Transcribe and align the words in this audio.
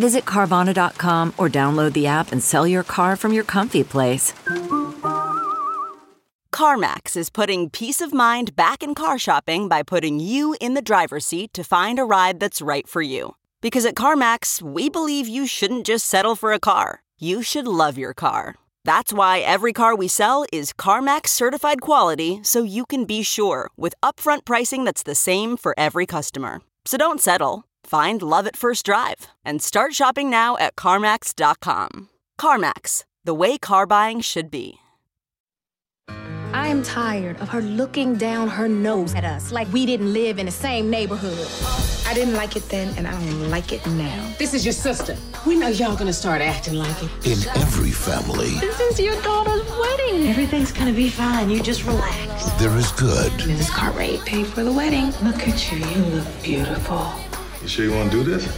Visit 0.00 0.24
Carvana.com 0.24 1.34
or 1.36 1.50
download 1.50 1.92
the 1.92 2.06
app 2.06 2.32
and 2.32 2.42
sell 2.42 2.66
your 2.66 2.82
car 2.82 3.16
from 3.16 3.34
your 3.34 3.44
comfy 3.44 3.84
place. 3.84 4.32
CarMax 6.54 7.18
is 7.18 7.28
putting 7.28 7.68
peace 7.68 8.00
of 8.00 8.14
mind 8.14 8.56
back 8.56 8.82
in 8.82 8.94
car 8.94 9.18
shopping 9.18 9.68
by 9.68 9.82
putting 9.82 10.18
you 10.18 10.56
in 10.58 10.72
the 10.72 10.80
driver's 10.80 11.26
seat 11.26 11.52
to 11.52 11.62
find 11.62 11.98
a 11.98 12.04
ride 12.04 12.40
that's 12.40 12.62
right 12.62 12.88
for 12.88 13.02
you. 13.02 13.36
Because 13.60 13.84
at 13.84 13.94
CarMax, 13.94 14.62
we 14.62 14.88
believe 14.88 15.28
you 15.28 15.46
shouldn't 15.46 15.84
just 15.84 16.06
settle 16.06 16.34
for 16.34 16.54
a 16.54 16.58
car, 16.58 17.02
you 17.18 17.42
should 17.42 17.66
love 17.66 17.98
your 17.98 18.14
car. 18.14 18.54
That's 18.86 19.12
why 19.12 19.40
every 19.40 19.74
car 19.74 19.94
we 19.94 20.08
sell 20.08 20.46
is 20.50 20.72
CarMax 20.72 21.28
certified 21.28 21.82
quality 21.82 22.40
so 22.42 22.62
you 22.62 22.86
can 22.86 23.04
be 23.04 23.22
sure 23.22 23.70
with 23.76 23.94
upfront 24.02 24.46
pricing 24.46 24.84
that's 24.84 25.02
the 25.02 25.14
same 25.14 25.58
for 25.58 25.74
every 25.76 26.06
customer. 26.06 26.62
So 26.86 26.96
don't 26.96 27.20
settle. 27.20 27.66
Find 27.84 28.22
love 28.22 28.46
at 28.46 28.56
first 28.56 28.86
drive 28.86 29.28
and 29.44 29.62
start 29.62 29.94
shopping 29.94 30.30
now 30.30 30.56
at 30.58 30.76
CarMax.com. 30.76 32.08
CarMax, 32.40 33.04
the 33.24 33.34
way 33.34 33.58
car 33.58 33.86
buying 33.86 34.20
should 34.20 34.50
be. 34.50 34.74
I 36.52 36.66
am 36.66 36.82
tired 36.82 37.40
of 37.40 37.48
her 37.50 37.60
looking 37.62 38.16
down 38.16 38.48
her 38.48 38.68
nose 38.68 39.14
at 39.14 39.24
us 39.24 39.52
like 39.52 39.72
we 39.72 39.86
didn't 39.86 40.12
live 40.12 40.38
in 40.38 40.46
the 40.46 40.52
same 40.52 40.90
neighborhood. 40.90 41.46
I 42.06 42.12
didn't 42.12 42.34
like 42.34 42.56
it 42.56 42.64
then, 42.68 42.92
and 42.98 43.06
I 43.06 43.12
don't 43.12 43.50
like 43.50 43.72
it 43.72 43.86
now. 43.86 44.34
This 44.36 44.52
is 44.52 44.64
your 44.64 44.72
sister. 44.72 45.14
When 45.44 45.62
are 45.62 45.70
y'all 45.70 45.94
gonna 45.96 46.12
start 46.12 46.42
acting 46.42 46.74
like 46.74 46.96
it? 47.04 47.10
In 47.24 47.48
every 47.56 47.92
family, 47.92 48.50
This 48.58 48.80
is 48.80 48.98
your 48.98 49.20
daughter's 49.22 49.62
wedding. 49.78 50.26
Everything's 50.28 50.72
gonna 50.72 50.92
be 50.92 51.08
fine. 51.08 51.50
You 51.50 51.62
just 51.62 51.84
relax. 51.84 52.50
there 52.58 52.76
is 52.76 52.90
good 52.92 53.30
Mrs. 53.32 53.70
Cartwright 53.70 54.20
paid 54.26 54.46
for 54.48 54.64
the 54.64 54.72
wedding. 54.72 55.06
Look 55.22 55.46
at 55.46 55.70
you. 55.70 55.78
You 55.78 56.04
look 56.16 56.26
beautiful. 56.42 57.12
You 57.70 57.76
sure 57.76 57.84
you 57.84 57.94
want 57.94 58.10
to 58.10 58.24
do 58.24 58.24
this? 58.24 58.48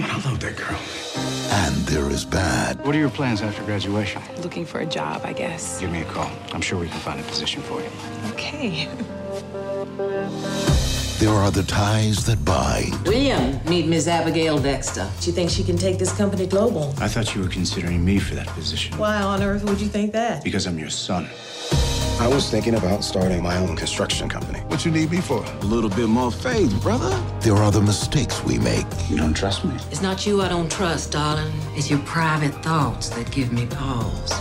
I 0.00 0.20
love 0.28 0.40
that 0.40 0.56
girl. 0.56 0.76
and 1.52 1.76
there 1.86 2.10
is 2.10 2.24
bad. 2.24 2.84
What 2.84 2.96
are 2.96 2.98
your 2.98 3.10
plans 3.10 3.42
after 3.42 3.62
graduation? 3.62 4.20
Looking 4.42 4.66
for 4.66 4.80
a 4.80 4.86
job, 4.86 5.20
I 5.22 5.32
guess. 5.32 5.78
Give 5.78 5.92
me 5.92 6.02
a 6.02 6.04
call. 6.06 6.28
I'm 6.52 6.60
sure 6.60 6.80
we 6.80 6.88
can 6.88 6.98
find 6.98 7.20
a 7.20 7.22
position 7.22 7.62
for 7.62 7.80
you. 7.80 7.88
Okay. 8.32 8.88
There 11.18 11.30
are 11.30 11.50
the 11.50 11.62
ties 11.62 12.26
that 12.26 12.44
bind 12.44 12.94
William, 13.06 13.58
meet 13.64 13.86
Miss 13.86 14.06
Abigail 14.06 14.58
Dexter. 14.58 15.08
She 15.20 15.30
thinks 15.30 15.54
she 15.54 15.64
can 15.64 15.78
take 15.78 15.98
this 15.98 16.14
company 16.14 16.46
global. 16.46 16.92
I 16.98 17.08
thought 17.08 17.34
you 17.34 17.40
were 17.40 17.48
considering 17.48 18.04
me 18.04 18.18
for 18.18 18.34
that 18.34 18.48
position. 18.48 18.98
Why 18.98 19.22
on 19.22 19.42
earth 19.42 19.64
would 19.64 19.80
you 19.80 19.88
think 19.88 20.12
that? 20.12 20.44
Because 20.44 20.66
I'm 20.66 20.78
your 20.78 20.90
son. 20.90 21.26
I 22.18 22.28
was 22.28 22.50
thinking 22.50 22.76
about 22.76 23.04
starting 23.04 23.42
my 23.42 23.56
own 23.58 23.76
construction 23.76 24.26
company. 24.28 24.60
What 24.68 24.86
you 24.86 24.90
need 24.90 25.10
me 25.10 25.20
for? 25.20 25.44
A 25.44 25.64
little 25.66 25.90
bit 25.90 26.08
more 26.08 26.32
faith, 26.32 26.72
brother. 26.82 27.10
There 27.40 27.56
are 27.56 27.70
the 27.70 27.82
mistakes 27.82 28.42
we 28.42 28.58
make. 28.58 28.86
You 29.10 29.18
don't 29.18 29.34
trust 29.34 29.64
me? 29.66 29.74
It's 29.90 30.00
not 30.00 30.26
you 30.26 30.40
I 30.40 30.48
don't 30.48 30.70
trust, 30.72 31.12
darling. 31.12 31.52
It's 31.74 31.90
your 31.90 31.98
private 32.00 32.54
thoughts 32.64 33.10
that 33.10 33.30
give 33.30 33.52
me 33.52 33.66
pause. 33.66 34.32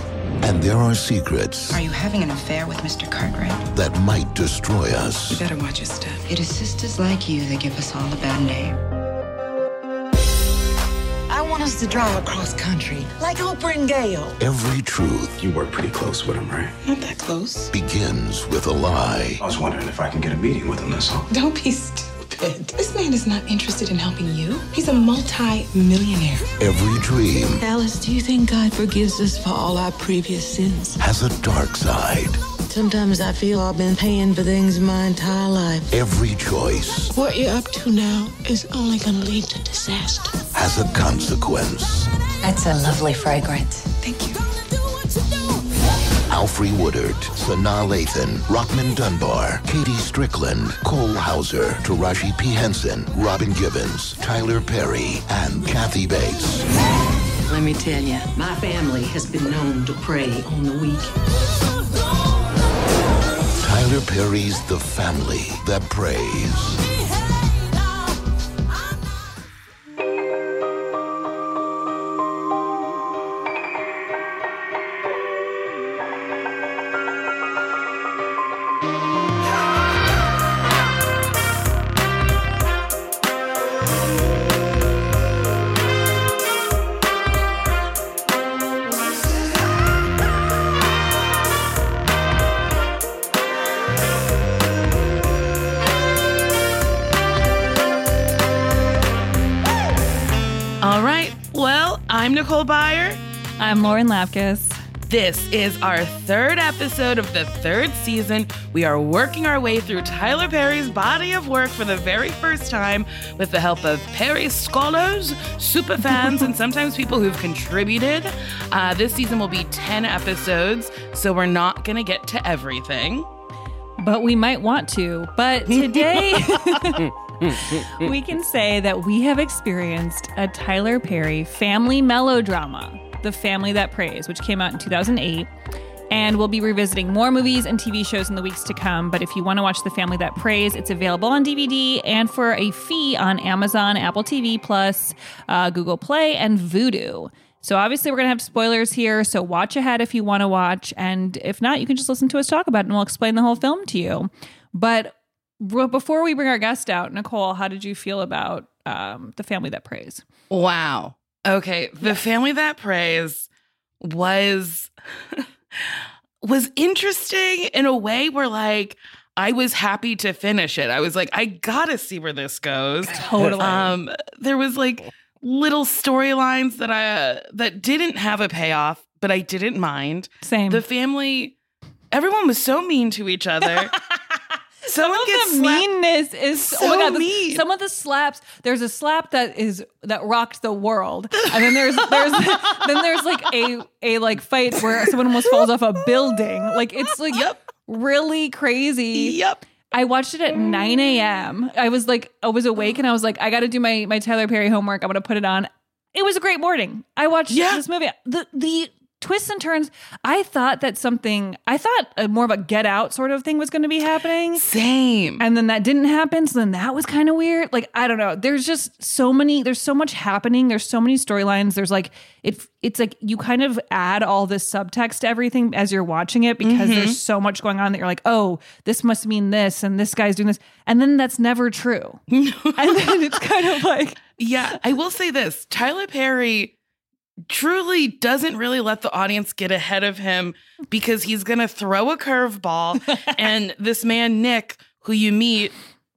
And 0.43 0.63
there 0.63 0.77
are 0.77 0.95
secrets 0.95 1.73
Are 1.73 1.81
you 1.81 1.89
having 1.89 2.23
an 2.23 2.31
affair 2.31 2.65
with 2.65 2.77
Mr. 2.77 3.09
Cartwright? 3.11 3.75
that 3.75 3.97
might 4.01 4.33
destroy 4.35 4.89
us. 4.91 5.31
You 5.31 5.37
better 5.37 5.57
watch 5.57 5.79
your 5.79 5.85
step. 5.85 6.13
It 6.29 6.39
is 6.39 6.47
sisters 6.47 6.97
like 6.97 7.27
you 7.27 7.41
that 7.47 7.59
give 7.59 7.77
us 7.77 7.93
all 7.93 8.11
a 8.13 8.15
bad 8.17 8.41
name. 8.45 8.75
I 11.55 11.57
want 11.57 11.71
us 11.71 11.79
to 11.79 11.87
drive 11.87 12.21
across 12.21 12.53
country 12.55 13.05
like 13.21 13.37
Oprah 13.37 13.77
and 13.77 13.87
Gail. 13.87 14.29
Every 14.41 14.81
truth 14.81 15.41
You 15.41 15.51
work 15.51 15.71
pretty 15.71 15.89
close 15.89 16.27
with 16.27 16.35
him, 16.35 16.49
right? 16.49 16.69
Not 16.85 16.97
that 16.97 17.17
close. 17.17 17.69
begins 17.69 18.45
with 18.47 18.67
a 18.67 18.73
lie. 18.73 19.37
I 19.41 19.45
was 19.45 19.57
wondering 19.57 19.87
if 19.87 20.01
I 20.01 20.09
can 20.09 20.19
get 20.19 20.33
a 20.33 20.35
meeting 20.35 20.67
with 20.67 20.81
him, 20.81 20.89
that's 20.89 21.13
all. 21.13 21.25
Don't 21.31 21.55
be 21.63 21.71
stupid. 21.71 22.67
This 22.67 22.93
man 22.93 23.13
is 23.13 23.25
not 23.25 23.41
interested 23.49 23.89
in 23.89 23.97
helping 23.97 24.27
you. 24.35 24.59
He's 24.73 24.89
a 24.89 24.93
multi-millionaire. 24.93 26.37
Every 26.59 26.99
dream 26.99 27.47
Alice, 27.63 28.03
do 28.03 28.13
you 28.13 28.19
think 28.19 28.51
God 28.51 28.73
forgives 28.73 29.21
us 29.21 29.41
for 29.41 29.51
all 29.51 29.77
our 29.77 29.93
previous 29.93 30.45
sins? 30.45 30.95
has 30.95 31.23
a 31.23 31.41
dark 31.41 31.77
side. 31.77 32.35
Sometimes 32.75 33.21
I 33.21 33.31
feel 33.31 33.61
I've 33.61 33.77
been 33.77 33.95
paying 33.95 34.33
for 34.33 34.43
things 34.43 34.81
my 34.81 35.05
entire 35.05 35.49
life. 35.49 35.93
Every 35.93 36.35
choice 36.35 37.15
What 37.15 37.37
you're 37.37 37.55
up 37.55 37.63
to 37.71 37.89
now 37.89 38.27
is 38.49 38.65
only 38.73 38.97
gonna 38.99 39.19
lead 39.19 39.45
to 39.45 39.63
disaster. 39.63 40.37
has 40.51 40.77
a 40.77 40.83
consequence. 40.93 42.05
That's 42.41 42.65
a 42.65 42.73
lovely 42.73 43.13
fragrance. 43.13 43.79
Thank 44.03 44.27
you. 44.27 44.33
Alfre 46.35 46.69
Woodard, 46.77 47.15
Sanaa 47.45 47.87
Lathan, 47.87 48.39
Rockmond 48.49 48.97
Dunbar, 48.97 49.59
KaDee 49.59 49.95
Strickland, 49.95 50.71
Cole 50.83 51.13
Hauser, 51.13 51.69
Taraji 51.87 52.37
P. 52.37 52.53
Henson, 52.53 53.05
Robin 53.15 53.53
Givens, 53.53 54.15
Tyler 54.17 54.59
Perry, 54.59 55.21
and 55.29 55.65
Kathy 55.65 56.05
Bates. 56.05 56.61
Let 57.53 57.63
me 57.63 57.73
tell 57.73 58.03
you, 58.03 58.19
my 58.35 58.53
family 58.55 59.03
has 59.15 59.25
been 59.25 59.49
known 59.49 59.85
to 59.85 59.93
prey 59.93 60.43
on 60.43 60.63
the 60.63 60.77
weak. 60.77 62.34
Tyler 63.85 64.01
Perry's 64.01 64.59
The 64.63 64.79
Family 64.79 65.45
That 65.67 65.87
Preys. 65.91 67.24
I'm 103.65 103.81
Lauren 103.81 104.07
Lapkus. 104.07 104.71
This 105.09 105.51
is 105.51 105.81
our 105.81 106.05
third 106.05 106.59
episode 106.59 107.17
of 107.17 107.33
the 107.33 107.45
third 107.45 107.89
season. 108.03 108.45
We 108.73 108.83
are 108.83 109.01
working 109.01 109.47
our 109.47 109.59
way 109.59 109.79
through 109.79 110.03
Tyler 110.03 110.47
Perry's 110.47 110.87
body 110.87 111.33
of 111.33 111.47
work 111.47 111.71
for 111.71 111.83
the 111.83 111.97
very 111.97 112.29
first 112.29 112.69
time 112.69 113.07
with 113.39 113.49
the 113.49 113.59
help 113.59 113.83
of 113.83 113.99
Perry 114.13 114.49
scholars, 114.49 115.33
super 115.57 115.97
fans, 115.97 116.43
and 116.43 116.55
sometimes 116.55 116.95
people 116.95 117.19
who've 117.19 117.35
contributed. 117.39 118.31
Uh, 118.71 118.93
this 118.93 119.15
season 119.15 119.39
will 119.39 119.47
be 119.47 119.63
10 119.71 120.05
episodes, 120.05 120.91
so 121.15 121.33
we're 121.33 121.47
not 121.47 121.83
going 121.85 121.95
to 121.95 122.03
get 122.03 122.27
to 122.27 122.47
everything. 122.47 123.25
But 124.03 124.21
we 124.21 124.35
might 124.35 124.61
want 124.61 124.87
to. 124.89 125.25
But 125.35 125.65
today, 125.65 126.35
we 127.99 128.21
can 128.21 128.43
say 128.43 128.79
that 128.81 129.05
we 129.07 129.21
have 129.21 129.39
experienced 129.39 130.29
a 130.37 130.47
Tyler 130.47 130.99
Perry 130.99 131.43
family 131.43 132.03
melodrama, 132.03 133.01
The 133.25 133.31
Family 133.31 133.73
That 133.73 133.91
Preys, 133.91 134.27
which 134.27 134.39
came 134.41 134.61
out 134.61 134.71
in 134.71 134.77
2008. 134.77 135.47
And 136.11 136.37
we'll 136.37 136.47
be 136.47 136.61
revisiting 136.61 137.11
more 137.11 137.31
movies 137.31 137.65
and 137.65 137.79
TV 137.79 138.05
shows 138.05 138.29
in 138.29 138.35
the 138.35 138.43
weeks 138.43 138.61
to 138.65 138.73
come. 138.75 139.09
But 139.09 139.23
if 139.23 139.35
you 139.35 139.43
want 139.43 139.57
to 139.57 139.63
watch 139.63 139.83
The 139.83 139.89
Family 139.89 140.17
That 140.17 140.35
Preys, 140.35 140.75
it's 140.75 140.91
available 140.91 141.27
on 141.27 141.43
DVD 141.43 141.99
and 142.05 142.29
for 142.29 142.53
a 142.53 142.69
fee 142.69 143.17
on 143.17 143.39
Amazon, 143.39 143.97
Apple 143.97 144.23
TV 144.23 144.61
Plus, 144.61 145.15
uh, 145.49 145.71
Google 145.71 145.97
Play, 145.97 146.35
and 146.35 146.59
Vudu. 146.59 147.31
So 147.61 147.77
obviously 147.77 148.11
we're 148.11 148.17
going 148.17 148.25
to 148.25 148.29
have 148.29 148.41
spoilers 148.43 148.93
here, 148.93 149.23
so 149.23 149.41
watch 149.41 149.75
ahead 149.75 149.99
if 149.99 150.13
you 150.13 150.23
want 150.23 150.41
to 150.41 150.47
watch 150.47 150.93
and 150.95 151.35
if 151.37 151.63
not, 151.63 151.79
you 151.79 151.87
can 151.87 151.95
just 151.95 152.07
listen 152.07 152.29
to 152.29 152.37
us 152.37 152.45
talk 152.45 152.67
about 152.67 152.81
it 152.81 152.85
and 152.85 152.93
we'll 152.93 153.01
explain 153.01 153.33
the 153.33 153.41
whole 153.41 153.55
film 153.55 153.87
to 153.87 153.97
you. 153.97 154.29
But 154.71 155.15
before 155.65 156.23
we 156.23 156.35
bring 156.35 156.47
our 156.47 156.59
guest 156.59 156.91
out, 156.91 157.11
Nicole, 157.11 157.55
how 157.55 157.67
did 157.67 157.83
you 157.83 157.95
feel 157.95 158.21
about 158.21 158.67
um, 158.85 159.33
The 159.37 159.43
Family 159.43 159.71
That 159.71 159.83
Preys? 159.83 160.23
Wow. 160.51 161.15
Okay, 161.45 161.89
The 161.93 162.15
Family 162.15 162.51
That 162.51 162.77
Preys 162.77 163.49
was 164.01 164.89
was 166.41 166.71
interesting 166.75 167.65
in 167.73 167.85
a 167.85 167.95
way 167.95 168.29
where 168.29 168.47
like 168.47 168.97
I 169.37 169.51
was 169.51 169.73
happy 169.73 170.15
to 170.17 170.33
finish 170.33 170.77
it. 170.77 170.89
I 170.89 170.99
was 171.01 171.15
like, 171.15 171.29
I 171.33 171.45
gotta 171.45 171.97
see 171.97 172.19
where 172.19 172.33
this 172.33 172.59
goes. 172.59 173.07
Totally. 173.13 173.61
Um, 173.61 174.09
there 174.39 174.57
was 174.57 174.77
like 174.77 175.09
little 175.41 175.85
storylines 175.85 176.77
that 176.77 176.89
I 176.89 177.09
uh, 177.09 177.39
that 177.53 177.81
didn't 177.81 178.17
have 178.17 178.41
a 178.41 178.47
payoff, 178.47 179.05
but 179.21 179.31
I 179.31 179.39
didn't 179.39 179.79
mind. 179.79 180.29
Same. 180.41 180.71
The 180.71 180.81
family, 180.81 181.57
everyone 182.11 182.47
was 182.47 182.63
so 182.63 182.81
mean 182.81 183.11
to 183.11 183.29
each 183.29 183.45
other. 183.47 183.89
Some 184.87 185.11
of 185.11 185.19
the 185.25 185.59
meanness 185.61 186.33
is 186.33 186.73
oh 186.73 186.77
So 186.77 186.93
oh 186.93 186.97
my 186.97 187.09
god 187.09 187.19
the- 187.19 187.55
some 187.55 187.71
of 187.71 187.79
the 187.79 187.89
slaps 187.89 188.41
there's 188.63 188.81
a 188.81 188.89
slap 188.89 189.31
that 189.31 189.57
is 189.57 189.83
that 190.03 190.23
rocked 190.23 190.61
the 190.61 190.71
world 190.73 191.27
and 191.53 191.63
then 191.63 191.73
there's 191.73 191.95
there's 191.95 192.31
then 192.87 193.01
there's 193.01 193.23
like 193.23 193.43
a 193.53 193.83
a 194.01 194.17
like 194.19 194.41
fight 194.41 194.81
where 194.81 195.05
someone 195.07 195.27
almost 195.27 195.47
falls 195.49 195.69
off 195.69 195.81
a 195.81 195.93
building 196.05 196.61
like 196.63 196.93
it's 196.93 197.19
like 197.19 197.35
yep. 197.35 197.61
really 197.87 198.49
crazy 198.49 199.31
Yep. 199.37 199.65
I 199.91 200.03
watched 200.03 200.33
it 200.33 200.41
at 200.41 200.57
9 200.57 200.99
a.m. 200.99 201.71
I 201.77 201.87
was 201.87 202.05
like, 202.05 202.29
I 202.43 202.49
was 202.49 202.65
awake 202.65 202.97
and 202.97 203.07
I 203.07 203.13
was 203.13 203.23
like, 203.23 203.39
I 203.39 203.49
got 203.49 203.61
to 203.61 203.69
do 203.69 203.79
my 203.79 204.05
my 204.09 204.19
Tyler 204.19 204.45
Perry 204.45 204.67
homework. 204.67 205.03
I'm 205.03 205.07
going 205.07 205.13
to 205.13 205.21
put 205.21 205.37
it 205.37 205.45
on. 205.45 205.69
It 206.13 206.25
was 206.25 206.35
a 206.35 206.41
great 206.41 206.59
morning. 206.59 207.05
I 207.15 207.27
watched 207.27 207.51
Yeah. 207.51 207.75
this 207.77 207.87
movie. 207.87 208.09
The 208.25 208.45
the 208.51 208.89
twists 209.25 209.49
and 209.49 209.59
turns. 209.59 209.89
I 210.23 210.43
thought 210.43 210.81
that 210.81 210.97
something. 210.97 211.55
I 211.67 211.77
thought 211.77 212.13
a, 212.17 212.27
more 212.27 212.45
of 212.45 212.51
a 212.51 212.57
Get 212.57 212.85
Out 212.85 213.13
sort 213.13 213.31
of 213.31 213.43
thing 213.43 213.57
was 213.57 213.69
going 213.69 213.81
to 213.81 213.87
be 213.89 213.99
happening. 213.99 214.57
Same. 214.59 215.41
And 215.41 215.57
then 215.57 215.67
that 215.67 215.83
didn't 215.83 216.05
happen. 216.05 216.47
So 216.47 216.59
then 216.59 216.71
that 216.71 216.93
was 216.93 217.05
kind 217.05 217.27
of 217.29 217.35
weird. 217.35 217.73
Like, 217.73 217.89
I 217.95 218.07
don't 218.07 218.17
know. 218.17 218.35
There's 218.35 218.65
just 218.65 219.01
so 219.03 219.33
many, 219.33 219.63
there's 219.63 219.81
so 219.81 219.93
much 219.95 220.13
happening. 220.13 220.67
There's 220.67 220.87
so 220.87 221.01
many 221.01 221.15
storylines. 221.15 221.73
There's 221.73 221.91
like, 221.91 222.11
it, 222.43 222.65
it's 222.83 222.99
like 222.99 223.15
you 223.19 223.37
kind 223.37 223.63
of 223.63 223.79
add 223.89 224.21
all 224.21 224.45
this 224.45 224.69
subtext 224.69 225.19
to 225.21 225.27
everything 225.27 225.73
as 225.75 225.91
you're 225.91 226.03
watching 226.03 226.43
it 226.43 226.57
because 226.59 226.89
Mhm. 226.89 226.95
there's 226.95 227.19
so 227.19 227.41
much 227.41 227.61
going 227.63 227.79
on 227.79 227.91
that 227.91 227.97
you're 227.97 228.07
like, 228.07 228.21
oh, 228.25 228.59
this 228.83 229.03
must 229.03 229.25
mean 229.25 229.49
this 229.49 229.81
and 229.83 229.99
this 229.99 230.13
guy's 230.13 230.35
doing 230.35 230.47
this. 230.47 230.59
And 230.85 231.01
then 231.01 231.17
that's 231.17 231.39
never 231.39 231.71
true. 231.71 232.19
and 232.31 232.53
then 232.73 233.23
it's 233.23 233.39
kind 233.39 233.67
of 233.67 233.83
like, 233.83 234.15
Yeah, 234.37 234.77
I 234.83 234.93
will 234.93 235.09
say 235.11 235.31
this 235.31 235.65
Tyler 235.69 236.05
Perry 236.07 236.77
truly 237.49 238.07
doesn't 238.07 238.57
really 238.57 238.81
let 238.81 239.01
the 239.01 239.11
audience 239.11 239.53
get 239.53 239.71
ahead 239.71 240.03
of 240.03 240.17
him 240.17 240.53
because 240.89 241.23
he's 241.23 241.43
going 241.43 241.59
to 241.59 241.67
throw 241.67 242.11
a 242.11 242.17
curveball. 242.17 243.01
and 243.37 243.75
this 243.79 244.05
man, 244.05 244.41
Nick, 244.41 244.77
who 245.01 245.13
you 245.13 245.31
meet, 245.31 245.71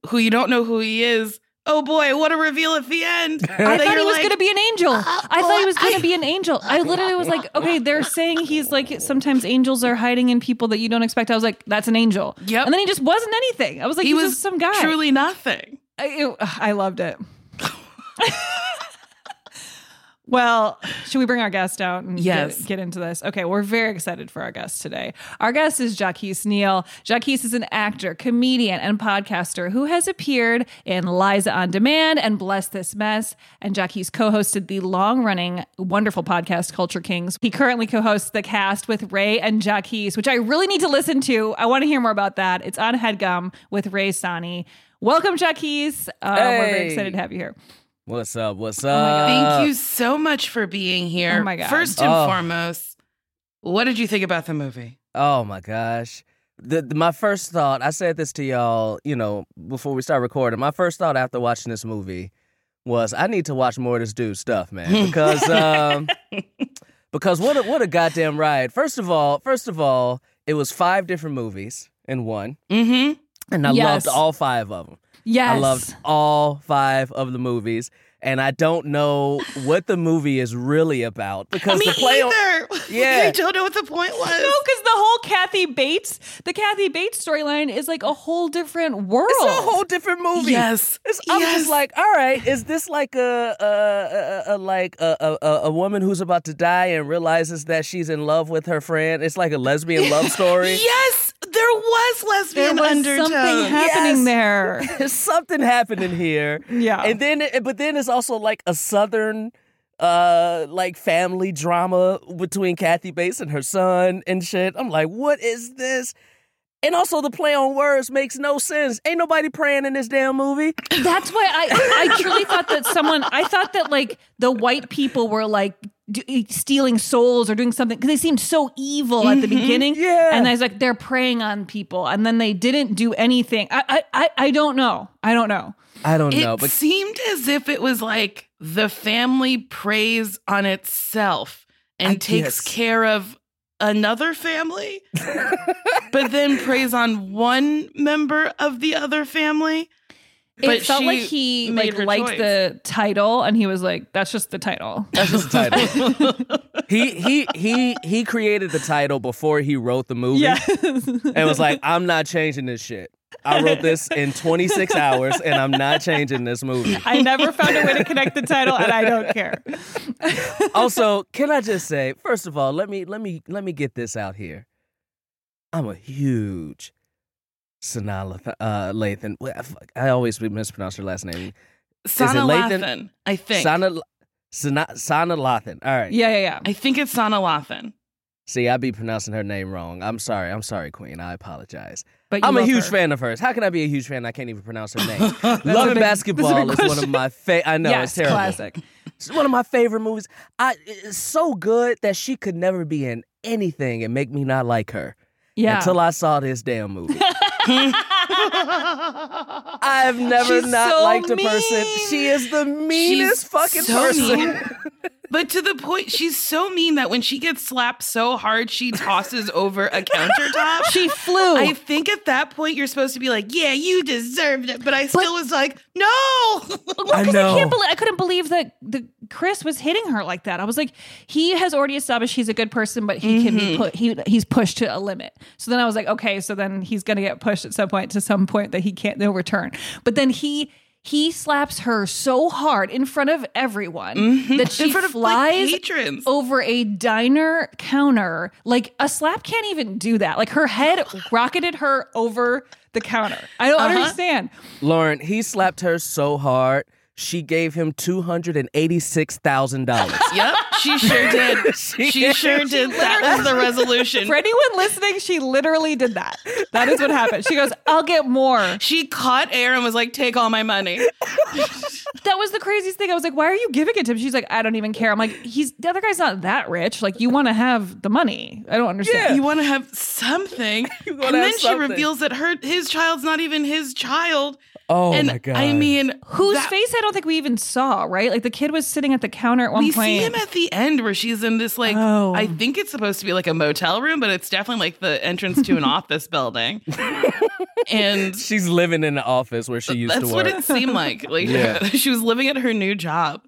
who 0.09 0.17
you 0.17 0.29
don't 0.29 0.49
know 0.49 0.63
who 0.63 0.79
he 0.79 1.03
is, 1.03 1.39
oh 1.65 1.81
boy, 1.81 2.17
what 2.17 2.31
a 2.31 2.37
reveal 2.37 2.73
at 2.73 2.87
the 2.89 3.03
end. 3.03 3.41
I 3.49 3.53
uh, 3.75 3.77
thought 3.77 3.97
he 3.97 4.05
was 4.05 4.17
oh, 4.17 4.19
going 4.19 4.31
to 4.31 4.37
be 4.37 4.49
an 4.49 4.57
angel. 4.57 4.93
I 4.93 5.41
thought 5.41 5.59
he 5.59 5.65
was 5.65 5.77
going 5.77 5.95
to 5.95 6.01
be 6.01 6.13
an 6.13 6.23
angel. 6.23 6.59
I 6.63 6.81
literally 6.81 7.15
was 7.15 7.27
like, 7.27 7.55
okay, 7.55 7.79
they're 7.79 8.03
saying 8.03 8.39
he's 8.39 8.71
like, 8.71 8.99
sometimes 9.01 9.45
angels 9.45 9.83
are 9.83 9.95
hiding 9.95 10.29
in 10.29 10.39
people 10.39 10.67
that 10.69 10.79
you 10.79 10.89
don't 10.89 11.03
expect. 11.03 11.31
I 11.31 11.35
was 11.35 11.43
like, 11.43 11.63
that's 11.65 11.87
an 11.87 11.95
angel. 11.95 12.35
Yep. 12.45 12.65
And 12.65 12.73
then 12.73 12.79
he 12.79 12.85
just 12.85 13.01
wasn't 13.01 13.33
anything. 13.35 13.81
I 13.81 13.87
was 13.87 13.97
like, 13.97 14.05
he 14.05 14.13
he's 14.13 14.23
was 14.23 14.31
just 14.31 14.41
some 14.41 14.57
guy. 14.57 14.81
truly 14.81 15.11
nothing. 15.11 15.77
I, 15.97 16.07
it- 16.07 16.35
I 16.39 16.71
loved 16.71 16.99
it. 16.99 17.17
Well, 20.29 20.79
should 21.05 21.17
we 21.19 21.25
bring 21.25 21.41
our 21.41 21.49
guest 21.49 21.81
out 21.81 22.03
and 22.03 22.19
Yes. 22.19 22.59
get, 22.59 22.67
get 22.67 22.79
into 22.79 22.99
this? 22.99 23.23
Okay, 23.23 23.45
we're 23.45 23.63
very 23.63 23.89
excited 23.91 24.29
for 24.29 24.41
our 24.43 24.51
guest 24.51 24.81
today. 24.81 25.13
Our 25.39 25.51
guest 25.51 25.79
is 25.79 25.97
Jacquis 25.97 26.45
Neal. 26.45 26.85
Jacquis 27.03 27.43
is 27.43 27.53
an 27.55 27.65
actor, 27.71 28.13
comedian, 28.13 28.79
and 28.79 28.99
podcaster 28.99 29.71
who 29.71 29.85
has 29.85 30.07
appeared 30.07 30.67
in 30.85 31.05
Liza 31.05 31.51
on 31.51 31.71
Demand 31.71 32.19
and 32.19 32.37
Bless 32.37 32.67
This 32.67 32.95
Mess. 32.95 33.35
And 33.61 33.73
Jacquis 33.75 34.11
co-hosted 34.11 34.67
the 34.67 34.81
long-running, 34.81 35.65
wonderful 35.79 36.23
podcast 36.23 36.73
Culture 36.73 37.01
Kings. 37.01 37.37
He 37.41 37.49
currently 37.49 37.87
co-hosts 37.87 38.29
the 38.29 38.41
cast 38.43 38.87
with 38.87 39.11
Rae 39.11 39.39
and 39.39 39.61
Jacquis, 39.63 40.15
which 40.15 40.27
I 40.27 40.35
really 40.35 40.67
need 40.67 40.81
to 40.81 40.87
listen 40.89 41.21
to. 41.21 41.55
I 41.57 41.65
want 41.65 41.81
to 41.81 41.87
hear 41.87 41.99
more 41.99 42.11
about 42.11 42.35
that. 42.35 42.63
It's 42.63 42.77
on 42.77 42.93
Headgum 42.95 43.51
with 43.71 43.87
Rae 43.87 44.11
Sanni. 44.11 44.65
Welcome, 45.01 45.37
Jacquis. 45.37 46.09
Uh, 46.21 46.35
We're 46.37 46.65
very 46.67 46.85
excited 46.87 47.13
to 47.13 47.19
have 47.19 47.31
you 47.31 47.39
here. 47.39 47.55
What's 48.09 48.35
up? 48.35 48.57
What's 48.57 48.81
my 48.83 48.89
up? 48.89 48.95
God. 48.97 49.27
Thank 49.57 49.67
you 49.67 49.73
so 49.75 50.17
much 50.17 50.49
for 50.49 50.65
being 50.65 51.07
here. 51.07 51.37
Oh 51.41 51.43
my 51.43 51.55
God. 51.57 51.69
First 51.69 52.01
and 52.01 52.11
Oh. 52.11 52.25
foremost, 52.25 52.97
what 53.61 53.83
did 53.83 53.99
you 53.99 54.07
think 54.07 54.23
about 54.23 54.47
the 54.47 54.55
movie? 54.55 54.97
Oh 55.13 55.43
my 55.43 55.59
gosh. 55.59 56.23
The, 56.57 56.81
the- 56.81 56.95
my 56.95 57.11
first 57.11 57.51
thought, 57.51 57.83
I 57.83 57.91
said 57.91 58.17
this 58.17 58.33
to 58.33 58.43
y'all, 58.43 58.97
you 59.03 59.15
know, 59.15 59.45
before 59.67 59.93
we 59.93 60.01
start 60.01 60.23
recording. 60.23 60.59
My 60.59 60.71
first 60.71 60.97
thought 60.97 61.17
after 61.17 61.39
watching 61.39 61.69
this 61.69 61.85
movie 61.85 62.31
was 62.83 63.13
I 63.13 63.27
need 63.27 63.45
to 63.45 63.53
watch 63.53 63.77
more 63.77 63.97
of 63.97 63.99
this 64.01 64.13
dude's 64.13 64.39
stuff, 64.39 64.71
man. 64.71 64.91
Because 65.05 65.47
um 65.47 66.07
because 67.11 67.39
what 67.39 67.57
a, 67.57 67.61
what 67.61 67.83
a 67.83 67.87
goddamn 67.87 68.39
ride. 68.39 68.73
First 68.73 68.97
of 68.97 69.11
all, 69.11 69.37
first 69.37 69.67
of 69.67 69.79
all, 69.79 70.19
it 70.47 70.55
was 70.55 70.71
five 70.71 71.05
different 71.05 71.35
movies 71.35 71.91
in 72.07 72.25
one. 72.25 72.57
Mm-hmm. 72.71 73.19
And 73.53 73.67
I 73.67 73.71
Yes. 73.73 74.05
loved 74.05 74.17
all 74.17 74.33
five 74.33 74.71
of 74.71 74.87
them. 74.87 74.97
Yes. 75.31 75.55
I 75.55 75.57
loved 75.59 75.95
all 76.03 76.55
five 76.65 77.11
of 77.11 77.31
the 77.33 77.39
movies. 77.39 77.91
And 78.21 78.41
I 78.41 78.51
don't 78.51 78.87
know 78.87 79.39
what 79.63 79.87
the 79.87 79.95
movie 79.95 80.41
is 80.41 80.53
really 80.53 81.03
about 81.03 81.49
because 81.51 81.79
Me 81.79 81.85
the 81.85 81.93
play 81.93 82.21
on 82.21 82.33
either. 82.33 82.67
Yeah. 82.89 83.23
I 83.27 83.31
don't 83.31 83.55
know 83.55 83.63
what 83.63 83.73
the 83.73 83.83
point 83.83 84.11
was. 84.11 84.29
No, 84.29 84.51
because 84.65 84.83
the 84.83 84.89
whole 84.93 85.17
Kathy 85.19 85.65
Bates, 85.67 86.19
the 86.43 86.51
Kathy 86.51 86.89
Bates 86.89 87.23
storyline 87.23 87.73
is 87.73 87.87
like 87.87 88.03
a 88.03 88.11
whole 88.11 88.49
different 88.49 89.03
world. 89.03 89.29
It's 89.31 89.45
a 89.59 89.61
whole 89.61 89.83
different 89.85 90.21
movie. 90.21 90.51
Yes. 90.51 90.99
It's, 91.05 91.21
I'm 91.29 91.39
Yes. 91.39 91.59
just 91.59 91.69
like, 91.69 91.93
all 91.95 92.11
right, 92.13 92.45
is 92.45 92.65
this 92.65 92.89
like 92.89 93.15
a, 93.15 93.55
a, 93.57 94.51
a, 94.51 94.55
a 94.55 94.57
like 94.57 94.97
a, 94.99 95.15
a 95.21 95.37
a- 95.47 95.61
a 95.65 95.71
woman 95.71 96.01
who's 96.01 96.19
about 96.19 96.43
to 96.45 96.53
die 96.53 96.87
and 96.87 97.07
realizes 97.07 97.65
that 97.65 97.85
she's 97.85 98.09
in 98.09 98.25
love 98.25 98.49
with 98.49 98.65
her 98.65 98.81
friend? 98.81 99.23
It's 99.23 99.37
like 99.37 99.53
a 99.53 99.57
lesbian 99.57 100.09
love 100.09 100.29
story. 100.39 100.73
Yes, 100.73 101.28
there 101.41 101.63
was 101.63 102.21
there 102.21 102.29
lesbian 102.29 102.77
was 102.77 102.91
undertone. 102.91 103.27
something 103.31 103.71
happening 103.71 104.15
Yes. 104.17 104.25
there. 104.25 105.07
Something 105.07 105.61
happening 105.61 106.15
here. 106.15 106.59
Yeah. 106.69 107.01
And 107.03 107.19
then 107.19 107.41
it- 107.41 107.63
but 107.63 107.77
then 107.77 107.95
it's 107.97 108.09
also 108.09 108.35
like 108.35 108.61
a 108.67 108.73
southern 108.73 109.51
uh 109.99 110.65
like 110.69 110.95
family 110.97 111.51
drama 111.51 112.19
between 112.37 112.75
Kathy 112.75 113.11
Bates 113.11 113.39
and 113.41 113.51
her 113.51 113.61
son 113.61 114.21
and 114.27 114.43
shit. 114.43 114.75
I'm 114.77 114.89
like, 114.89 115.07
what 115.07 115.39
is 115.41 115.75
this? 115.75 116.13
And 116.81 116.95
also 116.95 117.19
the 117.21 117.29
play 117.29 117.53
on 117.53 117.75
words 117.75 118.09
makes 118.09 118.37
no 118.37 118.57
sense. 118.57 119.01
Ain't 119.05 119.17
nobody 119.17 119.49
praying 119.49 119.85
in 119.85 119.93
this 119.93 120.07
damn 120.07 120.37
movie. 120.37 120.73
That's 121.01 121.29
why 121.31 121.47
I, 121.53 122.07
I 122.09 122.21
truly 122.21 122.45
thought 122.45 122.69
that 122.69 122.85
someone, 122.85 123.23
I 123.25 123.43
thought 123.43 123.73
that 123.73 123.91
like 123.91 124.17
the 124.39 124.49
white 124.51 124.89
people 124.89 125.27
were 125.27 125.45
like 125.45 125.75
d- 126.11 126.47
stealing 126.49 126.97
souls 126.97 127.49
or 127.49 127.55
doing 127.55 127.71
something 127.71 127.97
because 127.97 128.07
they 128.07 128.17
seemed 128.17 128.39
so 128.39 128.71
evil 128.77 129.27
at 129.27 129.41
the 129.41 129.47
mm-hmm. 129.47 129.55
beginning. 129.55 129.95
Yeah. 129.95 130.31
And 130.33 130.47
I 130.47 130.51
was 130.51 130.61
like, 130.61 130.79
they're 130.79 130.93
preying 130.93 131.41
on 131.41 131.65
people. 131.65 132.07
And 132.07 132.25
then 132.25 132.37
they 132.37 132.53
didn't 132.53 132.95
do 132.95 133.13
anything. 133.13 133.67
I, 133.71 133.83
I, 133.87 134.03
I, 134.13 134.29
I 134.37 134.51
don't 134.51 134.75
know. 134.75 135.09
I 135.23 135.33
don't 135.33 135.49
know. 135.49 135.73
I 136.03 136.17
don't 136.17 136.33
It 136.33 136.43
know, 136.43 136.57
but 136.57 136.67
it 136.67 136.71
seemed 136.71 137.17
as 137.31 137.47
if 137.47 137.67
it 137.67 137.81
was 137.81 138.01
like 138.01 138.49
the 138.59 138.89
family 138.89 139.57
preys 139.57 140.39
on 140.47 140.65
itself 140.65 141.65
and 141.99 142.11
I 142.11 142.15
takes 142.15 142.61
guess. 142.61 142.61
care 142.61 143.05
of 143.05 143.37
another 143.79 144.33
family, 144.33 145.01
but 146.11 146.31
then 146.31 146.57
preys 146.59 146.93
on 146.93 147.31
one 147.31 147.89
member 147.95 148.53
of 148.59 148.79
the 148.79 148.95
other 148.95 149.25
family. 149.25 149.89
But 150.59 150.69
it 150.75 150.85
felt 150.85 151.03
like 151.03 151.19
he 151.19 151.71
made 151.71 151.97
like 151.97 152.07
liked 152.07 152.27
choice. 152.29 152.37
the 152.37 152.81
title 152.83 153.43
and 153.43 153.55
he 153.55 153.65
was 153.65 153.81
like, 153.81 154.11
that's 154.11 154.31
just 154.31 154.51
the 154.51 154.59
title. 154.59 155.07
That's 155.13 155.31
just 155.31 155.51
the 155.51 155.69
title. 155.69 156.59
he 156.89 157.11
he 157.11 157.47
he 157.55 157.95
he 158.03 158.23
created 158.23 158.71
the 158.71 158.79
title 158.79 159.19
before 159.19 159.61
he 159.61 159.75
wrote 159.75 160.07
the 160.07 160.15
movie. 160.15 160.41
Yeah. 160.41 160.59
and 160.83 161.47
was 161.47 161.59
like, 161.59 161.79
I'm 161.83 162.05
not 162.05 162.25
changing 162.25 162.65
this 162.65 162.81
shit. 162.81 163.11
I 163.45 163.61
wrote 163.61 163.81
this 163.81 164.09
in 164.09 164.33
26 164.33 164.95
hours 164.95 165.39
and 165.39 165.55
I'm 165.55 165.71
not 165.71 166.01
changing 166.01 166.43
this 166.43 166.63
movie. 166.63 166.97
I 167.05 167.21
never 167.21 167.51
found 167.51 167.77
a 167.77 167.85
way 167.85 167.93
to 167.93 168.03
connect 168.03 168.35
the 168.35 168.41
title 168.41 168.75
and 168.77 168.91
I 168.91 169.03
don't 169.05 169.33
care. 169.33 169.63
Also, 170.75 171.23
can 171.31 171.49
I 171.49 171.61
just 171.61 171.87
say, 171.87 172.13
first 172.17 172.45
of 172.45 172.57
all, 172.57 172.73
let 172.73 172.89
me 172.89 173.05
let 173.05 173.21
me 173.21 173.41
let 173.47 173.63
me 173.63 173.71
get 173.71 173.95
this 173.95 174.15
out 174.15 174.35
here. 174.35 174.67
I'm 175.71 175.87
a 175.87 175.95
huge 175.95 176.93
Lath- 177.95 178.47
uh, 178.59 178.91
Lathan. 178.93 179.35
I 179.95 180.09
always 180.09 180.39
mispronounce 180.41 180.97
her 180.97 181.03
last 181.03 181.25
name. 181.25 181.53
Sanaa 182.07 182.47
Lathan? 182.47 183.09
I 183.25 183.35
think. 183.35 183.65
Sanaa 183.65 183.99
Sanaa 184.53 184.91
Sanaa 184.91 185.37
Lathan. 185.37 185.79
All 185.83 185.97
right. 185.97 186.11
Yeah, 186.11 186.29
yeah, 186.29 186.41
yeah. 186.41 186.59
I 186.65 186.73
think 186.73 186.97
it's 186.97 187.13
Sanaa 187.13 187.41
Lathan. 187.41 187.93
See, 188.47 188.67
I 188.67 188.77
be 188.77 188.91
pronouncing 188.91 189.35
her 189.35 189.43
name 189.43 189.71
wrong. 189.71 190.01
I'm 190.01 190.17
sorry. 190.17 190.51
I'm 190.51 190.63
sorry, 190.63 190.89
Queen. 190.89 191.19
I 191.19 191.33
apologize. 191.33 192.03
But 192.31 192.43
I'm 192.43 192.57
a 192.57 192.65
huge 192.65 192.85
her. 192.85 192.89
fan 192.91 193.11
of 193.11 193.19
hers. 193.19 193.39
How 193.39 193.53
can 193.53 193.63
I 193.63 193.69
be 193.69 193.83
a 193.83 193.87
huge 193.87 194.07
fan? 194.07 194.25
I 194.25 194.31
can't 194.31 194.49
even 194.49 194.63
pronounce 194.63 194.93
her 194.93 195.05
name. 195.07 195.19
Love 195.65 195.89
and 195.89 195.99
Basketball 195.99 196.71
is 196.71 196.79
one 196.79 196.97
of 196.97 197.09
my 197.09 197.29
favorite. 197.29 197.69
I 197.69 197.77
know 197.77 197.91
yes, 197.91 198.05
it's 198.05 198.15
terrible. 198.15 198.35
classic. 198.37 198.79
It's 199.17 199.31
one 199.31 199.45
of 199.45 199.51
my 199.51 199.61
favorite 199.61 199.99
movies. 199.99 200.27
I 200.57 200.75
it's 200.87 201.17
so 201.17 201.53
good 201.53 201.99
that 202.01 202.15
she 202.15 202.35
could 202.37 202.55
never 202.55 202.85
be 202.85 203.05
in 203.05 203.23
anything 203.43 204.03
and 204.03 204.15
make 204.15 204.31
me 204.31 204.43
not 204.45 204.65
like 204.65 204.91
her. 204.91 205.15
Yeah. 205.55 205.77
Until 205.77 205.99
I 205.99 206.09
saw 206.09 206.39
this 206.39 206.63
damn 206.63 206.91
movie. 206.91 207.19
I've 209.81 210.19
never 210.19 210.61
She's 210.61 210.71
not 210.71 210.91
so 210.91 211.03
liked 211.03 211.29
a 211.29 211.37
person. 211.37 211.85
She 212.09 212.27
is 212.27 212.49
the 212.49 212.65
meanest 212.65 213.47
fucking 213.47 213.83
so 213.83 213.93
person. 213.93 214.39
mean. 214.39 214.59
But 215.31 215.49
to 215.51 215.61
the 215.61 215.75
point, 215.75 216.11
she's 216.11 216.37
so 216.37 216.69
mean 216.69 216.95
that 216.95 217.09
when 217.09 217.21
she 217.21 217.39
gets 217.39 217.65
slapped 217.65 218.03
so 218.03 218.37
hard, 218.37 218.69
she 218.69 218.91
tosses 218.91 219.49
over 219.53 219.87
a 219.87 220.01
countertop. 220.01 220.85
She 220.91 221.07
flew. 221.09 221.57
I 221.57 221.73
think 221.73 222.09
at 222.09 222.25
that 222.25 222.51
point 222.51 222.75
you're 222.75 222.87
supposed 222.87 223.13
to 223.13 223.19
be 223.19 223.29
like, 223.29 223.53
"Yeah, 223.53 223.73
you 223.73 224.03
deserved 224.03 224.69
it," 224.69 224.83
but 224.83 224.93
I 224.93 225.07
still 225.07 225.33
was 225.33 225.51
like, 225.51 225.77
"No." 225.95 226.05
I 227.13 227.29
know. 227.31 227.55
I 227.55 227.59
can't 227.59 227.69
believe 227.69 227.89
I 227.89 227.95
couldn't 227.95 228.17
believe 228.17 228.49
that 228.49 228.77
the 228.81 229.07
Chris 229.29 229.63
was 229.63 229.79
hitting 229.79 230.11
her 230.11 230.23
like 230.23 230.43
that. 230.43 230.59
I 230.59 230.65
was 230.65 230.77
like, 230.77 230.91
he 231.27 231.51
has 231.51 231.73
already 231.73 231.95
established 231.95 232.35
he's 232.35 232.49
a 232.49 232.53
good 232.53 232.71
person, 232.71 233.05
but 233.05 233.17
he 233.17 233.43
can 233.43 233.55
be 233.55 233.61
mm-hmm. 233.61 233.81
put 233.81 233.95
he 233.95 234.15
he's 234.25 234.45
pushed 234.45 234.77
to 234.79 234.95
a 234.95 234.99
limit. 234.99 235.37
So 235.57 235.71
then 235.71 235.79
I 235.79 235.85
was 235.85 235.95
like, 235.95 236.07
okay, 236.07 236.39
so 236.39 236.55
then 236.55 236.81
he's 236.81 237.03
gonna 237.03 237.21
get 237.21 237.39
pushed 237.39 237.65
at 237.65 237.73
some 237.73 237.89
point 237.89 238.11
to 238.11 238.21
some 238.21 238.47
point 238.47 238.71
that 238.71 238.79
he 238.79 238.91
can't 238.91 239.17
no 239.17 239.31
return. 239.31 239.71
But 240.03 240.15
then 240.15 240.29
he 240.29 240.71
he 241.03 241.31
slaps 241.31 241.79
her 241.79 242.05
so 242.05 242.49
hard 242.49 242.89
in 242.89 243.05
front 243.05 243.29
of 243.29 243.45
everyone 243.55 244.17
mm-hmm. 244.17 244.57
that 244.57 244.71
she 244.71 244.85
In 244.85 244.91
front 244.91 245.05
of, 245.05 245.15
like, 245.15 245.33
flies 245.33 245.71
patrons. 245.71 246.23
over 246.27 246.61
a 246.61 246.83
diner 246.83 247.69
counter. 247.77 248.51
Like 248.65 248.93
a 248.99 249.07
slap 249.07 249.43
can't 249.43 249.65
even 249.67 249.97
do 249.97 250.17
that. 250.17 250.37
Like 250.37 250.49
her 250.49 250.67
head 250.67 251.05
rocketed 251.31 251.75
her 251.75 252.09
over 252.13 252.65
the 252.93 253.01
counter. 253.01 253.39
I 253.59 253.69
don't 253.69 253.79
uh-huh. 253.79 253.95
understand. 253.95 254.49
Lauren, 254.81 255.19
he 255.19 255.41
slapped 255.41 255.81
her 255.81 255.99
so 255.99 256.37
hard, 256.37 256.85
she 257.19 257.41
gave 257.41 257.73
him 257.73 257.91
$286,000. 257.93 260.19
Yep, 260.33 260.55
she 260.79 260.97
sure 260.99 261.31
did. 261.31 261.75
She 261.79 262.11
She, 262.11 262.19
did. 262.21 262.35
sure 262.35 262.63
did. 262.65 262.91
That 262.99 263.37
was 263.37 263.45
the 263.45 263.55
resolution. 263.55 264.27
For 264.27 264.35
anyone 264.35 264.77
listening, 264.77 265.19
she 265.19 265.39
literally 265.39 265.95
did 265.95 266.13
that. 266.13 266.37
That 266.71 266.87
is 266.87 266.99
what 267.01 267.09
happened. 267.09 267.45
She 267.45 267.55
goes, 267.55 267.71
I'll 267.87 268.03
get 268.03 268.25
more. 268.27 268.77
She 268.79 269.07
caught 269.07 269.49
air 269.51 269.73
and 269.73 269.83
was 269.83 269.95
like, 269.95 270.13
"Take 270.13 270.37
all 270.37 270.49
my 270.49 270.63
money." 270.63 270.99
That 272.23 272.37
was 272.37 272.51
the 272.51 272.59
craziest 272.59 272.97
thing. 272.97 273.11
I 273.11 273.13
was 273.15 273.23
like, 273.23 273.35
why 273.35 273.45
are 273.45 273.55
you 273.55 273.69
giving 273.71 273.93
it 273.97 274.05
to 274.07 274.11
him? 274.13 274.17
She's 274.17 274.33
like, 274.33 274.45
I 274.49 274.61
don't 274.61 274.75
even 274.75 274.93
care. 274.93 275.11
I'm 275.11 275.17
like, 275.19 275.31
he's 275.43 275.71
the 275.73 275.89
other 275.89 276.01
guy's 276.01 276.17
not 276.19 276.41
that 276.41 276.69
rich. 276.69 277.01
Like, 277.01 277.19
you 277.19 277.29
want 277.29 277.47
to 277.47 277.53
have 277.53 278.01
the 278.01 278.09
money. 278.09 278.63
I 278.69 278.77
don't 278.77 278.87
understand. 278.89 279.35
You 279.35 279.43
want 279.43 279.59
to 279.59 279.63
have 279.65 279.89
something, 279.95 280.87
and 281.07 281.19
wanna 281.19 281.31
then 281.33 281.51
have 281.51 281.59
she 281.59 281.73
reveals 281.73 282.19
that 282.19 282.33
her 282.33 282.55
his 282.61 282.89
child's 282.89 283.23
not 283.23 283.39
even 283.39 283.63
his 283.65 283.93
child. 283.93 284.57
Oh 284.91 285.13
and 285.13 285.27
my 285.27 285.37
God. 285.37 285.55
I 285.55 285.71
mean, 285.73 286.13
Whose 286.25 286.55
that- 286.55 286.67
face 286.69 286.93
I 286.97 287.01
don't 287.09 287.13
think 287.13 287.25
we 287.25 287.37
even 287.37 287.57
saw, 287.57 288.03
right? 288.03 288.29
Like 288.29 288.43
the 288.43 288.51
kid 288.51 288.71
was 288.71 288.85
sitting 288.85 289.13
at 289.15 289.21
the 289.21 289.29
counter 289.29 289.65
at 289.65 289.71
one 289.71 289.83
we 289.83 289.91
point. 289.91 290.07
We 290.09 290.19
see 290.19 290.23
him 290.25 290.35
at 290.35 290.51
the 290.51 290.71
end 290.71 291.01
where 291.01 291.15
she's 291.15 291.43
in 291.43 291.57
this 291.57 291.77
like 291.77 291.95
Oh. 291.97 292.33
I 292.35 292.45
think 292.45 292.77
it's 292.77 292.91
supposed 292.91 293.19
to 293.21 293.25
be 293.25 293.33
like 293.33 293.47
a 293.47 293.53
motel 293.53 294.01
room, 294.01 294.19
but 294.19 294.29
it's 294.29 294.47
definitely 294.49 294.85
like 294.87 294.99
the 294.99 295.23
entrance 295.25 295.61
to 295.63 295.75
an 295.77 295.83
office 295.97 296.27
building. 296.27 296.81
and 297.91 298.35
She's 298.35 298.67
living 298.67 299.03
in 299.03 299.15
the 299.15 299.23
office 299.23 299.67
where 299.67 299.81
she 299.81 299.95
used 299.95 300.13
to 300.13 300.19
work. 300.19 300.25
that's 300.25 300.33
what 300.33 300.47
it 300.47 300.63
seemed 300.63 300.93
like. 300.93 301.27
Like 301.29 301.47
Yeah. 301.47 301.83
she 301.85 302.09
was 302.09 302.21
living 302.21 302.47
at 302.47 302.57
her 302.57 302.73
new 302.73 302.93
job. 302.95 303.41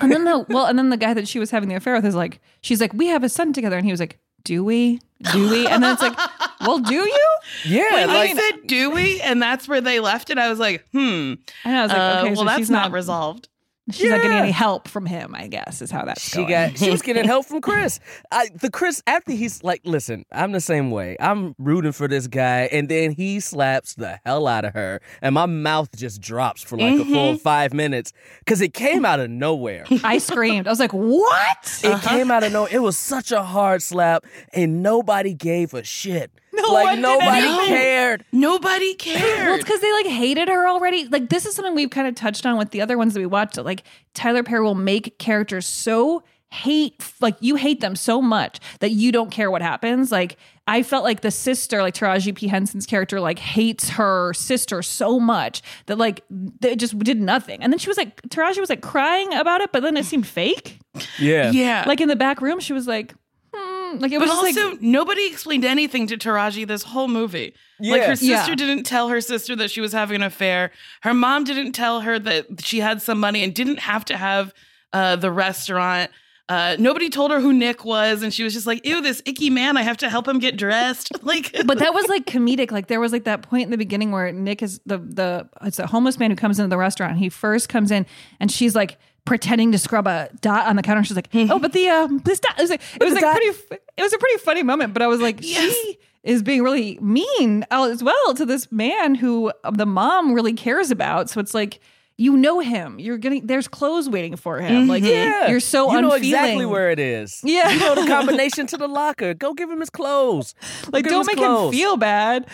and 0.00 0.10
then 0.12 0.24
the 0.24 0.44
well, 0.48 0.66
and 0.66 0.78
then 0.78 0.90
the 0.90 0.96
guy 0.96 1.14
that 1.14 1.28
she 1.28 1.38
was 1.38 1.50
having 1.50 1.68
the 1.68 1.74
affair 1.76 1.94
with 1.94 2.04
is 2.04 2.14
like, 2.14 2.40
she's 2.60 2.80
like, 2.80 2.92
we 2.92 3.06
have 3.06 3.22
a 3.24 3.28
son 3.28 3.52
together, 3.52 3.76
and 3.76 3.84
he 3.86 3.90
was 3.92 4.00
like, 4.00 4.18
do 4.44 4.64
we? 4.64 5.00
Do 5.32 5.48
we? 5.48 5.66
And 5.66 5.82
then 5.82 5.92
it's 5.94 6.02
like, 6.02 6.18
well, 6.60 6.78
do 6.78 6.94
you? 6.94 7.28
yeah, 7.64 7.92
When 8.06 8.08
like 8.08 8.30
he 8.30 8.34
said 8.36 8.66
"do 8.66 8.90
we?" 8.90 9.20
and 9.20 9.40
that's 9.42 9.68
where 9.68 9.80
they 9.80 10.00
left 10.00 10.30
it, 10.30 10.38
I 10.38 10.48
was 10.48 10.58
like, 10.58 10.84
"Hmm." 10.92 11.34
And 11.64 11.76
I 11.76 11.82
was 11.82 11.92
like, 11.92 11.98
Uh, 11.98 12.18
okay, 12.20 12.28
well, 12.30 12.36
so 12.36 12.44
that's 12.44 12.58
she's 12.58 12.70
not, 12.70 12.82
not 12.84 12.92
resolved. 12.92 13.48
She's 13.90 14.10
not 14.10 14.20
getting 14.20 14.36
any 14.36 14.50
help 14.50 14.86
from 14.86 15.06
him. 15.06 15.34
I 15.34 15.46
guess 15.46 15.80
is 15.80 15.90
how 15.90 16.04
that's 16.04 16.20
she 16.20 16.36
going. 16.36 16.48
got 16.50 16.76
she 16.78 16.90
was 16.90 17.00
getting 17.00 17.24
help 17.24 17.46
from 17.48 17.62
Chris. 17.62 18.00
I, 18.30 18.50
the 18.54 18.70
Chris 18.70 19.02
after 19.06 19.32
he's 19.32 19.64
like, 19.64 19.80
listen, 19.84 20.26
I'm 20.30 20.52
the 20.52 20.60
same 20.60 20.90
way. 20.90 21.16
I'm 21.18 21.54
rooting 21.58 21.92
for 21.92 22.06
this 22.06 22.26
guy, 22.26 22.68
and 22.70 22.90
then 22.90 23.12
he 23.12 23.40
slaps 23.40 23.94
the 23.94 24.20
hell 24.26 24.46
out 24.46 24.66
of 24.66 24.74
her, 24.74 25.00
and 25.22 25.34
my 25.34 25.46
mouth 25.46 25.88
just 25.96 26.20
drops 26.20 26.62
for 26.62 26.76
like 26.76 27.00
a 27.00 27.04
full 27.06 27.38
five 27.38 27.72
minutes 27.72 28.12
because 28.40 28.60
it 28.60 28.74
came 28.74 29.06
out 29.06 29.20
of 29.20 29.30
nowhere. 29.30 29.84
I 30.04 30.18
screamed. 30.18 30.66
I 30.66 30.70
was 30.70 30.80
like, 30.80 30.92
what? 30.92 31.80
It 31.82 32.02
came 32.02 32.30
out 32.30 32.44
of 32.44 32.52
nowhere. 32.52 32.70
It 32.70 32.82
was 32.82 32.98
such 32.98 33.32
a 33.32 33.42
hard 33.42 33.80
slap, 33.80 34.26
and 34.52 34.82
nobody 34.82 35.32
gave 35.32 35.72
a 35.72 35.82
shit. 35.82 36.30
No 36.62 36.72
like 36.72 36.84
one 36.84 36.96
did 36.96 37.02
nobody 37.02 37.46
anything. 37.46 37.66
cared. 37.68 38.24
Nobody 38.32 38.84
Well, 38.86 38.94
it's 38.94 39.02
cared. 39.04 39.60
because 39.60 39.80
they 39.80 39.92
like 39.92 40.06
hated 40.06 40.48
her 40.48 40.68
already. 40.68 41.06
Like 41.06 41.28
this 41.28 41.46
is 41.46 41.54
something 41.54 41.74
we've 41.74 41.90
kind 41.90 42.06
of 42.08 42.14
touched 42.14 42.44
on 42.46 42.58
with 42.58 42.70
the 42.70 42.80
other 42.80 42.98
ones 42.98 43.14
that 43.14 43.20
we 43.20 43.26
watched. 43.26 43.56
Like 43.56 43.84
Tyler 44.14 44.42
Perry 44.42 44.62
will 44.62 44.74
make 44.74 45.18
characters 45.18 45.66
so 45.66 46.22
hate, 46.50 46.94
like 47.20 47.36
you 47.40 47.56
hate 47.56 47.80
them 47.80 47.94
so 47.94 48.22
much 48.22 48.58
that 48.80 48.90
you 48.90 49.12
don't 49.12 49.30
care 49.30 49.50
what 49.50 49.60
happens. 49.60 50.10
Like 50.10 50.36
I 50.66 50.82
felt 50.82 51.04
like 51.04 51.20
the 51.20 51.30
sister, 51.30 51.82
like 51.82 51.94
Taraji 51.94 52.34
P 52.34 52.48
Henson's 52.48 52.86
character, 52.86 53.20
like 53.20 53.38
hates 53.38 53.90
her 53.90 54.32
sister 54.34 54.82
so 54.82 55.20
much 55.20 55.62
that 55.86 55.96
like 55.98 56.22
it 56.62 56.76
just 56.76 56.98
did 57.00 57.20
nothing. 57.20 57.62
And 57.62 57.72
then 57.72 57.78
she 57.78 57.88
was 57.88 57.96
like, 57.98 58.20
Taraji 58.22 58.60
was 58.60 58.70
like 58.70 58.82
crying 58.82 59.32
about 59.34 59.60
it, 59.60 59.72
but 59.72 59.82
then 59.82 59.96
it 59.96 60.04
seemed 60.06 60.26
fake. 60.26 60.78
Yeah, 61.18 61.50
yeah. 61.50 61.84
Like 61.86 62.00
in 62.00 62.08
the 62.08 62.16
back 62.16 62.40
room, 62.40 62.60
she 62.60 62.72
was 62.72 62.86
like, 62.88 63.14
hmm. 63.92 63.98
like 63.98 64.12
it 64.12 64.18
was 64.18 64.28
but 64.28 64.34
just 64.42 64.58
also, 64.58 64.70
like. 64.70 64.82
nobody 64.82 65.26
explained 65.26 65.64
anything 65.64 66.06
to 66.08 66.16
Taraji 66.16 66.66
this 66.66 66.82
whole 66.82 67.08
movie. 67.08 67.54
Like 67.80 68.02
her 68.02 68.16
sister 68.16 68.50
Yeah. 68.50 68.54
didn't 68.54 68.84
tell 68.84 69.08
her 69.08 69.20
sister 69.20 69.54
that 69.56 69.70
she 69.70 69.80
was 69.80 69.92
having 69.92 70.16
an 70.16 70.22
affair. 70.22 70.72
Her 71.02 71.14
mom 71.14 71.44
didn't 71.44 71.72
tell 71.72 72.00
her 72.00 72.18
that 72.18 72.64
she 72.64 72.80
had 72.80 73.00
some 73.02 73.20
money 73.20 73.42
and 73.44 73.54
didn't 73.54 73.78
have 73.78 74.04
to 74.06 74.16
have 74.16 74.52
uh, 74.92 75.16
the 75.16 75.30
restaurant. 75.30 76.10
Uh, 76.48 76.76
nobody 76.78 77.10
told 77.10 77.30
her 77.30 77.40
who 77.40 77.52
Nick 77.52 77.84
was, 77.84 78.22
and 78.22 78.32
she 78.32 78.42
was 78.42 78.54
just 78.54 78.66
like, 78.66 78.84
"Ew, 78.86 79.02
this 79.02 79.20
icky 79.26 79.50
man! 79.50 79.76
I 79.76 79.82
have 79.82 79.98
to 79.98 80.08
help 80.08 80.26
him 80.26 80.38
get 80.38 80.56
dressed." 80.56 81.12
Like, 81.22 81.54
but 81.66 81.78
that 81.80 81.92
was 81.92 82.08
like 82.08 82.24
comedic. 82.24 82.70
Like 82.70 82.86
there 82.86 83.00
was 83.00 83.12
like 83.12 83.24
that 83.24 83.42
point 83.42 83.64
in 83.64 83.70
the 83.70 83.76
beginning 83.76 84.12
where 84.12 84.32
Nick 84.32 84.62
is 84.62 84.80
the 84.86 84.96
the 84.96 85.46
it's 85.60 85.78
a 85.78 85.86
homeless 85.86 86.18
man 86.18 86.30
who 86.30 86.36
comes 86.36 86.58
into 86.58 86.70
the 86.70 86.78
restaurant. 86.78 87.18
He 87.18 87.28
first 87.28 87.68
comes 87.68 87.90
in 87.90 88.06
and 88.40 88.50
she's 88.50 88.74
like 88.74 88.98
pretending 89.24 89.72
to 89.72 89.78
scrub 89.78 90.06
a 90.06 90.28
dot 90.40 90.66
on 90.66 90.76
the 90.76 90.82
counter. 90.82 91.04
She's 91.04 91.16
like, 91.16 91.28
oh, 91.34 91.58
but 91.58 91.72
the 91.72 91.88
um 91.90 92.18
this 92.24 92.40
dot 92.40 92.58
it 92.58 92.62
was 92.62 92.70
like 92.70 92.80
it 93.00 93.04
was 93.04 93.14
like 93.14 93.24
pretty. 93.24 93.48
f- 93.48 93.78
It 93.96 94.02
was 94.02 94.12
a 94.12 94.18
pretty 94.18 94.38
funny 94.38 94.62
moment. 94.62 94.92
But 94.94 95.02
I 95.02 95.06
was 95.06 95.20
like, 95.20 95.42
she 95.42 95.98
is 96.22 96.42
being 96.42 96.62
really 96.62 96.98
mean 97.00 97.64
as 97.70 98.02
well 98.02 98.34
to 98.34 98.44
this 98.46 98.70
man 98.72 99.14
who 99.14 99.52
the 99.72 99.86
mom 99.86 100.32
really 100.34 100.52
cares 100.54 100.90
about. 100.90 101.30
So 101.30 101.40
it's 101.40 101.54
like. 101.54 101.80
You 102.20 102.36
know 102.36 102.58
him. 102.58 102.98
You're 102.98 103.16
getting 103.16 103.46
there's 103.46 103.68
clothes 103.68 104.08
waiting 104.08 104.34
for 104.34 104.58
him. 104.58 104.88
Like 104.88 105.04
Yeah. 105.04 105.46
you're 105.50 105.60
so 105.60 105.92
you 105.92 106.00
know 106.00 106.10
unfeeling. 106.10 106.34
exactly 106.40 106.66
where 106.66 106.90
it 106.90 106.98
is. 106.98 107.40
Yeah. 107.44 107.70
you 107.70 107.78
know 107.78 107.94
the 107.94 108.08
combination 108.08 108.66
to 108.66 108.76
the 108.76 108.88
locker. 108.88 109.34
Go 109.34 109.54
give 109.54 109.70
him 109.70 109.78
his 109.78 109.88
clothes. 109.88 110.52
Go 110.86 110.90
like 110.94 111.04
give 111.04 111.12
don't 111.12 111.20
his 111.20 111.26
make 111.28 111.36
clothes. 111.36 111.72
him 111.72 111.78
feel 111.78 111.96
bad. 111.96 112.48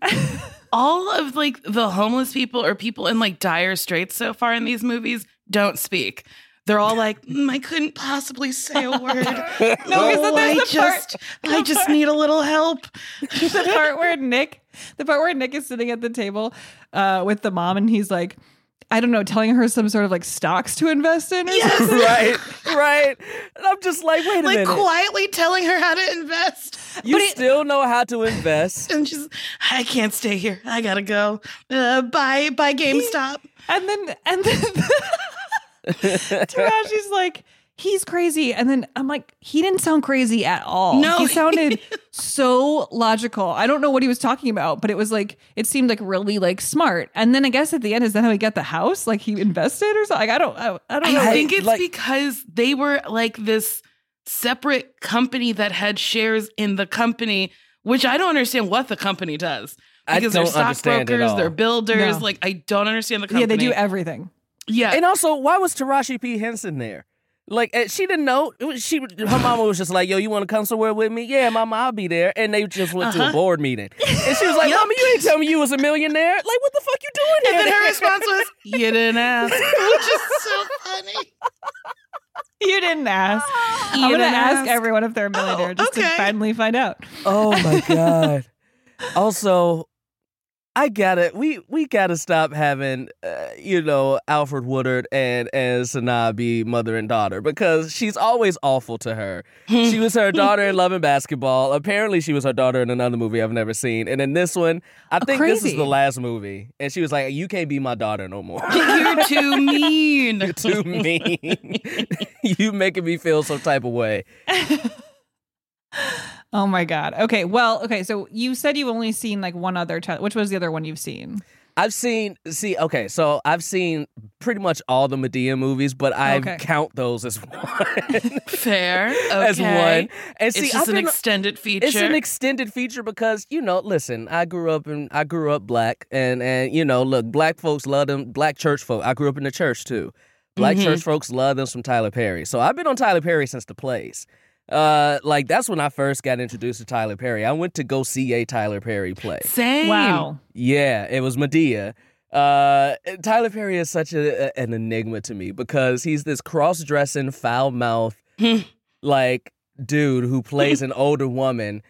all 0.72 1.10
of 1.10 1.36
like 1.36 1.60
the 1.64 1.90
homeless 1.90 2.32
people 2.32 2.64
or 2.64 2.74
people 2.74 3.08
in 3.08 3.18
like 3.18 3.38
dire 3.38 3.76
straits 3.76 4.16
so 4.16 4.32
far 4.32 4.54
in 4.54 4.64
these 4.64 4.82
movies 4.82 5.26
don't 5.50 5.78
speak. 5.78 6.24
They're 6.66 6.78
all 6.78 6.94
like, 6.94 7.20
"Mm, 7.26 7.50
I 7.50 7.58
couldn't 7.58 7.94
possibly 7.94 8.52
say 8.52 8.84
a 8.84 8.90
word. 8.90 9.00
no, 9.00 9.16
there's 9.58 9.88
I 9.88 10.54
the 10.54 10.66
just, 10.70 11.16
I 11.42 11.62
just 11.62 11.88
need 11.88 12.06
a 12.06 12.12
little 12.12 12.42
help. 12.42 12.82
the 13.20 13.70
part 13.74 13.96
where 13.98 14.16
Nick, 14.16 14.60
the 14.96 15.04
part 15.04 15.20
where 15.20 15.34
Nick 15.34 15.54
is 15.54 15.66
sitting 15.66 15.90
at 15.90 16.00
the 16.00 16.10
table 16.10 16.52
uh, 16.92 17.24
with 17.26 17.40
the 17.40 17.50
mom, 17.50 17.76
and 17.76 17.90
he's 17.90 18.10
like, 18.10 18.36
I 18.92 19.00
don't 19.00 19.10
know, 19.10 19.24
telling 19.24 19.54
her 19.54 19.66
some 19.68 19.88
sort 19.88 20.04
of 20.04 20.10
like 20.10 20.24
stocks 20.24 20.74
to 20.76 20.88
invest 20.88 21.32
in. 21.32 21.48
Or 21.48 21.52
something. 21.52 21.98
right, 21.98 22.36
right. 22.66 23.16
And 23.56 23.66
I'm 23.66 23.80
just 23.80 24.04
like, 24.04 24.24
wait 24.26 24.44
a 24.44 24.46
Like 24.46 24.58
minute. 24.58 24.68
quietly 24.68 25.28
telling 25.28 25.64
her 25.64 25.78
how 25.80 25.94
to 25.94 26.12
invest. 26.12 26.78
you 27.04 27.20
still 27.28 27.64
know 27.64 27.82
how 27.86 28.04
to 28.04 28.22
invest. 28.24 28.92
And 28.92 29.08
she's, 29.08 29.28
I 29.70 29.82
can't 29.84 30.12
stay 30.12 30.36
here. 30.36 30.60
I 30.64 30.82
gotta 30.82 31.02
go. 31.02 31.40
Uh, 31.68 32.02
bye, 32.02 32.50
bye, 32.50 32.74
GameStop. 32.74 33.38
And 33.68 33.88
then, 33.88 34.14
and 34.26 34.44
then 34.44 34.62
Taraji's 35.86 37.10
like, 37.10 37.44
he's 37.76 38.04
crazy. 38.04 38.52
And 38.52 38.68
then 38.68 38.86
I'm 38.96 39.08
like, 39.08 39.34
he 39.40 39.62
didn't 39.62 39.80
sound 39.80 40.02
crazy 40.02 40.44
at 40.44 40.62
all. 40.64 41.00
No. 41.00 41.18
He 41.18 41.26
sounded 41.26 41.80
so 42.10 42.88
logical. 42.92 43.48
I 43.48 43.66
don't 43.66 43.80
know 43.80 43.90
what 43.90 44.02
he 44.02 44.08
was 44.08 44.18
talking 44.18 44.50
about, 44.50 44.80
but 44.82 44.90
it 44.90 44.96
was 44.96 45.10
like, 45.10 45.38
it 45.56 45.66
seemed 45.66 45.88
like 45.88 45.98
really 46.02 46.38
like 46.38 46.60
smart. 46.60 47.10
And 47.14 47.34
then 47.34 47.44
I 47.44 47.48
guess 47.48 47.72
at 47.72 47.80
the 47.82 47.94
end, 47.94 48.04
is 48.04 48.12
that 48.12 48.22
how 48.24 48.30
he 48.30 48.38
got 48.38 48.54
the 48.54 48.62
house? 48.62 49.06
Like 49.06 49.20
he 49.22 49.40
invested 49.40 49.96
or 49.96 50.04
something? 50.04 50.28
Like, 50.28 50.34
I 50.34 50.38
don't, 50.38 50.56
I, 50.58 50.78
I 50.90 51.00
don't 51.00 51.12
know. 51.14 51.20
I 51.20 51.32
think 51.32 51.52
it's 51.52 51.66
like- 51.66 51.80
because 51.80 52.42
they 52.52 52.74
were 52.74 53.00
like 53.08 53.36
this 53.38 53.82
separate 54.26 55.00
company 55.00 55.52
that 55.52 55.72
had 55.72 55.98
shares 55.98 56.50
in 56.56 56.76
the 56.76 56.86
company, 56.86 57.50
which 57.82 58.04
I 58.04 58.18
don't 58.18 58.28
understand 58.28 58.68
what 58.68 58.88
the 58.88 58.96
company 58.96 59.36
does. 59.36 59.76
I 60.06 60.18
Because 60.18 60.34
don't 60.34 60.44
they're 60.52 60.62
understand 60.64 60.70
at 60.70 60.76
stockbrokers, 61.06 61.30
all. 61.30 61.36
they're 61.36 61.50
builders. 61.50 62.18
No. 62.18 62.24
Like 62.24 62.38
I 62.42 62.52
don't 62.52 62.88
understand 62.88 63.22
the 63.22 63.28
company. 63.28 63.40
yeah, 63.42 63.46
they 63.46 63.56
do 63.56 63.72
everything. 63.72 64.30
Yeah, 64.72 64.92
And 64.94 65.04
also, 65.04 65.34
why 65.34 65.58
was 65.58 65.74
Taraji 65.74 66.20
P 66.20 66.38
Henson 66.38 66.78
there? 66.78 67.06
Like 67.52 67.70
eh, 67.72 67.88
she 67.88 68.06
didn't 68.06 68.24
know. 68.26 68.52
It 68.60 68.64
was, 68.64 68.80
she 68.82 68.98
her 69.18 69.26
mama 69.40 69.64
was 69.64 69.76
just 69.76 69.90
like, 69.90 70.08
"Yo, 70.08 70.18
you 70.18 70.30
want 70.30 70.42
to 70.42 70.46
come 70.46 70.64
somewhere 70.64 70.94
with 70.94 71.10
me?" 71.10 71.22
Yeah, 71.24 71.50
mama, 71.50 71.74
I'll 71.74 71.90
be 71.92 72.06
there. 72.06 72.32
And 72.36 72.54
they 72.54 72.64
just 72.68 72.94
went 72.94 73.12
to 73.14 73.18
a 73.18 73.22
Uh-huh. 73.24 73.32
board 73.32 73.60
meeting, 73.60 73.88
and 74.06 74.36
she 74.36 74.46
was 74.46 74.56
like, 74.56 74.70
"Mama, 74.74 74.92
you 74.96 75.10
ain't 75.14 75.22
tell 75.24 75.36
me 75.36 75.48
you 75.48 75.58
was 75.58 75.72
a 75.72 75.76
millionaire. 75.78 76.36
Like, 76.36 76.44
what 76.44 76.72
the 76.72 76.80
fuck 76.84 77.02
you 77.02 77.08
doing 77.12 77.38
and 77.46 77.54
here?" 77.56 77.64
then 77.64 77.72
her 77.82 77.88
response 77.88 78.24
was, 78.24 78.46
"You 78.64 78.92
didn't 78.92 79.16
ask," 79.16 79.52
which 79.52 79.60
is 79.60 80.20
so 80.44 80.64
funny. 80.84 81.32
You 82.62 82.80
didn't 82.80 83.08
ask. 83.08 83.44
You 83.96 84.04
I'm 84.04 84.10
gonna 84.12 84.18
didn't 84.22 84.34
ask 84.34 84.58
ask. 84.60 84.68
everyone 84.70 85.02
if 85.02 85.14
they're 85.14 85.26
a 85.26 85.30
millionaire 85.30 85.70
Oh, 85.70 85.74
just 85.74 85.94
to 85.94 86.02
finally 86.16 86.52
find 86.52 86.76
out. 86.76 87.04
Oh 87.26 87.50
my 87.60 87.80
god. 87.88 88.44
Also, 89.16 89.88
I 90.76 90.88
gotta 90.88 91.32
we 91.34 91.58
we 91.68 91.86
gotta 91.86 92.16
stop 92.16 92.52
having 92.52 93.08
uh, 93.24 93.48
you 93.58 93.82
know 93.82 94.20
Alfre 94.28 94.64
Woodard 94.64 95.08
and 95.10 95.50
and 95.52 95.84
Sanaa 95.84 96.34
be 96.34 96.62
mother 96.62 96.96
and 96.96 97.08
daughter 97.08 97.40
because 97.40 97.92
she's 97.92 98.16
always 98.16 98.56
awful 98.62 98.96
to 98.98 99.16
her. 99.16 99.42
she 99.66 99.98
was 99.98 100.14
her 100.14 100.30
daughter 100.30 100.62
in 100.62 100.76
Love 100.80 100.92
and 100.92 101.02
Basketball. 101.02 101.72
Apparently, 101.72 102.20
she 102.20 102.32
was 102.32 102.44
her 102.44 102.52
daughter 102.52 102.80
in 102.80 102.88
another 102.88 103.16
movie 103.16 103.42
I've 103.42 103.50
never 103.52 103.74
seen. 103.74 104.06
And 104.06 104.20
in 104.20 104.32
this 104.34 104.54
one, 104.54 104.80
I 105.10 105.18
think 105.18 105.40
this 105.42 105.64
is 105.64 105.74
the 105.74 105.84
last 105.84 106.20
movie. 106.20 106.70
And 106.78 106.92
she 106.92 107.00
was 107.00 107.10
like, 107.10 107.34
"You 107.34 107.48
can't 107.48 107.68
be 107.68 107.80
my 107.80 107.96
daughter 107.96 108.28
no 108.28 108.40
more. 108.40 108.62
You're 108.72 109.24
too 109.24 109.56
mean. 109.66 110.40
You're 110.40 110.52
too 110.52 110.84
mean. 110.84 111.78
you 112.44 112.72
making 112.72 113.04
me 113.04 113.16
feel 113.16 113.42
some 113.42 113.58
type 113.58 113.82
of 113.84 113.90
way." 113.92 114.24
Oh 116.52 116.66
my 116.66 116.84
god. 116.84 117.14
Okay. 117.14 117.44
Well, 117.44 117.82
okay. 117.84 118.02
So 118.02 118.26
you 118.30 118.54
said 118.54 118.76
you've 118.76 118.88
only 118.88 119.12
seen 119.12 119.40
like 119.40 119.54
one 119.54 119.76
other. 119.76 120.00
Ty- 120.00 120.18
which 120.20 120.34
was 120.34 120.50
the 120.50 120.56
other 120.56 120.70
one 120.70 120.84
you've 120.84 120.98
seen? 120.98 121.40
I've 121.76 121.94
seen 121.94 122.36
see 122.48 122.76
okay, 122.76 123.06
so 123.06 123.40
I've 123.44 123.62
seen 123.62 124.06
pretty 124.40 124.60
much 124.60 124.82
all 124.88 125.06
the 125.06 125.16
Madea 125.16 125.56
movies, 125.56 125.94
but 125.94 126.12
I 126.14 126.36
Okay. 126.38 126.56
count 126.58 126.94
those 126.96 127.24
as 127.24 127.36
one. 127.44 128.40
Fair. 128.48 129.08
Okay. 129.30 129.46
as 129.46 129.60
one. 129.60 130.08
And 130.38 130.52
see, 130.52 130.66
it's 130.66 130.74
I've 130.74 130.80
just 130.80 130.88
an 130.88 130.94
been- 130.96 131.06
extended 131.06 131.58
feature. 131.58 131.86
It's 131.86 131.96
an 131.96 132.14
extended 132.14 132.72
feature 132.72 133.02
because 133.04 133.46
you 133.50 133.60
know, 133.62 133.78
listen, 133.80 134.26
I 134.28 134.44
grew 134.44 134.70
up 134.72 134.88
in 134.88 135.08
I 135.12 135.24
grew 135.24 135.52
up 135.52 135.62
black, 135.62 136.06
and 136.10 136.42
and 136.42 136.74
you 136.74 136.84
know, 136.84 137.02
look, 137.02 137.26
black 137.26 137.60
folks 137.60 137.86
love 137.86 138.08
them. 138.08 138.32
Black 138.32 138.58
church 138.58 138.82
folk. 138.82 139.04
I 139.04 139.14
grew 139.14 139.28
up 139.28 139.38
in 139.38 139.44
the 139.44 139.52
church 139.52 139.84
too. 139.84 140.12
Black 140.56 140.76
Mhm. 140.76 140.84
church 140.84 141.02
folks 141.02 141.30
love 141.30 141.56
them 141.56 141.66
some 141.66 141.82
Tyler 141.82 142.10
Perry. 142.10 142.44
So 142.44 142.58
I've 142.60 142.74
been 142.76 142.88
on 142.88 142.96
Tyler 142.96 143.20
Perry 143.20 143.46
since 143.46 143.64
the 143.66 143.74
plays. 143.74 144.26
Uh, 144.70 145.18
like 145.24 145.48
that's 145.48 145.68
when 145.68 145.80
I 145.80 145.88
first 145.88 146.22
got 146.22 146.38
introduced 146.40 146.78
to 146.78 146.84
Tyler 146.84 147.16
Perry. 147.16 147.44
I 147.44 147.52
went 147.52 147.74
to 147.74 147.84
go 147.84 148.02
see 148.02 148.32
a 148.34 148.44
Tyler 148.44 148.80
Perry 148.80 149.14
play. 149.14 149.40
Same. 149.44 149.88
Wow. 149.88 150.38
Yeah, 150.54 151.06
it 151.10 151.20
was 151.20 151.36
Madea. 151.36 151.94
Uh, 152.32 152.94
Tyler 153.22 153.50
Perry 153.50 153.76
is 153.78 153.90
such 153.90 154.12
a, 154.12 154.46
a- 154.56 154.62
an 154.62 154.72
enigma 154.72 155.20
to 155.22 155.34
me 155.34 155.50
because 155.50 156.04
he's 156.04 156.22
this 156.22 156.40
cross-dressing, 156.40 157.32
foul-mouthed, 157.32 158.16
like 159.02 159.52
dude 159.84 160.24
who 160.24 160.40
plays 160.42 160.80
an 160.82 160.92
older 160.92 161.26
woman 161.26 161.82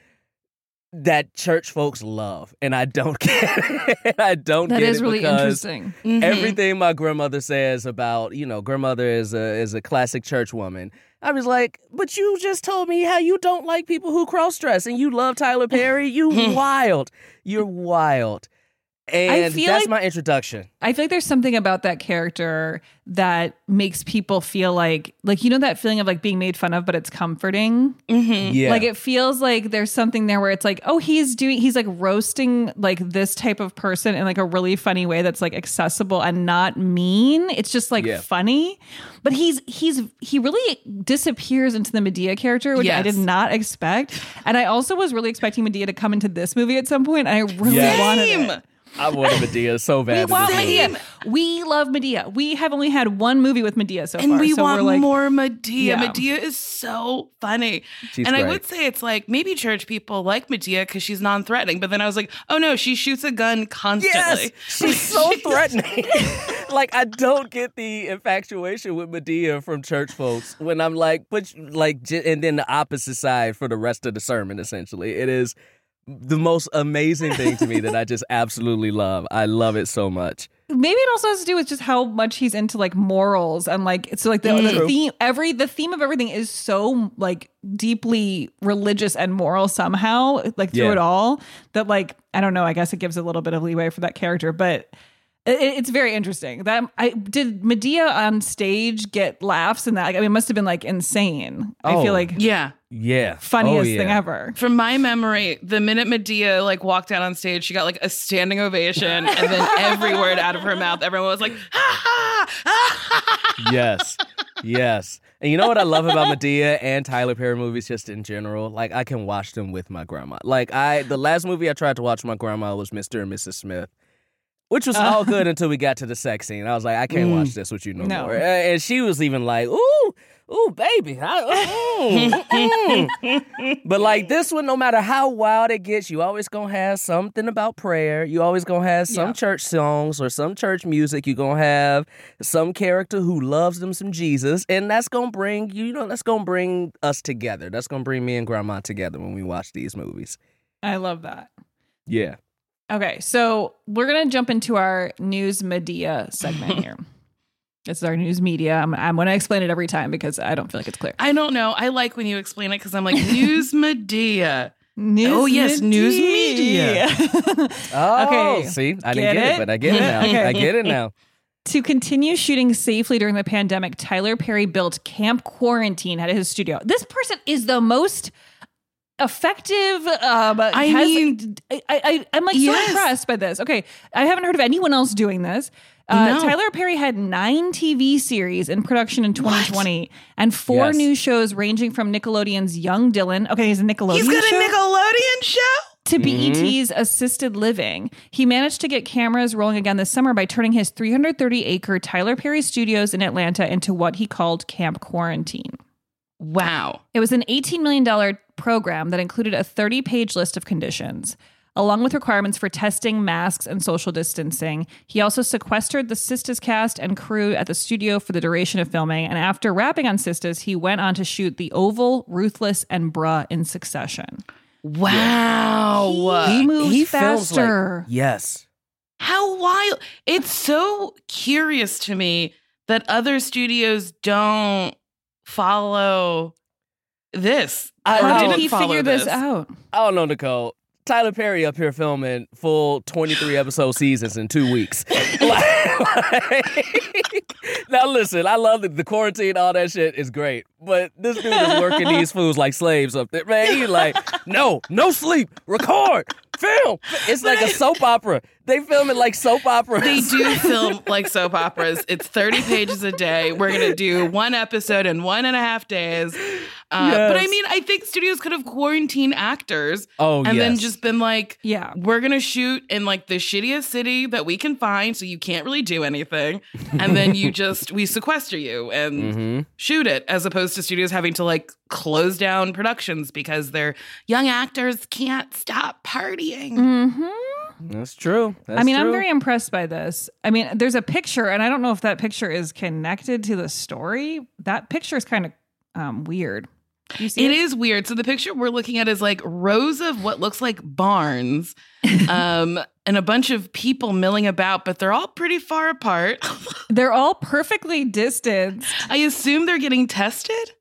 that 0.93 1.35
church 1.35 1.71
folks 1.71 2.03
love, 2.03 2.53
and 2.61 2.75
I 2.75 2.85
don't 2.85 3.17
get 3.21 3.59
it. 4.05 4.15
I 4.19 4.35
don't 4.35 4.69
That 4.71 4.81
get 4.81 4.89
is 4.89 5.01
it 5.01 5.05
really 5.05 5.19
because 5.21 5.65
interesting. 5.65 5.95
Mhm. 6.05 6.23
Everything 6.25 6.79
my 6.79 6.95
grandmother 6.95 7.41
says 7.41 7.87
about 7.87 8.35
you 8.35 8.45
know, 8.47 8.61
grandmother 8.61 9.07
is 9.07 9.33
a 9.35 9.57
is 9.61 9.73
a 9.75 9.81
classic 9.83 10.25
church 10.25 10.53
woman. 10.53 10.91
I 11.23 11.33
was 11.33 11.47
like, 11.47 11.81
but 11.93 12.17
you 12.17 12.39
just 12.41 12.65
told 12.65 12.89
me 12.89 13.03
how 13.03 13.19
you 13.19 13.39
don't 13.39 13.67
like 13.67 13.87
people 13.87 14.11
who 14.11 14.25
cross 14.25 14.59
dress 14.59 14.87
and 14.87 14.99
you 14.99 15.11
love 15.11 15.37
Tyler 15.37 15.69
Perry. 15.69 16.09
You 16.09 16.29
wild. 16.55 17.11
You're 17.45 17.67
wild. 17.67 18.49
And 19.09 19.53
feel 19.53 19.67
that's 19.67 19.83
like- 19.87 19.89
my 19.89 20.03
introduction. 20.03 20.69
I 20.83 20.93
feel 20.93 21.03
like 21.05 21.11
there's 21.11 21.27
something 21.27 21.57
about 21.57 21.83
that 21.83 21.99
character 21.99 22.81
that 23.09 23.57
makes 23.67 24.05
people 24.05 24.41
feel 24.41 24.73
like, 24.73 25.17
like 25.25 25.43
you 25.43 25.51
know, 25.51 25.59
that 25.59 25.81
feeling 25.81 25.99
of 25.99 26.07
like 26.07 26.23
being 26.23 26.39
made 26.39 26.57
fun 26.57 26.73
of, 26.73 26.87
but 26.87 26.95
it's 26.95 27.11
comforting. 27.11 27.97
Mm-hmm. 28.09 28.55
Yeah. 28.55 28.71
Like 28.71 28.83
it 28.85 28.97
feels 28.97 29.41
like 29.41 29.73
there's 29.73 29.91
something 29.91 30.29
there 30.29 30.41
where 30.41 30.53
it's 30.53 30.65
like, 30.65 30.81
oh, 30.85 30.99
he's 30.99 31.35
doing, 31.35 31.59
he's 31.59 31.75
like 31.75 31.87
roasting 31.89 32.73
like 32.77 33.01
this 33.01 33.35
type 33.35 33.59
of 33.59 33.75
person 33.75 34.15
in 34.15 34.25
like 34.25 34.39
a 34.39 34.45
really 34.45 34.77
funny 34.77 35.07
way 35.07 35.23
that's 35.23 35.43
like 35.43 35.55
accessible 35.55 36.23
and 36.23 36.47
not 36.47 36.77
mean. 36.77 37.51
It's 37.51 37.73
just 37.73 37.91
like 37.91 38.05
Yeah. 38.07 38.21
funny. 38.21 38.79
But 39.25 39.33
he's 39.33 39.61
he's 39.67 40.03
he 40.21 40.39
really 40.39 40.81
disappears 41.03 41.75
into 41.75 41.91
the 41.91 41.99
Madea 41.99 42.39
character, 42.39 42.77
which 42.77 42.89
I 42.89 43.03
did 43.03 43.17
not 43.17 43.53
expect. 43.53 44.23
And 44.47 44.57
I 44.57 44.67
also 44.67 44.95
was 44.95 45.13
really 45.13 45.31
expecting 45.31 45.67
Madea 45.67 45.87
to 45.87 45.93
come 45.93 46.13
into 46.13 46.29
this 46.29 46.55
movie 46.55 46.79
at 46.79 46.87
some 46.87 47.05
point. 47.05 47.27
And 47.27 47.37
I 47.37 47.41
really 47.61 47.77
Yes. 47.77 47.99
wanted 47.99 48.27
Same. 48.29 48.51
it. 48.51 48.65
I 48.99 49.09
wanted 49.09 49.49
Madea 49.49 49.81
so 49.81 50.03
bad. 50.03 50.25
in 50.25 50.29
want. 50.29 50.53
Madea. 50.53 51.01
We 51.27 51.63
love 51.65 51.89
Madea. 51.89 52.33
We 52.33 52.55
have 52.55 52.73
only 52.73 52.91
had 52.91 53.19
one 53.19 53.41
movie 53.41 53.63
with 53.63 53.77
Madea 53.77 54.09
so 54.09 54.19
and 54.19 54.33
far. 54.33 54.41
we 54.41 54.53
so 54.53 54.63
want 54.63 54.83
we're 54.83 54.87
like, 54.87 55.01
more 55.01 55.29
Madea. 55.29 55.85
Yeah. 55.85 56.07
Madea 56.07 56.39
is 56.39 56.59
so 56.59 57.31
funny. 57.41 57.83
She's 58.13 58.27
and 58.27 58.37
I 58.37 58.43
would 58.43 58.65
say 58.65 58.87
it's 58.87 59.03
like 59.03 59.29
maybe 59.29 59.55
church 59.55 59.87
people 59.87 60.23
like 60.23 60.49
Madea 60.49 60.83
because 60.83 61.03
she's 61.03 61.21
non-threatening. 61.21 61.81
But 61.81 61.91
then 61.91 62.01
I 62.01 62.07
was 62.07 62.17
like, 62.17 62.31
oh 62.49 62.59
no, 62.59 62.77
she 62.77 62.95
shoots 62.95 63.25
a 63.25 63.33
gun 63.33 63.67
constantly. 63.67 64.19
Yes, 64.45 64.51
she's 64.69 65.01
so 65.13 65.31
threatening. 65.39 66.07
like 66.71 66.95
I 66.95 67.05
don't 67.05 67.51
get 67.51 67.77
the 67.77 68.09
infatuation 68.09 68.95
with 68.97 69.11
Madea 69.11 69.63
from 69.63 69.83
church 69.83 70.13
folks 70.13 70.59
when 70.59 70.81
I'm 70.81 70.95
like, 70.95 71.25
but 71.31 71.53
like, 71.57 72.11
and 72.11 72.43
then 72.43 72.57
the 72.57 72.71
opposite 72.73 73.17
side 73.17 73.57
for 73.57 73.69
the 73.69 73.77
rest 73.77 74.07
of 74.07 74.15
the 74.15 74.21
sermon. 74.21 74.59
Essentially, 74.59 75.17
it 75.17 75.29
is 75.29 75.55
the 76.07 76.39
most 76.39 76.69
amazing 76.73 77.35
thing 77.35 77.57
to 77.59 77.67
me 77.67 77.81
that 77.81 77.95
I 77.95 78.05
just 78.05 78.25
absolutely 78.31 78.91
love. 78.91 79.27
I 79.31 79.47
love 79.47 79.77
it 79.77 79.87
so 79.87 80.11
much. 80.11 80.49
maybe 80.69 80.89
it 80.89 81.09
also 81.13 81.29
has 81.29 81.41
to 81.41 81.47
do 81.47 81.55
with 81.57 81.69
just 81.69 81.83
how 81.83 82.05
much 82.05 82.37
he's 82.37 82.55
into 82.55 82.79
like 82.79 82.95
morals 82.95 83.67
and 83.69 83.85
like 83.85 84.09
so 84.17 84.31
like 84.31 84.43
the, 84.43 84.53
the 84.53 84.61
mm. 84.61 84.87
theme 84.87 85.13
every 85.21 85.53
the 85.53 85.67
theme 85.67 85.93
of 85.93 86.01
everything 86.01 86.29
is 86.29 86.49
so 86.51 87.11
like 87.17 87.51
deeply 87.77 88.51
religious 88.63 89.17
and 89.17 89.35
moral 89.35 89.67
somehow 89.69 90.41
like 90.57 90.73
through 90.73 90.85
Yeah. 90.87 90.93
it 90.93 90.99
all 90.99 91.41
that 91.73 91.87
like 91.89 92.17
I 92.35 92.41
don't 92.41 92.55
know 92.55 92.65
I 92.65 92.73
guess 92.73 92.93
it 92.93 92.99
gives 92.99 93.17
a 93.17 93.23
little 93.23 93.43
bit 93.43 93.53
of 93.53 93.63
leeway 93.65 93.91
for 93.91 94.01
that 94.01 94.15
character 94.15 94.53
but 94.53 94.71
it, 94.81 94.95
it's 95.47 95.89
very 95.91 96.15
interesting 96.15 96.65
that 96.65 96.85
I 96.99 97.11
did 97.11 97.63
Madea 97.63 98.13
on 98.15 98.41
stage 98.43 99.11
get 99.11 99.43
laughs 99.43 99.87
and 99.87 99.97
that 99.97 100.05
like, 100.05 100.17
I 100.17 100.19
mean 100.21 100.27
it 100.27 100.31
must 100.31 100.49
have 100.49 100.55
been 100.55 100.65
like 100.67 100.85
insane 100.85 101.75
I 101.83 101.95
Oh. 101.95 102.03
feel 102.03 102.13
like 102.13 102.35
Yeah. 102.39 102.73
Yeah, 102.93 103.37
funniest 103.39 103.93
Oh, 103.93 103.97
thing 103.99 104.11
ever 104.11 104.53
From 104.57 104.75
my 104.75 104.99
memory, 104.99 105.59
the 105.63 105.79
minute 105.79 106.09
Madea 106.09 106.65
like 106.65 106.83
walked 106.83 107.13
out 107.13 107.23
on 107.23 107.35
stage, 107.37 107.63
she 107.65 107.73
got 107.73 107.85
like 107.85 107.99
a 108.03 108.11
standing 108.11 108.59
ovation, 108.59 109.27
and 109.29 109.49
then 109.49 109.69
every 109.79 110.13
word 110.15 110.41
out 110.41 110.57
of 110.57 110.63
her 110.63 110.75
mouth, 110.75 111.01
everyone 111.03 111.29
was 111.29 111.41
like, 111.41 111.53
ha 111.71 112.01
ha, 112.03 112.47
ha 112.67 113.55
ha. 113.65 113.71
yes, 113.73 114.17
yes. 114.65 115.21
And 115.41 115.51
you 115.53 115.57
know 115.57 115.69
what 115.69 115.79
I 115.79 115.85
love 115.85 116.05
about 116.07 116.37
Madea 116.37 116.79
and 116.83 117.07
Tyler 117.07 117.35
Perry 117.37 117.55
movies, 117.57 117.87
just 117.87 118.09
in 118.09 118.25
general. 118.25 118.69
Like 118.71 118.91
I 118.93 119.05
can 119.05 119.25
watch 119.25 119.53
them 119.53 119.71
with 119.73 119.89
my 119.89 120.03
grandma. 120.05 120.39
Like 120.43 120.73
I, 120.75 121.03
the 121.05 121.17
last 121.17 121.47
movie 121.47 121.71
I 121.71 121.75
tried 121.75 121.95
to 121.97 122.03
watch 122.03 122.25
with 122.25 122.29
my 122.29 122.35
grandma 122.35 122.75
was 122.75 122.91
Mr. 122.91 123.23
and 123.23 123.33
Mrs. 123.33 123.55
Smith, 123.55 123.89
which 124.71 124.87
was 124.87 124.97
all 124.97 125.25
good 125.25 125.47
until 125.47 125.69
we 125.69 125.77
got 125.77 125.99
to 125.99 126.07
the 126.07 126.17
sex 126.17 126.47
scene. 126.47 126.67
I 126.67 126.75
was 126.75 126.85
like, 126.85 126.97
I 126.97 127.07
can't 127.07 127.31
watch 127.31 127.55
this 127.55 127.71
with 127.71 127.85
you 127.87 127.93
no, 127.95 128.05
No. 128.07 128.23
more. 128.23 128.35
And 128.37 128.81
she 128.83 129.03
was 129.03 129.21
even 129.23 129.45
like, 129.45 129.69
ooh. 129.69 130.15
Ooh, 130.53 130.75
baby. 130.75 131.17
I- 131.23 132.41
mm, 132.51 133.09
mm. 133.23 133.81
but 133.85 134.01
like 134.01 134.27
this 134.29 134.51
one, 134.51 134.67
no 134.67 134.77
matter 134.77 135.01
how 135.01 135.29
wild 135.29 135.71
it 135.71 135.85
gets, 135.85 136.11
you 136.11 136.23
always 136.23 136.49
gonna 136.49 136.73
have 136.73 136.99
something 136.99 137.47
about 137.47 137.77
prayer. 137.77 138.25
You 138.25 138.43
always 138.43 138.65
gonna 138.65 138.85
have 138.85 139.07
some 139.07 139.29
Yeah. 139.29 139.33
church 139.33 139.61
songs 139.63 140.21
or 140.21 140.29
some 140.29 140.57
church 140.57 140.85
music. 140.85 141.29
You 141.29 141.35
gonna 141.35 141.63
have 141.63 142.05
some 142.43 142.73
character 142.73 143.21
who 143.21 143.41
loves 143.41 143.79
them 143.79 143.93
some 143.93 144.11
Jesus, 144.11 144.67
and 144.69 144.91
that's 144.91 145.07
gonna 145.07 145.31
bring 145.31 145.71
you 145.71 145.93
know 145.93 146.09
that's 146.09 146.25
gonna 146.25 146.43
bring 146.43 146.93
us 147.01 147.23
together. 147.23 147.71
That's 147.71 147.87
gonna 147.87 148.03
bring 148.03 148.25
me 148.27 148.37
and 148.37 148.45
Grandma 148.45 148.81
together 148.81 149.21
when 149.21 149.35
we 149.35 149.45
watch 149.45 149.73
these 149.73 149.97
movies. 149.97 150.37
I 150.83 150.97
love 150.97 151.23
that 151.23 151.51
Yeah. 152.09 152.37
Okay, 152.91 153.19
so 153.21 153.75
we're 153.87 154.07
gonna 154.07 154.27
jump 154.31 154.51
into 154.51 154.77
our 154.77 155.13
news 155.19 155.63
media 155.63 156.29
segment 156.33 156.83
here. 156.83 156.97
This 157.87 157.97
is 157.97 158.05
our 158.05 158.15
news 158.15 158.43
media. 158.43 158.75
I'm, 158.75 158.95
I'm 158.95 159.17
gonna 159.17 159.31
explain 159.33 159.63
it 159.63 159.71
every 159.71 159.87
time 159.87 160.11
because 160.11 160.39
I 160.39 160.55
don't 160.55 160.71
feel 160.71 160.81
like 160.81 160.87
it's 160.89 160.99
clear. 160.99 161.15
I 161.19 161.33
don't 161.33 161.55
know. 161.55 161.73
I 161.75 161.89
like 161.89 162.15
when 162.15 162.27
you 162.27 162.37
explain 162.37 162.71
it 162.73 162.77
because 162.79 162.95
I'm 162.95 163.05
like, 163.05 163.15
news 163.15 163.73
Madea. 163.73 164.73
News 164.99 165.29
Media. 165.29 165.35
Oh, 165.35 165.47
yes, 165.47 165.81
news 165.81 166.15
media. 166.15 167.07
Oh, 167.95 168.27
Okay. 168.27 168.67
See, 168.69 168.99
I 169.03 169.15
Get 169.15 169.15
didn't 169.15 169.35
get 169.35 169.37
it? 169.37 169.55
it? 169.55 169.59
but 169.59 169.71
I 169.71 169.77
get 169.79 169.95
it 169.95 170.01
now. 170.01 170.21
Okay. 170.21 170.45
I 170.45 170.53
get 170.53 170.75
it 170.75 170.85
now. 170.85 171.13
to 171.67 171.83
continue 171.83 172.37
shooting 172.37 172.75
safely 172.75 173.19
during 173.19 173.35
the 173.35 173.45
pandemic, 173.45 173.95
Tyler 173.97 174.37
Perry 174.37 174.67
built 174.67 175.03
Camp 175.05 175.45
Quarantine 175.45 176.21
at 176.21 176.29
his 176.29 176.51
studio. 176.51 176.81
This 176.85 177.03
person 177.05 177.39
is 177.47 177.65
the 177.65 177.81
most 177.81 178.31
effective. 179.21 180.07
Um, 180.07 180.61
I 180.61 180.85
has- 180.87 181.07
mean- 181.09 181.55
I, 181.71 181.81
I, 181.89 182.27
I'm 182.33 182.45
like 182.45 182.57
Yes. 182.57 182.87
so 182.87 182.93
impressed 182.93 183.27
by 183.27 183.37
this. 183.37 183.61
Okay, 183.61 183.85
I 184.15 184.25
haven't 184.27 184.45
heard 184.45 184.55
of 184.55 184.61
anyone 184.61 184.93
else 184.93 185.15
doing 185.15 185.43
this. 185.43 185.71
Uh, 186.09 186.35
No. 186.35 186.41
Tyler 186.41 186.71
Perry 186.73 186.97
had 186.97 187.17
nine 187.17 187.71
TV 187.73 188.19
series 188.19 188.69
in 188.69 188.83
production 188.83 189.25
in 189.25 189.33
2020 189.33 190.11
and 190.37 190.53
four 190.53 190.87
Yes. 190.87 190.97
new 190.97 191.15
shows 191.15 191.55
ranging 191.55 191.93
from 191.93 192.13
Nickelodeon's 192.13 192.77
Young 192.77 193.13
Dylan. 193.13 193.49
Okay, 193.51 193.69
he's 193.69 193.79
a 193.79 193.85
Nickelodeon 193.85 194.17
He's 194.17 194.27
got 194.29 194.43
a 194.43 194.57
Nickelodeon 194.57 195.43
show. 195.45 195.61
to 196.07 196.19
BET's 196.19 196.91
Assisted 196.97 197.55
Living. 197.57 198.11
He 198.33 198.45
managed 198.45 198.81
to 198.81 198.89
get 198.89 199.05
cameras 199.05 199.55
rolling 199.55 199.77
again 199.77 199.99
this 199.99 200.11
summer 200.11 200.35
by 200.35 200.47
turning 200.47 200.73
his 200.73 200.91
330 200.91 201.65
acre 201.65 202.01
Tyler 202.01 202.35
Perry 202.35 202.63
Studios 202.63 203.15
in 203.15 203.23
Atlanta 203.23 203.71
into 203.73 203.95
what 203.95 204.17
he 204.17 204.27
called 204.27 204.67
Camp 204.67 204.99
Quarantine. 204.99 205.71
Wow. 206.41 207.03
It 207.15 207.21
was 207.21 207.33
an 207.33 207.45
$18 207.49 207.81
million 207.83 208.05
program 208.61 209.11
that 209.11 209.19
included 209.21 209.55
a 209.55 209.65
30 209.65 210.03
page 210.03 210.37
list 210.37 210.57
of 210.57 210.65
conditions. 210.65 211.37
Along 211.77 212.03
with 212.03 212.15
requirements 212.15 212.59
for 212.59 212.69
testing, 212.69 213.25
masks, 213.25 213.65
and 213.67 213.83
social 213.83 214.11
distancing, 214.11 214.87
he 215.07 215.21
also 215.21 215.41
sequestered 215.41 216.09
the 216.09 216.17
Sistas 216.17 216.61
cast 216.61 216.99
and 216.99 217.17
crew 217.17 217.55
at 217.55 217.69
the 217.69 217.75
studio 217.75 218.19
for 218.19 218.33
the 218.33 218.41
duration 218.41 218.81
of 218.81 218.89
filming. 218.89 219.25
And 219.27 219.39
after 219.39 219.73
wrapping 219.73 220.07
on 220.09 220.17
Sistas, 220.17 220.63
he 220.63 220.75
went 220.75 221.01
on 221.01 221.15
to 221.15 221.25
shoot 221.25 221.57
The 221.59 221.71
Oval, 221.71 222.25
Ruthless, 222.27 222.85
and 222.91 223.15
Bruh 223.15 223.47
in 223.51 223.65
succession. 223.65 224.39
Wow. 224.83 226.47
He 226.49 226.67
moves 226.67 226.91
he 226.93 227.05
feels 227.05 227.53
like- 227.53 227.61
faster. 227.61 228.05
yes. 228.09 228.67
How 229.21 229.55
wild. 229.57 229.99
It's 230.27 230.51
so 230.51 231.15
curious 231.29 231.99
to 232.01 232.15
me 232.15 232.55
that 232.89 233.05
other 233.09 233.39
studios 233.39 234.13
don't 234.23 234.95
follow 235.45 236.55
this. 237.33 237.93
I. 238.05 238.19
How 238.19 238.39
didn't 238.41 238.51
did 238.53 238.61
he 238.61 238.69
figure 238.69 239.03
this 239.03 239.27
out? 239.27 239.69
I 239.93 240.05
don't 240.05 240.15
know, 240.15 240.25
Nicole. 240.25 240.75
Tyler 241.07 241.33
Perry 241.33 241.65
up 241.67 241.77
here 241.77 241.93
filming 241.93 242.47
full 242.55 243.01
23 243.03 243.57
episode 243.59 243.93
seasons 243.93 244.37
in 244.37 244.49
two 244.49 244.71
weeks. 244.73 245.05
Like- 245.41 245.65
now, 247.91 248.07
listen, 248.07 248.47
I 248.47 248.57
love 248.57 248.83
the, 248.83 248.89
the 248.89 249.05
quarantine, 249.05 249.57
all 249.57 249.73
that 249.73 249.91
shit 249.91 250.15
is 250.17 250.31
great. 250.31 250.67
But 250.81 251.13
this 251.19 251.37
dude 251.37 251.47
is 251.53 251.81
working 251.81 252.07
these 252.09 252.31
fools 252.33 252.57
like 252.59 252.75
slaves 252.75 253.17
up 253.17 253.31
there. 253.31 253.45
Man, 253.45 253.75
he's 253.75 253.89
like, 253.89 254.17
no, 254.47 254.81
no 254.91 255.11
sleep, 255.11 255.49
record, 255.67 256.27
film. 256.61 256.99
It's 257.29 257.43
like 257.43 257.61
a 257.61 257.69
soap 257.69 258.03
opera. 258.03 258.43
They 258.67 258.81
film 258.81 259.11
it 259.11 259.17
like 259.17 259.35
soap 259.35 259.67
operas. 259.67 260.03
They 260.03 260.21
do 260.21 260.55
film 260.57 261.01
like 261.09 261.27
soap 261.29 261.55
operas. 261.55 262.05
It's 262.09 262.27
30 262.29 262.63
pages 262.63 263.03
a 263.03 263.11
day. 263.11 263.51
We're 263.53 263.69
going 263.71 263.81
to 263.91 263.97
do 263.97 264.27
one 264.27 264.55
episode 264.55 265.07
in 265.07 265.23
one 265.25 265.45
and 265.45 265.57
a 265.57 265.59
half 265.59 265.89
days. 265.89 266.37
Uh, 266.93 267.11
But 267.29 267.37
I 267.37 267.47
mean, 267.47 267.65
I 267.69 267.81
think 267.81 268.05
studios 268.05 268.39
could 268.41 268.53
have 268.53 268.65
quarantined 268.65 269.35
actors 269.35 270.07
Oh, 270.19 270.45
and 270.45 270.59
then 270.61 270.77
just 270.77 271.01
been 271.01 271.19
like, 271.19 271.59
Yeah. 271.63 271.93
we're 271.97 272.21
going 272.21 272.33
to 272.33 272.41
shoot 272.41 272.83
in 272.91 273.05
like 273.05 273.27
the 273.27 273.37
shittiest 273.37 273.85
city 273.85 274.27
that 274.27 274.47
we 274.47 274.57
can 274.57 274.77
find. 274.77 275.17
So 275.17 275.25
you 275.25 275.39
can't 275.39 275.65
really 275.65 275.83
do 275.83 276.05
anything. 276.05 276.61
And 276.93 277.17
then 277.17 277.35
you 277.35 277.51
just, 277.63 277.91
we 277.91 278.07
sequester 278.07 278.59
you 278.59 278.91
and 278.93 279.35
Mhm. 279.35 279.67
shoot 279.77 280.07
it 280.07 280.25
as 280.29 280.47
opposed 280.47 280.75
to 280.77 280.83
studios 280.83 281.11
having 281.11 281.35
to 281.35 281.45
like 281.45 281.73
close 281.91 282.39
down 282.39 282.73
productions 282.73 283.31
because 283.31 283.73
their 283.73 283.95
young 284.27 284.49
actors 284.49 285.07
can't 285.07 285.53
stop 285.55 286.03
partying. 286.05 286.73
Mm-hmm. 286.73 287.29
That's 287.89 288.15
true. 288.15 288.55
That's 288.67 288.81
I 288.81 288.85
mean, 288.85 288.97
I'm 288.97 289.11
very 289.11 289.29
impressed 289.29 289.71
by 289.71 289.87
this. 289.87 290.29
I 290.45 290.51
mean, 290.51 290.69
there's 290.75 290.95
a 290.95 291.03
picture, 291.03 291.47
and 291.47 291.63
I 291.63 291.69
don't 291.69 291.83
know 291.83 291.93
if 291.93 292.03
that 292.03 292.19
picture 292.19 292.51
is 292.51 292.73
connected 292.73 293.45
to 293.45 293.57
the 293.57 293.69
story. 293.69 294.47
That 294.61 294.91
picture 294.91 295.17
is 295.17 295.25
kind 295.25 295.47
of 295.47 295.53
um, 295.95 296.25
weird. 296.25 296.69
You 297.19 297.29
see 297.29 297.45
It 297.45 297.51
is 297.51 297.75
weird. 297.75 298.07
So 298.07 298.15
the 298.15 298.23
picture 298.23 298.55
we're 298.55 298.69
looking 298.69 298.99
at 298.99 299.09
is 299.09 299.21
like 299.21 299.41
rows 299.45 300.01
of 300.01 300.23
what 300.23 300.41
looks 300.41 300.61
like 300.61 300.79
barns, 300.83 301.75
um, 302.29 302.79
and 303.07 303.17
a 303.17 303.23
bunch 303.23 303.51
of 303.51 303.73
people 303.73 304.13
milling 304.13 304.47
about, 304.47 304.85
but 304.85 304.99
they're 304.99 305.13
all 305.13 305.29
pretty 305.29 305.59
far 305.59 305.89
apart. 305.89 306.39
They're 306.91 307.13
all 307.13 307.35
perfectly 307.35 308.05
distanced. 308.05 308.93
I 309.09 309.19
assume 309.19 309.67
they're 309.67 309.79
getting 309.79 310.09
tested. 310.09 310.73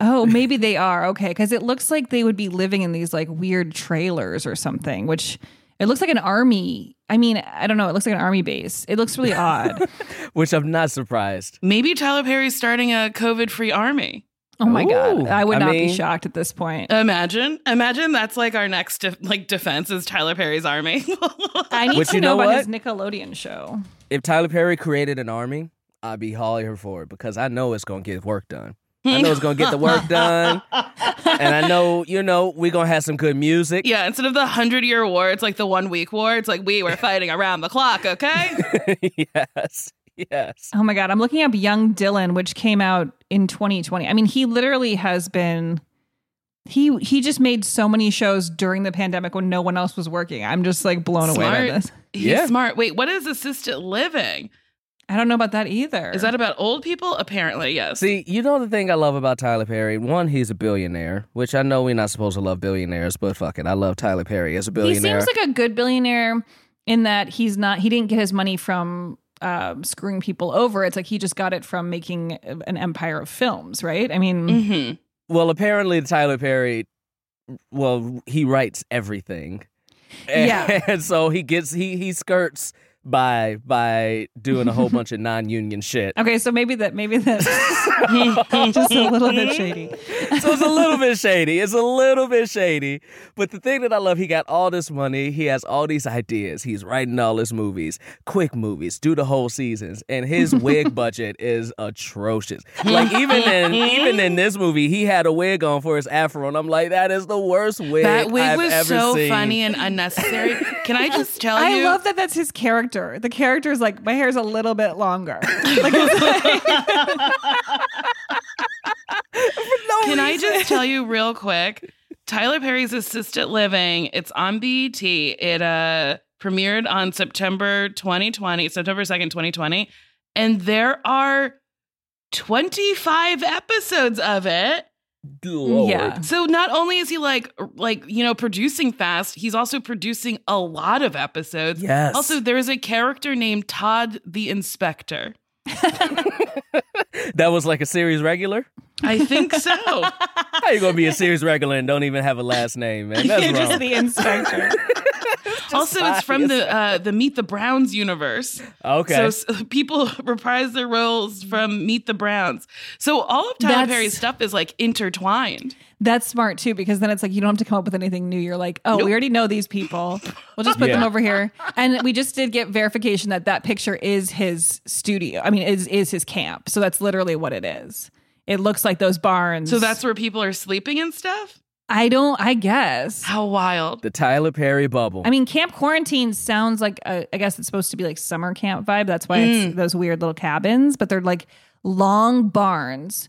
Oh, 0.00 0.24
maybe 0.26 0.56
they 0.56 0.76
are. 0.76 1.06
Okay. 1.06 1.28
Because 1.28 1.52
it 1.52 1.62
looks 1.62 1.90
like 1.90 2.10
they 2.10 2.24
would 2.24 2.36
be 2.36 2.48
living 2.48 2.82
in 2.82 2.92
these 2.92 3.12
like 3.12 3.28
weird 3.28 3.74
trailers 3.74 4.46
or 4.46 4.56
something, 4.56 5.06
which 5.06 5.38
it 5.78 5.86
looks 5.86 6.00
like 6.00 6.10
an 6.10 6.18
army. 6.18 6.96
I 7.08 7.16
mean, 7.18 7.38
I 7.38 7.66
don't 7.66 7.76
know. 7.76 7.88
It 7.88 7.92
looks 7.92 8.06
like 8.06 8.14
an 8.14 8.20
army 8.20 8.42
base. 8.42 8.84
It 8.88 8.96
looks 8.96 9.18
really 9.18 9.32
odd. 9.34 9.88
Which 10.32 10.52
I'm 10.52 10.70
not 10.70 10.90
surprised. 10.92 11.58
Maybe 11.60 11.94
Tyler 11.94 12.22
Perry's 12.22 12.54
starting 12.54 12.92
a 12.92 13.10
COVID-free 13.12 13.72
army. 13.72 14.24
Oh 14.60 14.66
my 14.66 14.84
God. 14.84 15.26
I 15.26 15.42
would 15.44 15.56
I 15.56 15.58
not 15.60 15.70
mean- 15.72 15.88
be 15.88 15.92
shocked 15.94 16.24
at 16.26 16.34
this 16.34 16.52
point. 16.52 16.90
Imagine, 16.92 17.58
imagine 17.66 18.12
that's 18.12 18.36
like 18.36 18.54
our 18.54 18.68
next 18.68 18.98
de- 18.98 19.16
like 19.22 19.48
defense 19.48 19.90
is 19.90 20.04
Tyler 20.04 20.34
Perry's 20.34 20.64
army. 20.66 21.02
I 21.70 21.88
need 21.88 21.96
But 21.96 22.08
to 22.08 22.14
you 22.16 22.20
know, 22.20 22.36
know 22.36 22.42
about 22.42 22.46
what? 22.54 22.56
his 22.58 22.66
Nickelodeon 22.68 23.34
show. 23.34 23.80
If 24.10 24.22
Tyler 24.22 24.48
Perry 24.48 24.76
created 24.76 25.18
an 25.18 25.28
army, 25.30 25.70
I'd 26.02 26.20
be 26.20 26.36
all 26.36 26.58
here 26.58 26.76
for 26.76 27.02
it 27.04 27.08
because 27.08 27.36
I 27.38 27.48
know 27.48 27.72
it's 27.72 27.84
gonna 27.84 28.02
get 28.02 28.24
work 28.24 28.48
done. 28.48 28.76
I 29.04 29.22
know 29.22 29.30
it's 29.30 29.40
gonna 29.40 29.54
get 29.54 29.70
the 29.70 29.78
work 29.78 30.06
done, 30.08 30.60
and 30.72 31.54
I 31.54 31.66
know 31.66 32.04
you 32.06 32.22
know 32.22 32.50
we're 32.50 32.70
gonna 32.70 32.86
have 32.88 33.02
some 33.04 33.16
good 33.16 33.36
music. 33.36 33.86
yeah, 33.86 34.06
instead 34.06 34.26
of 34.26 34.34
the 34.34 34.46
hundred 34.46 34.84
year 34.84 35.06
war, 35.06 35.30
it's 35.30 35.42
like 35.42 35.56
the 35.56 35.66
one 35.66 35.88
week 35.88 36.12
war. 36.12 36.36
It's 36.36 36.48
like 36.48 36.62
we 36.64 36.82
were 36.82 36.96
fighting 36.96 37.30
around 37.30 37.62
the 37.62 37.68
clock. 37.70 38.04
Okay. 38.04 38.50
yes, 39.34 39.92
yes. 40.16 40.70
Oh 40.74 40.82
my 40.82 40.92
God. 40.94 41.10
I'm 41.10 41.18
looking 41.18 41.42
up 41.42 41.54
Young 41.54 41.94
Dylan, 41.94 42.34
which 42.34 42.54
came 42.54 42.80
out 42.82 43.08
in 43.30 43.46
2020. 43.46 44.06
I 44.06 44.12
mean, 44.12 44.26
he 44.26 44.44
literally 44.46 44.96
has 44.96 45.28
been. 45.28 45.80
He 46.66 46.94
he 46.98 47.22
just 47.22 47.40
made 47.40 47.64
so 47.64 47.88
many 47.88 48.10
shows 48.10 48.50
during 48.50 48.82
the 48.82 48.92
pandemic 48.92 49.34
when 49.34 49.48
no 49.48 49.62
one 49.62 49.78
else 49.78 49.96
was 49.96 50.10
working. 50.10 50.44
I'm 50.44 50.62
just 50.62 50.84
like 50.84 51.04
blown 51.04 51.30
away 51.30 51.48
by 51.50 51.60
this. 51.62 51.90
He's 52.12 52.24
Yeah. 52.26 52.46
smart. 52.46 52.76
Wait, 52.76 52.94
what 52.96 53.08
is 53.08 53.26
assisted 53.26 53.78
living? 53.78 54.50
I 55.10 55.16
don't 55.16 55.26
know 55.26 55.34
about 55.34 55.50
that 55.52 55.66
either. 55.66 56.12
Is 56.12 56.22
that 56.22 56.36
about 56.36 56.54
old 56.56 56.82
people? 56.82 57.14
Apparently, 57.16 57.72
yes. 57.72 57.98
See, 57.98 58.22
you 58.28 58.42
know 58.42 58.60
the 58.60 58.68
thing 58.68 58.90
I 58.90 58.94
love 58.94 59.16
about 59.16 59.38
Tyler 59.38 59.66
Perry? 59.66 59.98
One, 59.98 60.28
he's 60.28 60.50
a 60.50 60.54
billionaire, 60.54 61.26
which 61.32 61.52
I 61.54 61.62
know 61.62 61.82
we're 61.82 61.94
not 61.96 62.10
supposed 62.10 62.34
to 62.36 62.40
love 62.40 62.60
billionaires, 62.60 63.16
but 63.16 63.36
fuck 63.36 63.58
it, 63.58 63.66
I 63.66 63.72
love 63.72 63.96
Tyler 63.96 64.22
Perry 64.24 64.56
as 64.56 64.68
a 64.68 64.72
billionaire. 64.72 65.16
he 65.16 65.20
seems 65.20 65.36
like 65.36 65.48
a 65.48 65.52
good 65.52 65.74
billionaire 65.74 66.44
in 66.86 67.02
that 67.02 67.28
he's 67.28 67.58
not 67.58 67.80
he 67.80 67.88
didn't 67.88 68.08
get 68.08 68.20
his 68.20 68.32
money 68.32 68.56
from 68.56 69.18
um, 69.42 69.82
screwing 69.82 70.20
people 70.20 70.52
over. 70.52 70.84
It's 70.84 70.94
like 70.94 71.06
he 71.06 71.18
just 71.18 71.34
got 71.34 71.52
it 71.52 71.64
from 71.64 71.90
making 71.90 72.32
an 72.42 72.76
empire 72.76 73.20
of 73.20 73.28
films, 73.28 73.82
right? 73.82 74.10
I 74.12 74.18
mean, 74.18 74.62
hmm 74.64 74.92
well, 75.28 75.50
apparently 75.50 76.00
Tyler 76.02 76.38
Perry, 76.38 76.86
well, 77.70 78.20
he 78.26 78.44
writes 78.44 78.84
everything. 78.90 79.64
And, 80.28 80.46
Yeah. 80.46 80.80
and 80.86 81.02
so 81.02 81.30
he 81.30 81.42
gets 81.42 81.72
he 81.72 81.96
he 81.96 82.12
skirts 82.12 82.72
by 83.04 83.56
by 83.64 84.28
doing 84.40 84.68
a 84.68 84.72
whole 84.72 84.90
bunch 84.90 85.12
of 85.12 85.20
non-union 85.20 85.80
shit. 85.80 86.12
okay, 86.18 86.38
so 86.38 86.52
maybe 86.52 86.74
that 86.76 86.94
maybe 86.94 87.16
that's 87.18 87.44
just 88.74 88.92
a 88.92 89.10
little 89.10 89.30
bit 89.32 89.54
shady. 89.54 89.88
so 90.40 90.52
it's 90.52 90.62
a 90.62 90.68
little 90.68 90.98
bit 90.98 91.18
shady. 91.18 91.60
It's 91.60 91.72
a 91.72 91.80
little 91.82 92.28
bit 92.28 92.48
shady. 92.50 93.00
But 93.36 93.50
the 93.50 93.60
thing 93.60 93.80
that 93.82 93.92
I 93.92 93.98
love, 93.98 94.18
he 94.18 94.26
got 94.26 94.46
all 94.48 94.70
this 94.70 94.90
money. 94.90 95.30
He 95.30 95.46
has 95.46 95.64
all 95.64 95.86
these 95.86 96.06
ideas. 96.06 96.62
He's 96.62 96.84
writing 96.84 97.18
all 97.18 97.38
his 97.38 97.52
movies, 97.52 97.98
quick 98.26 98.54
movies, 98.54 98.98
do 98.98 99.14
the 99.14 99.24
whole 99.24 99.48
seasons, 99.48 100.02
and 100.08 100.26
his 100.26 100.54
wig 100.54 100.94
budget 100.94 101.36
is 101.38 101.72
atrocious. 101.78 102.62
Like 102.84 103.12
even 103.14 103.42
in 103.42 103.74
even 103.74 104.20
in 104.20 104.36
this 104.36 104.56
movie, 104.58 104.88
he 104.88 105.04
had 105.06 105.24
a 105.26 105.32
wig 105.32 105.64
on 105.64 105.80
for 105.80 105.96
his 105.96 106.06
afro, 106.06 106.48
and 106.48 106.56
I'm 106.56 106.68
like, 106.68 106.90
that 106.90 107.10
is 107.10 107.26
the 107.26 107.38
worst 107.38 107.80
wig. 107.80 108.04
That 108.04 108.30
wig 108.30 108.42
I've 108.42 108.58
was 108.58 108.72
ever 108.72 108.84
so 108.84 109.14
seen. 109.14 109.28
funny 109.30 109.62
and 109.62 109.74
unnecessary. 109.78 110.56
Can 110.84 110.96
I 110.96 111.08
just 111.08 111.40
tell 111.40 111.56
I 111.56 111.70
you? 111.70 111.86
I 111.86 111.90
love 111.92 112.04
that 112.04 112.16
that's 112.16 112.34
his 112.34 112.52
character. 112.52 112.89
The 112.92 113.28
character 113.30 113.70
is 113.72 113.80
like 113.80 114.02
my 114.04 114.12
hair's 114.14 114.36
a 114.36 114.42
little 114.42 114.74
bit 114.74 114.96
longer. 114.96 115.40
Like, 115.82 115.92
it's 115.96 116.20
like- 116.20 116.74
Can 120.04 120.18
I 120.20 120.36
just 120.38 120.68
tell 120.68 120.84
you 120.84 121.06
real 121.06 121.34
quick? 121.34 121.92
Tyler 122.26 122.60
Perry's 122.60 122.92
Assisted 122.92 123.46
Living. 123.46 124.06
It's 124.12 124.30
on 124.32 124.58
BET. 124.58 125.02
It 125.02 125.62
uh 125.62 126.18
premiered 126.40 126.88
on 126.90 127.12
September 127.12 127.88
2020, 127.90 128.68
September 128.68 129.02
2nd, 129.02 129.30
2020. 129.30 129.88
And 130.36 130.60
there 130.62 131.00
are 131.06 131.54
25 132.32 133.42
episodes 133.42 134.18
of 134.18 134.46
it. 134.46 134.86
Lord. 135.44 135.90
Yeah. 135.90 136.20
So 136.22 136.44
not 136.46 136.70
only 136.70 136.98
is 136.98 137.08
he 137.08 137.18
like 137.18 137.52
like 137.76 138.04
you 138.06 138.24
know 138.24 138.34
producing 138.34 138.92
fast, 138.92 139.34
he's 139.34 139.54
also 139.54 139.80
producing 139.80 140.38
a 140.48 140.58
lot 140.58 141.02
of 141.02 141.14
episodes. 141.16 141.82
Yes. 141.82 142.14
Also, 142.14 142.40
there 142.40 142.56
is 142.56 142.68
a 142.68 142.76
character 142.76 143.34
named 143.34 143.68
Todd 143.68 144.20
the 144.24 144.48
Inspector. 144.50 145.34
That 147.34 147.48
was 147.48 147.66
like 147.66 147.80
a 147.80 147.86
series 147.86 148.22
regular. 148.22 148.66
I 149.02 149.18
think 149.24 149.54
so. 149.54 149.70
How 149.76 150.70
you 150.70 150.80
gonna 150.80 150.94
be 150.94 151.06
a 151.06 151.12
series 151.12 151.42
regular 151.42 151.76
and 151.76 151.86
don't 151.86 152.04
even 152.04 152.22
have 152.22 152.38
a 152.38 152.42
last 152.42 152.76
name, 152.76 153.10
man? 153.10 153.26
That's 153.26 153.44
You're 153.44 153.54
wrong. 153.54 153.68
just 153.68 153.78
the 153.78 153.92
inspector. 153.94 154.70
also, 155.78 156.04
it's 156.04 156.22
from 156.22 156.48
the 156.48 156.72
uh, 156.74 156.98
the 156.98 157.12
Meet 157.12 157.36
the 157.36 157.42
Browns 157.42 157.94
universe. 157.94 158.60
okay. 158.84 159.14
So 159.14 159.26
s- 159.26 159.62
people 159.70 160.08
reprise 160.24 160.72
their 160.72 160.88
roles 160.88 161.42
from 161.42 161.86
Meet 161.86 162.06
the 162.06 162.14
Browns. 162.14 162.66
So 162.98 163.20
all 163.20 163.50
of 163.50 163.58
Tyler 163.58 163.74
That's- 163.74 163.88
Perry's 163.88 164.16
stuff 164.16 164.40
is 164.40 164.52
like 164.54 164.74
intertwined. 164.78 165.74
That's 166.02 166.26
smart 166.26 166.56
too, 166.56 166.74
because 166.74 167.00
then 167.00 167.10
it's 167.10 167.22
like 167.22 167.30
you 167.32 167.42
don't 167.42 167.50
have 167.50 167.58
to 167.58 167.64
come 167.66 167.76
up 167.78 167.84
with 167.84 167.94
anything 167.94 168.30
new. 168.30 168.38
You're 168.38 168.56
like, 168.56 168.80
oh, 168.86 168.96
Nope. 168.96 169.04
we 169.04 169.10
already 169.10 169.28
know 169.28 169.46
these 169.46 169.66
people. 169.66 170.18
We'll 170.56 170.64
just 170.64 170.78
put 170.78 170.88
them 170.90 171.02
over 171.02 171.20
here. 171.20 171.52
And 171.76 172.00
we 172.02 172.14
just 172.14 172.34
did 172.34 172.52
get 172.52 172.68
verification 172.68 173.28
that 173.30 173.44
that 173.44 173.64
picture 173.64 173.96
is 173.96 174.30
his 174.30 174.80
studio. 174.86 175.42
I 175.44 175.50
mean, 175.50 175.62
is 175.62 175.86
is 175.88 176.10
his 176.10 176.24
camp. 176.24 176.70
So 176.70 176.80
that's 176.80 177.02
literally 177.02 177.36
what 177.36 177.52
it 177.52 177.66
is. 177.66 178.10
It 178.46 178.60
looks 178.60 178.82
like 178.82 178.98
those 178.98 179.18
barns. 179.18 179.68
So 179.68 179.78
that's 179.78 180.02
where 180.02 180.14
people 180.14 180.42
are 180.42 180.54
sleeping 180.54 180.98
and 180.98 181.12
stuff. 181.12 181.59
I 181.92 182.08
don't. 182.08 182.40
I 182.40 182.54
guess. 182.54 183.22
How 183.22 183.44
wild! 183.46 184.02
the 184.02 184.10
Tyler 184.10 184.52
Perry 184.52 184.86
bubble. 184.86 185.22
I 185.24 185.30
mean, 185.30 185.44
Camp 185.44 185.72
Quarantine 185.72 186.32
sounds 186.32 186.80
like 186.80 187.00
a, 187.04 187.26
I 187.34 187.38
guess 187.38 187.58
it's 187.58 187.66
supposed 187.66 187.90
to 187.90 187.96
be 187.96 188.04
like 188.04 188.16
summer 188.16 188.54
camp 188.54 188.86
vibe. 188.86 189.06
That's 189.06 189.28
why 189.28 189.38
Mm. 189.38 189.66
it's 189.66 189.76
those 189.76 189.94
weird 189.96 190.20
little 190.20 190.34
cabins, 190.34 190.96
but 190.96 191.08
they're 191.08 191.20
like 191.20 191.46
long 191.82 192.48
barns. 192.48 193.28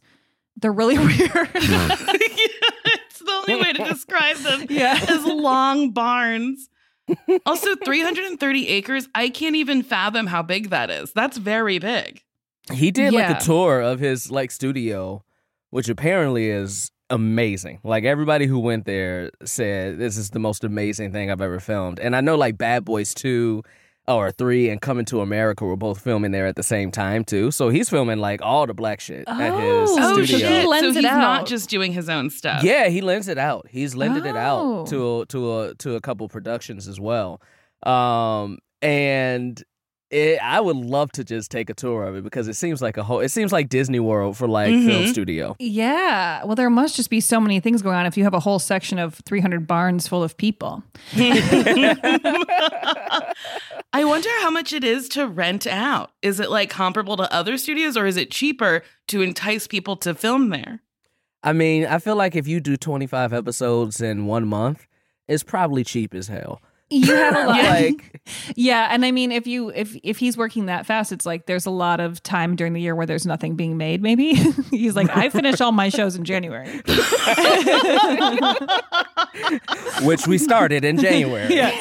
They're 0.58 0.72
really 0.72 0.98
weird. 1.00 1.10
it's 1.56 3.20
the 3.20 3.32
only 3.32 3.56
way 3.64 3.74
to 3.74 3.84
describe 3.86 4.38
them. 4.38 4.66
Yeah. 4.70 4.98
as 5.10 5.26
long 5.26 5.92
barns. 5.92 6.70
Also, 7.46 7.76
330 7.76 8.68
acres. 8.70 9.10
I 9.16 9.30
can't 9.30 9.56
even 9.56 9.82
fathom 9.84 10.28
how 10.28 10.44
big 10.44 10.70
that 10.70 10.90
is. 10.90 11.12
That's 11.14 11.38
very 11.38 11.78
big. 11.80 12.22
He 12.72 12.92
did 12.92 13.12
Yeah. 13.14 13.28
like 13.32 13.42
a 13.42 13.44
tour 13.44 13.82
of 13.82 14.00
his 14.00 14.32
like 14.32 14.52
studio, 14.52 15.24
which 15.72 15.90
apparently 15.90 16.50
is 16.50 16.92
amazing. 17.12 17.80
Like 17.84 18.04
everybody 18.06 18.48
who 18.48 18.58
went 18.60 18.86
there 18.86 19.30
said 19.46 20.00
this 20.00 20.18
is 20.18 20.32
the 20.32 20.40
most 20.40 20.64
amazing 20.64 21.12
thing 21.12 21.30
I've 21.30 21.42
ever 21.42 21.60
filmed. 21.60 22.00
And 22.00 22.16
I 22.16 22.22
know 22.22 22.36
like 22.36 22.58
Bad 22.58 22.84
Boys 22.86 23.14
2 23.14 23.62
or 24.08 24.32
three, 24.32 24.68
and 24.70 24.82
Coming 24.82 25.06
to 25.06 25.22
America 25.22 25.64
were 25.64 25.78
both 25.78 26.02
filming 26.02 26.32
there 26.32 26.48
at 26.48 26.56
the 26.56 26.64
same 26.64 26.90
time 26.92 27.24
too. 27.24 27.52
So 27.52 27.70
he's 27.70 27.88
filming 27.90 28.18
like 28.18 28.42
all 28.42 28.66
the 28.66 28.74
black 28.74 29.00
shit 29.00 29.26
at 29.28 29.54
his 29.54 29.90
Oh, 29.94 30.24
studio. 30.24 30.38
shit. 30.40 30.68
lends 30.68 30.84
so 30.96 31.00
it 31.00 31.04
he's 31.04 31.12
not 31.14 31.46
just 31.46 31.70
doing 31.70 31.94
his 31.94 32.10
own 32.10 32.30
stuff. 32.32 32.64
Yeah, 32.64 32.88
he 32.90 33.02
lends 33.02 33.28
it 33.28 33.38
out. 33.38 33.68
He's 33.70 33.96
lended 33.96 34.26
it 34.26 34.36
Oh. 34.36 34.80
out 34.82 34.88
to 34.88 35.22
a, 35.22 35.26
to 35.28 35.60
a 35.60 35.76
to 35.76 35.96
a 35.96 36.02
couple 36.02 36.28
productions 36.30 36.88
as 36.88 37.00
well. 37.00 37.42
Um, 37.84 38.58
and 38.82 39.64
it, 40.12 40.40
I 40.44 40.60
would 40.60 40.76
love 40.76 41.12
to 41.14 41.24
just 41.24 41.50
take 41.50 41.70
a 41.70 41.74
tour 41.74 42.04
of 42.04 42.16
it 42.16 42.24
because 42.24 42.48
it 42.48 42.56
seems 42.56 42.82
like 42.82 42.98
a 42.98 43.04
whole. 43.04 43.22
It 43.22 43.30
seems 43.30 43.52
like 43.52 43.70
Disney 43.70 44.00
World 44.00 44.38
for 44.38 44.48
like 44.48 44.70
film 44.70 45.06
Mhm. 45.06 45.08
studio. 45.10 45.56
Yeah. 45.60 46.44
Well, 46.44 46.56
there 46.56 46.70
must 46.70 46.96
just 46.98 47.10
be 47.10 47.20
so 47.22 47.40
many 47.40 47.60
things 47.60 47.82
going 47.82 47.96
on 47.96 48.06
if 48.06 48.18
you 48.18 48.24
have 48.26 48.34
a 48.34 48.40
whole 48.42 48.60
section 48.60 49.00
of 49.00 49.16
300 49.26 49.66
barns 49.66 50.08
full 50.08 50.22
of 50.24 50.36
people. 50.38 50.84
I 53.94 54.06
wonder 54.06 54.30
how 54.42 54.50
much 54.50 54.74
it 54.74 54.84
is 54.84 55.10
to 55.10 55.28
rent 55.28 55.68
out. 55.68 56.12
Is 56.22 56.40
it 56.40 56.50
like 56.50 56.70
comparable 56.70 57.18
to 57.18 57.32
other 57.34 57.58
studios 57.58 57.98
or 57.98 58.06
is 58.06 58.18
it 58.18 58.32
cheaper 58.32 58.84
to 59.08 59.22
entice 59.22 59.68
people 59.68 59.96
to 59.98 60.14
film 60.16 60.50
there? 60.50 60.82
I 61.44 61.54
mean, 61.54 61.86
I 61.86 61.98
feel 62.00 62.16
like 62.16 62.36
if 62.36 62.48
you 62.48 62.60
do 62.60 62.78
twenty 62.78 63.08
five 63.08 63.34
episodes 63.34 64.00
in 64.00 64.26
one 64.28 64.48
month, 64.48 64.86
it's 65.28 65.44
probably 65.44 65.84
cheap 65.84 66.14
as 66.14 66.28
hell. 66.28 66.62
You 66.92 67.16
have 67.16 67.36
a 67.36 67.46
lot. 67.48 67.64
like 67.64 68.22
yeah, 68.56 68.90
and 68.92 69.04
I 69.04 69.12
mean, 69.12 69.32
if 69.32 69.48
you 69.48 69.70
if 69.70 69.96
if 70.04 70.18
he's 70.20 70.38
working 70.38 70.68
that 70.68 70.86
fast, 70.86 71.12
it's 71.12 71.26
like 71.26 71.46
there's 71.48 71.66
a 71.66 71.72
lot 71.72 72.00
of 72.00 72.22
time 72.22 72.56
during 72.56 72.74
the 72.74 72.82
year 72.82 72.94
where 72.96 73.06
there's 73.06 73.26
nothing 73.26 73.56
being 73.56 73.78
made. 73.78 74.02
Maybe 74.02 74.34
he's 74.70 74.96
like, 74.96 75.10
I 75.16 75.30
finish 75.30 75.60
all 75.62 75.72
my 75.72 75.90
shows 75.90 76.16
in 76.16 76.24
January. 76.24 76.68
which 80.04 80.28
we 80.28 80.38
started 80.38 80.84
in 80.86 80.98
January. 80.98 81.54
yeah, 81.56 81.72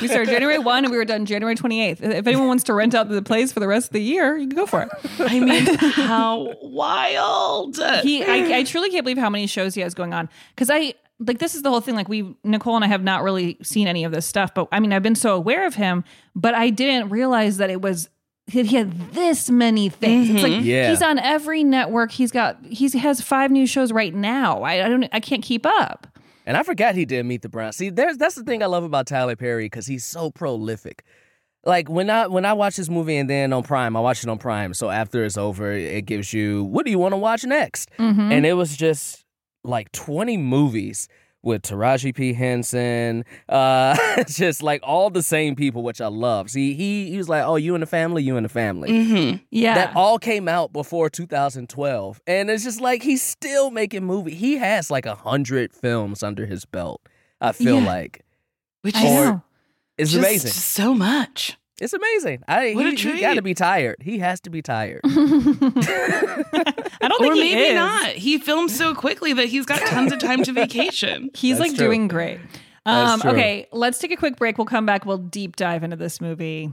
we 0.00 0.08
started 0.08 0.28
January 0.28 0.58
one 0.58 0.84
and 0.84 0.90
we 0.90 0.98
were 0.98 1.04
done 1.04 1.24
January 1.24 1.54
28th. 1.54 2.02
If 2.02 2.26
anyone 2.26 2.48
wants 2.48 2.64
to 2.64 2.74
rent 2.74 2.94
out 2.94 3.08
the 3.08 3.22
place 3.22 3.52
for 3.52 3.60
the 3.60 3.68
rest 3.68 3.88
of 3.88 3.92
the 3.92 4.02
year, 4.02 4.36
you 4.36 4.48
can 4.48 4.56
go 4.56 4.66
for 4.66 4.82
it. 4.82 4.88
I 5.20 5.40
mean, 5.40 5.66
how 5.76 6.54
wild. 6.62 7.76
he 8.02 8.24
I, 8.24 8.58
I 8.58 8.64
truly 8.64 8.90
can't 8.90 9.04
believe 9.04 9.18
how 9.18 9.30
many 9.30 9.46
shows 9.46 9.74
he 9.74 9.80
has 9.82 9.94
going 9.94 10.12
on 10.12 10.28
because 10.54 10.70
i 10.70 10.94
like 11.20 11.38
this 11.38 11.54
is 11.54 11.62
the 11.62 11.70
whole 11.70 11.80
thing 11.80 11.94
like 11.94 12.08
we 12.08 12.34
nicole 12.44 12.76
and 12.76 12.84
i 12.84 12.88
have 12.88 13.02
not 13.02 13.22
really 13.22 13.56
seen 13.62 13.86
any 13.88 14.04
of 14.04 14.12
this 14.12 14.24
stuff 14.26 14.52
but 14.54 14.68
i 14.72 14.78
mean 14.80 14.92
i've 14.92 15.02
been 15.02 15.14
so 15.16 15.34
aware 15.34 15.66
of 15.66 15.74
him 15.74 16.04
but 16.36 16.54
i 16.54 16.70
didn't 16.70 17.08
realize 17.10 17.56
that 17.56 17.70
it 17.70 17.80
was 17.82 18.08
he 18.46 18.62
he 18.62 18.76
had 18.76 19.12
this 19.12 19.50
many 19.50 19.88
things 19.88 20.30
it's 20.30 20.42
like 20.42 20.62
Yeah. 20.64 20.90
he's 20.90 21.02
on 21.02 21.18
every 21.18 21.64
network 21.64 22.12
he's 22.12 22.30
got 22.30 22.56
he's, 22.64 22.92
he 22.92 22.98
has 23.00 23.20
five 23.20 23.50
new 23.50 23.66
shows 23.66 23.92
right 23.92 24.14
now 24.14 24.62
I, 24.62 24.84
I 24.84 24.88
don't 24.88 25.08
i 25.12 25.20
can't 25.20 25.42
keep 25.42 25.66
up 25.66 26.06
And 26.46 26.56
I 26.56 26.62
forgot 26.62 26.94
he 26.94 27.04
did 27.04 27.26
Meet 27.26 27.42
the 27.42 27.50
Browns. 27.50 27.76
See, 27.76 27.90
there's 27.90 28.16
that's 28.16 28.34
the 28.34 28.42
thing 28.42 28.62
I 28.62 28.66
love 28.66 28.82
about 28.84 29.06
Tyler 29.06 29.36
Perry 29.36 29.66
because 29.66 29.86
he's 29.86 30.02
so 30.06 30.30
prolific. 30.30 31.04
Like 31.66 31.90
when 31.90 32.08
I 32.08 32.26
when 32.26 32.46
I 32.46 32.54
watch 32.54 32.76
this 32.76 32.88
movie 32.88 33.18
and 33.18 33.28
then 33.28 33.52
on 33.52 33.64
Prime, 33.64 33.94
I 33.94 34.00
watch 34.00 34.22
it 34.24 34.30
on 34.30 34.38
Prime. 34.38 34.72
So 34.72 34.88
after 34.88 35.26
it's 35.26 35.36
over, 35.36 35.72
it 35.72 36.06
gives 36.06 36.32
you 36.32 36.64
what 36.64 36.86
do 36.86 36.90
you 36.90 36.98
want 36.98 37.12
to 37.12 37.18
watch 37.18 37.44
next? 37.44 37.90
Mhm. 37.98 38.32
And 38.32 38.46
it 38.46 38.54
was 38.54 38.74
just 38.78 39.26
like 39.64 39.90
20 39.92 40.36
movies 40.36 41.08
with 41.42 41.62
Taraji 41.62 42.14
P 42.14 42.32
Henson, 42.32 43.24
uh, 43.48 43.96
just 44.28 44.60
like 44.62 44.80
all 44.82 45.08
the 45.08 45.22
same 45.22 45.54
people, 45.54 45.82
which 45.84 46.00
I 46.00 46.08
love. 46.08 46.50
See, 46.50 46.74
he 46.74 47.08
he 47.10 47.16
was 47.16 47.28
like, 47.28 47.44
"Oh, 47.44 47.54
you 47.54 47.74
and 47.74 47.82
the 47.82 47.86
family, 47.86 48.24
you 48.24 48.36
and 48.36 48.44
the 48.44 48.48
family." 48.50 48.90
Mm-hmm. 48.90 49.36
yeah 49.52 49.74
That 49.74 49.94
all 49.96 50.18
came 50.18 50.48
out 50.48 50.72
before 50.72 51.08
2012, 51.08 52.20
and 52.26 52.50
it's 52.50 52.64
just 52.64 52.80
like 52.80 53.02
he's 53.04 53.22
still 53.22 53.70
making 53.70 54.04
movie. 54.04 54.34
He 54.34 54.56
has 54.56 54.90
like 54.90 55.06
a 55.06 55.14
hundred 55.14 55.72
films 55.72 56.22
under 56.24 56.44
his 56.44 56.64
belt. 56.64 57.00
I 57.40 57.52
feel 57.52 57.80
Yeah. 57.80 57.86
like 57.86 58.24
Which 58.82 58.96
is 58.96 59.34
it's 59.96 60.14
amazing. 60.14 60.50
so 60.50 60.92
much. 60.92 61.56
It's 61.80 61.92
amazing. 61.92 62.42
I 62.48 62.72
What 62.74 62.86
a 62.86 62.90
he, 62.90 63.20
got 63.20 63.34
to 63.34 63.42
be 63.42 63.54
tired. 63.54 63.96
He 64.00 64.18
has 64.18 64.40
to 64.40 64.50
be 64.50 64.62
tired. 64.62 65.00
i 65.04 65.08
don't 67.08 67.18
think 67.20 67.32
Or 67.32 67.34
he 67.34 67.40
maybe 67.54 67.60
is. 67.68 67.74
not. 67.74 68.08
He 68.10 68.38
films 68.38 68.76
so 68.76 68.94
quickly 68.94 69.32
that 69.34 69.46
he's 69.46 69.64
got 69.66 69.80
tons 69.86 70.12
of 70.12 70.18
time 70.18 70.42
to 70.44 70.52
vacation. 70.64 71.30
He's 71.34 71.58
That's 71.58 71.70
like 71.70 71.78
true. 71.78 71.86
doing 71.86 72.08
great. 72.08 72.40
Um, 72.86 73.20
okay, 73.24 73.66
let's 73.70 73.98
take 73.98 74.12
a 74.12 74.16
quick 74.16 74.36
break. 74.36 74.56
We'll 74.56 74.64
come 74.66 74.86
back. 74.86 75.04
We'll 75.04 75.18
deep 75.18 75.56
dive 75.56 75.84
into 75.84 75.96
this 75.96 76.20
movie. 76.22 76.72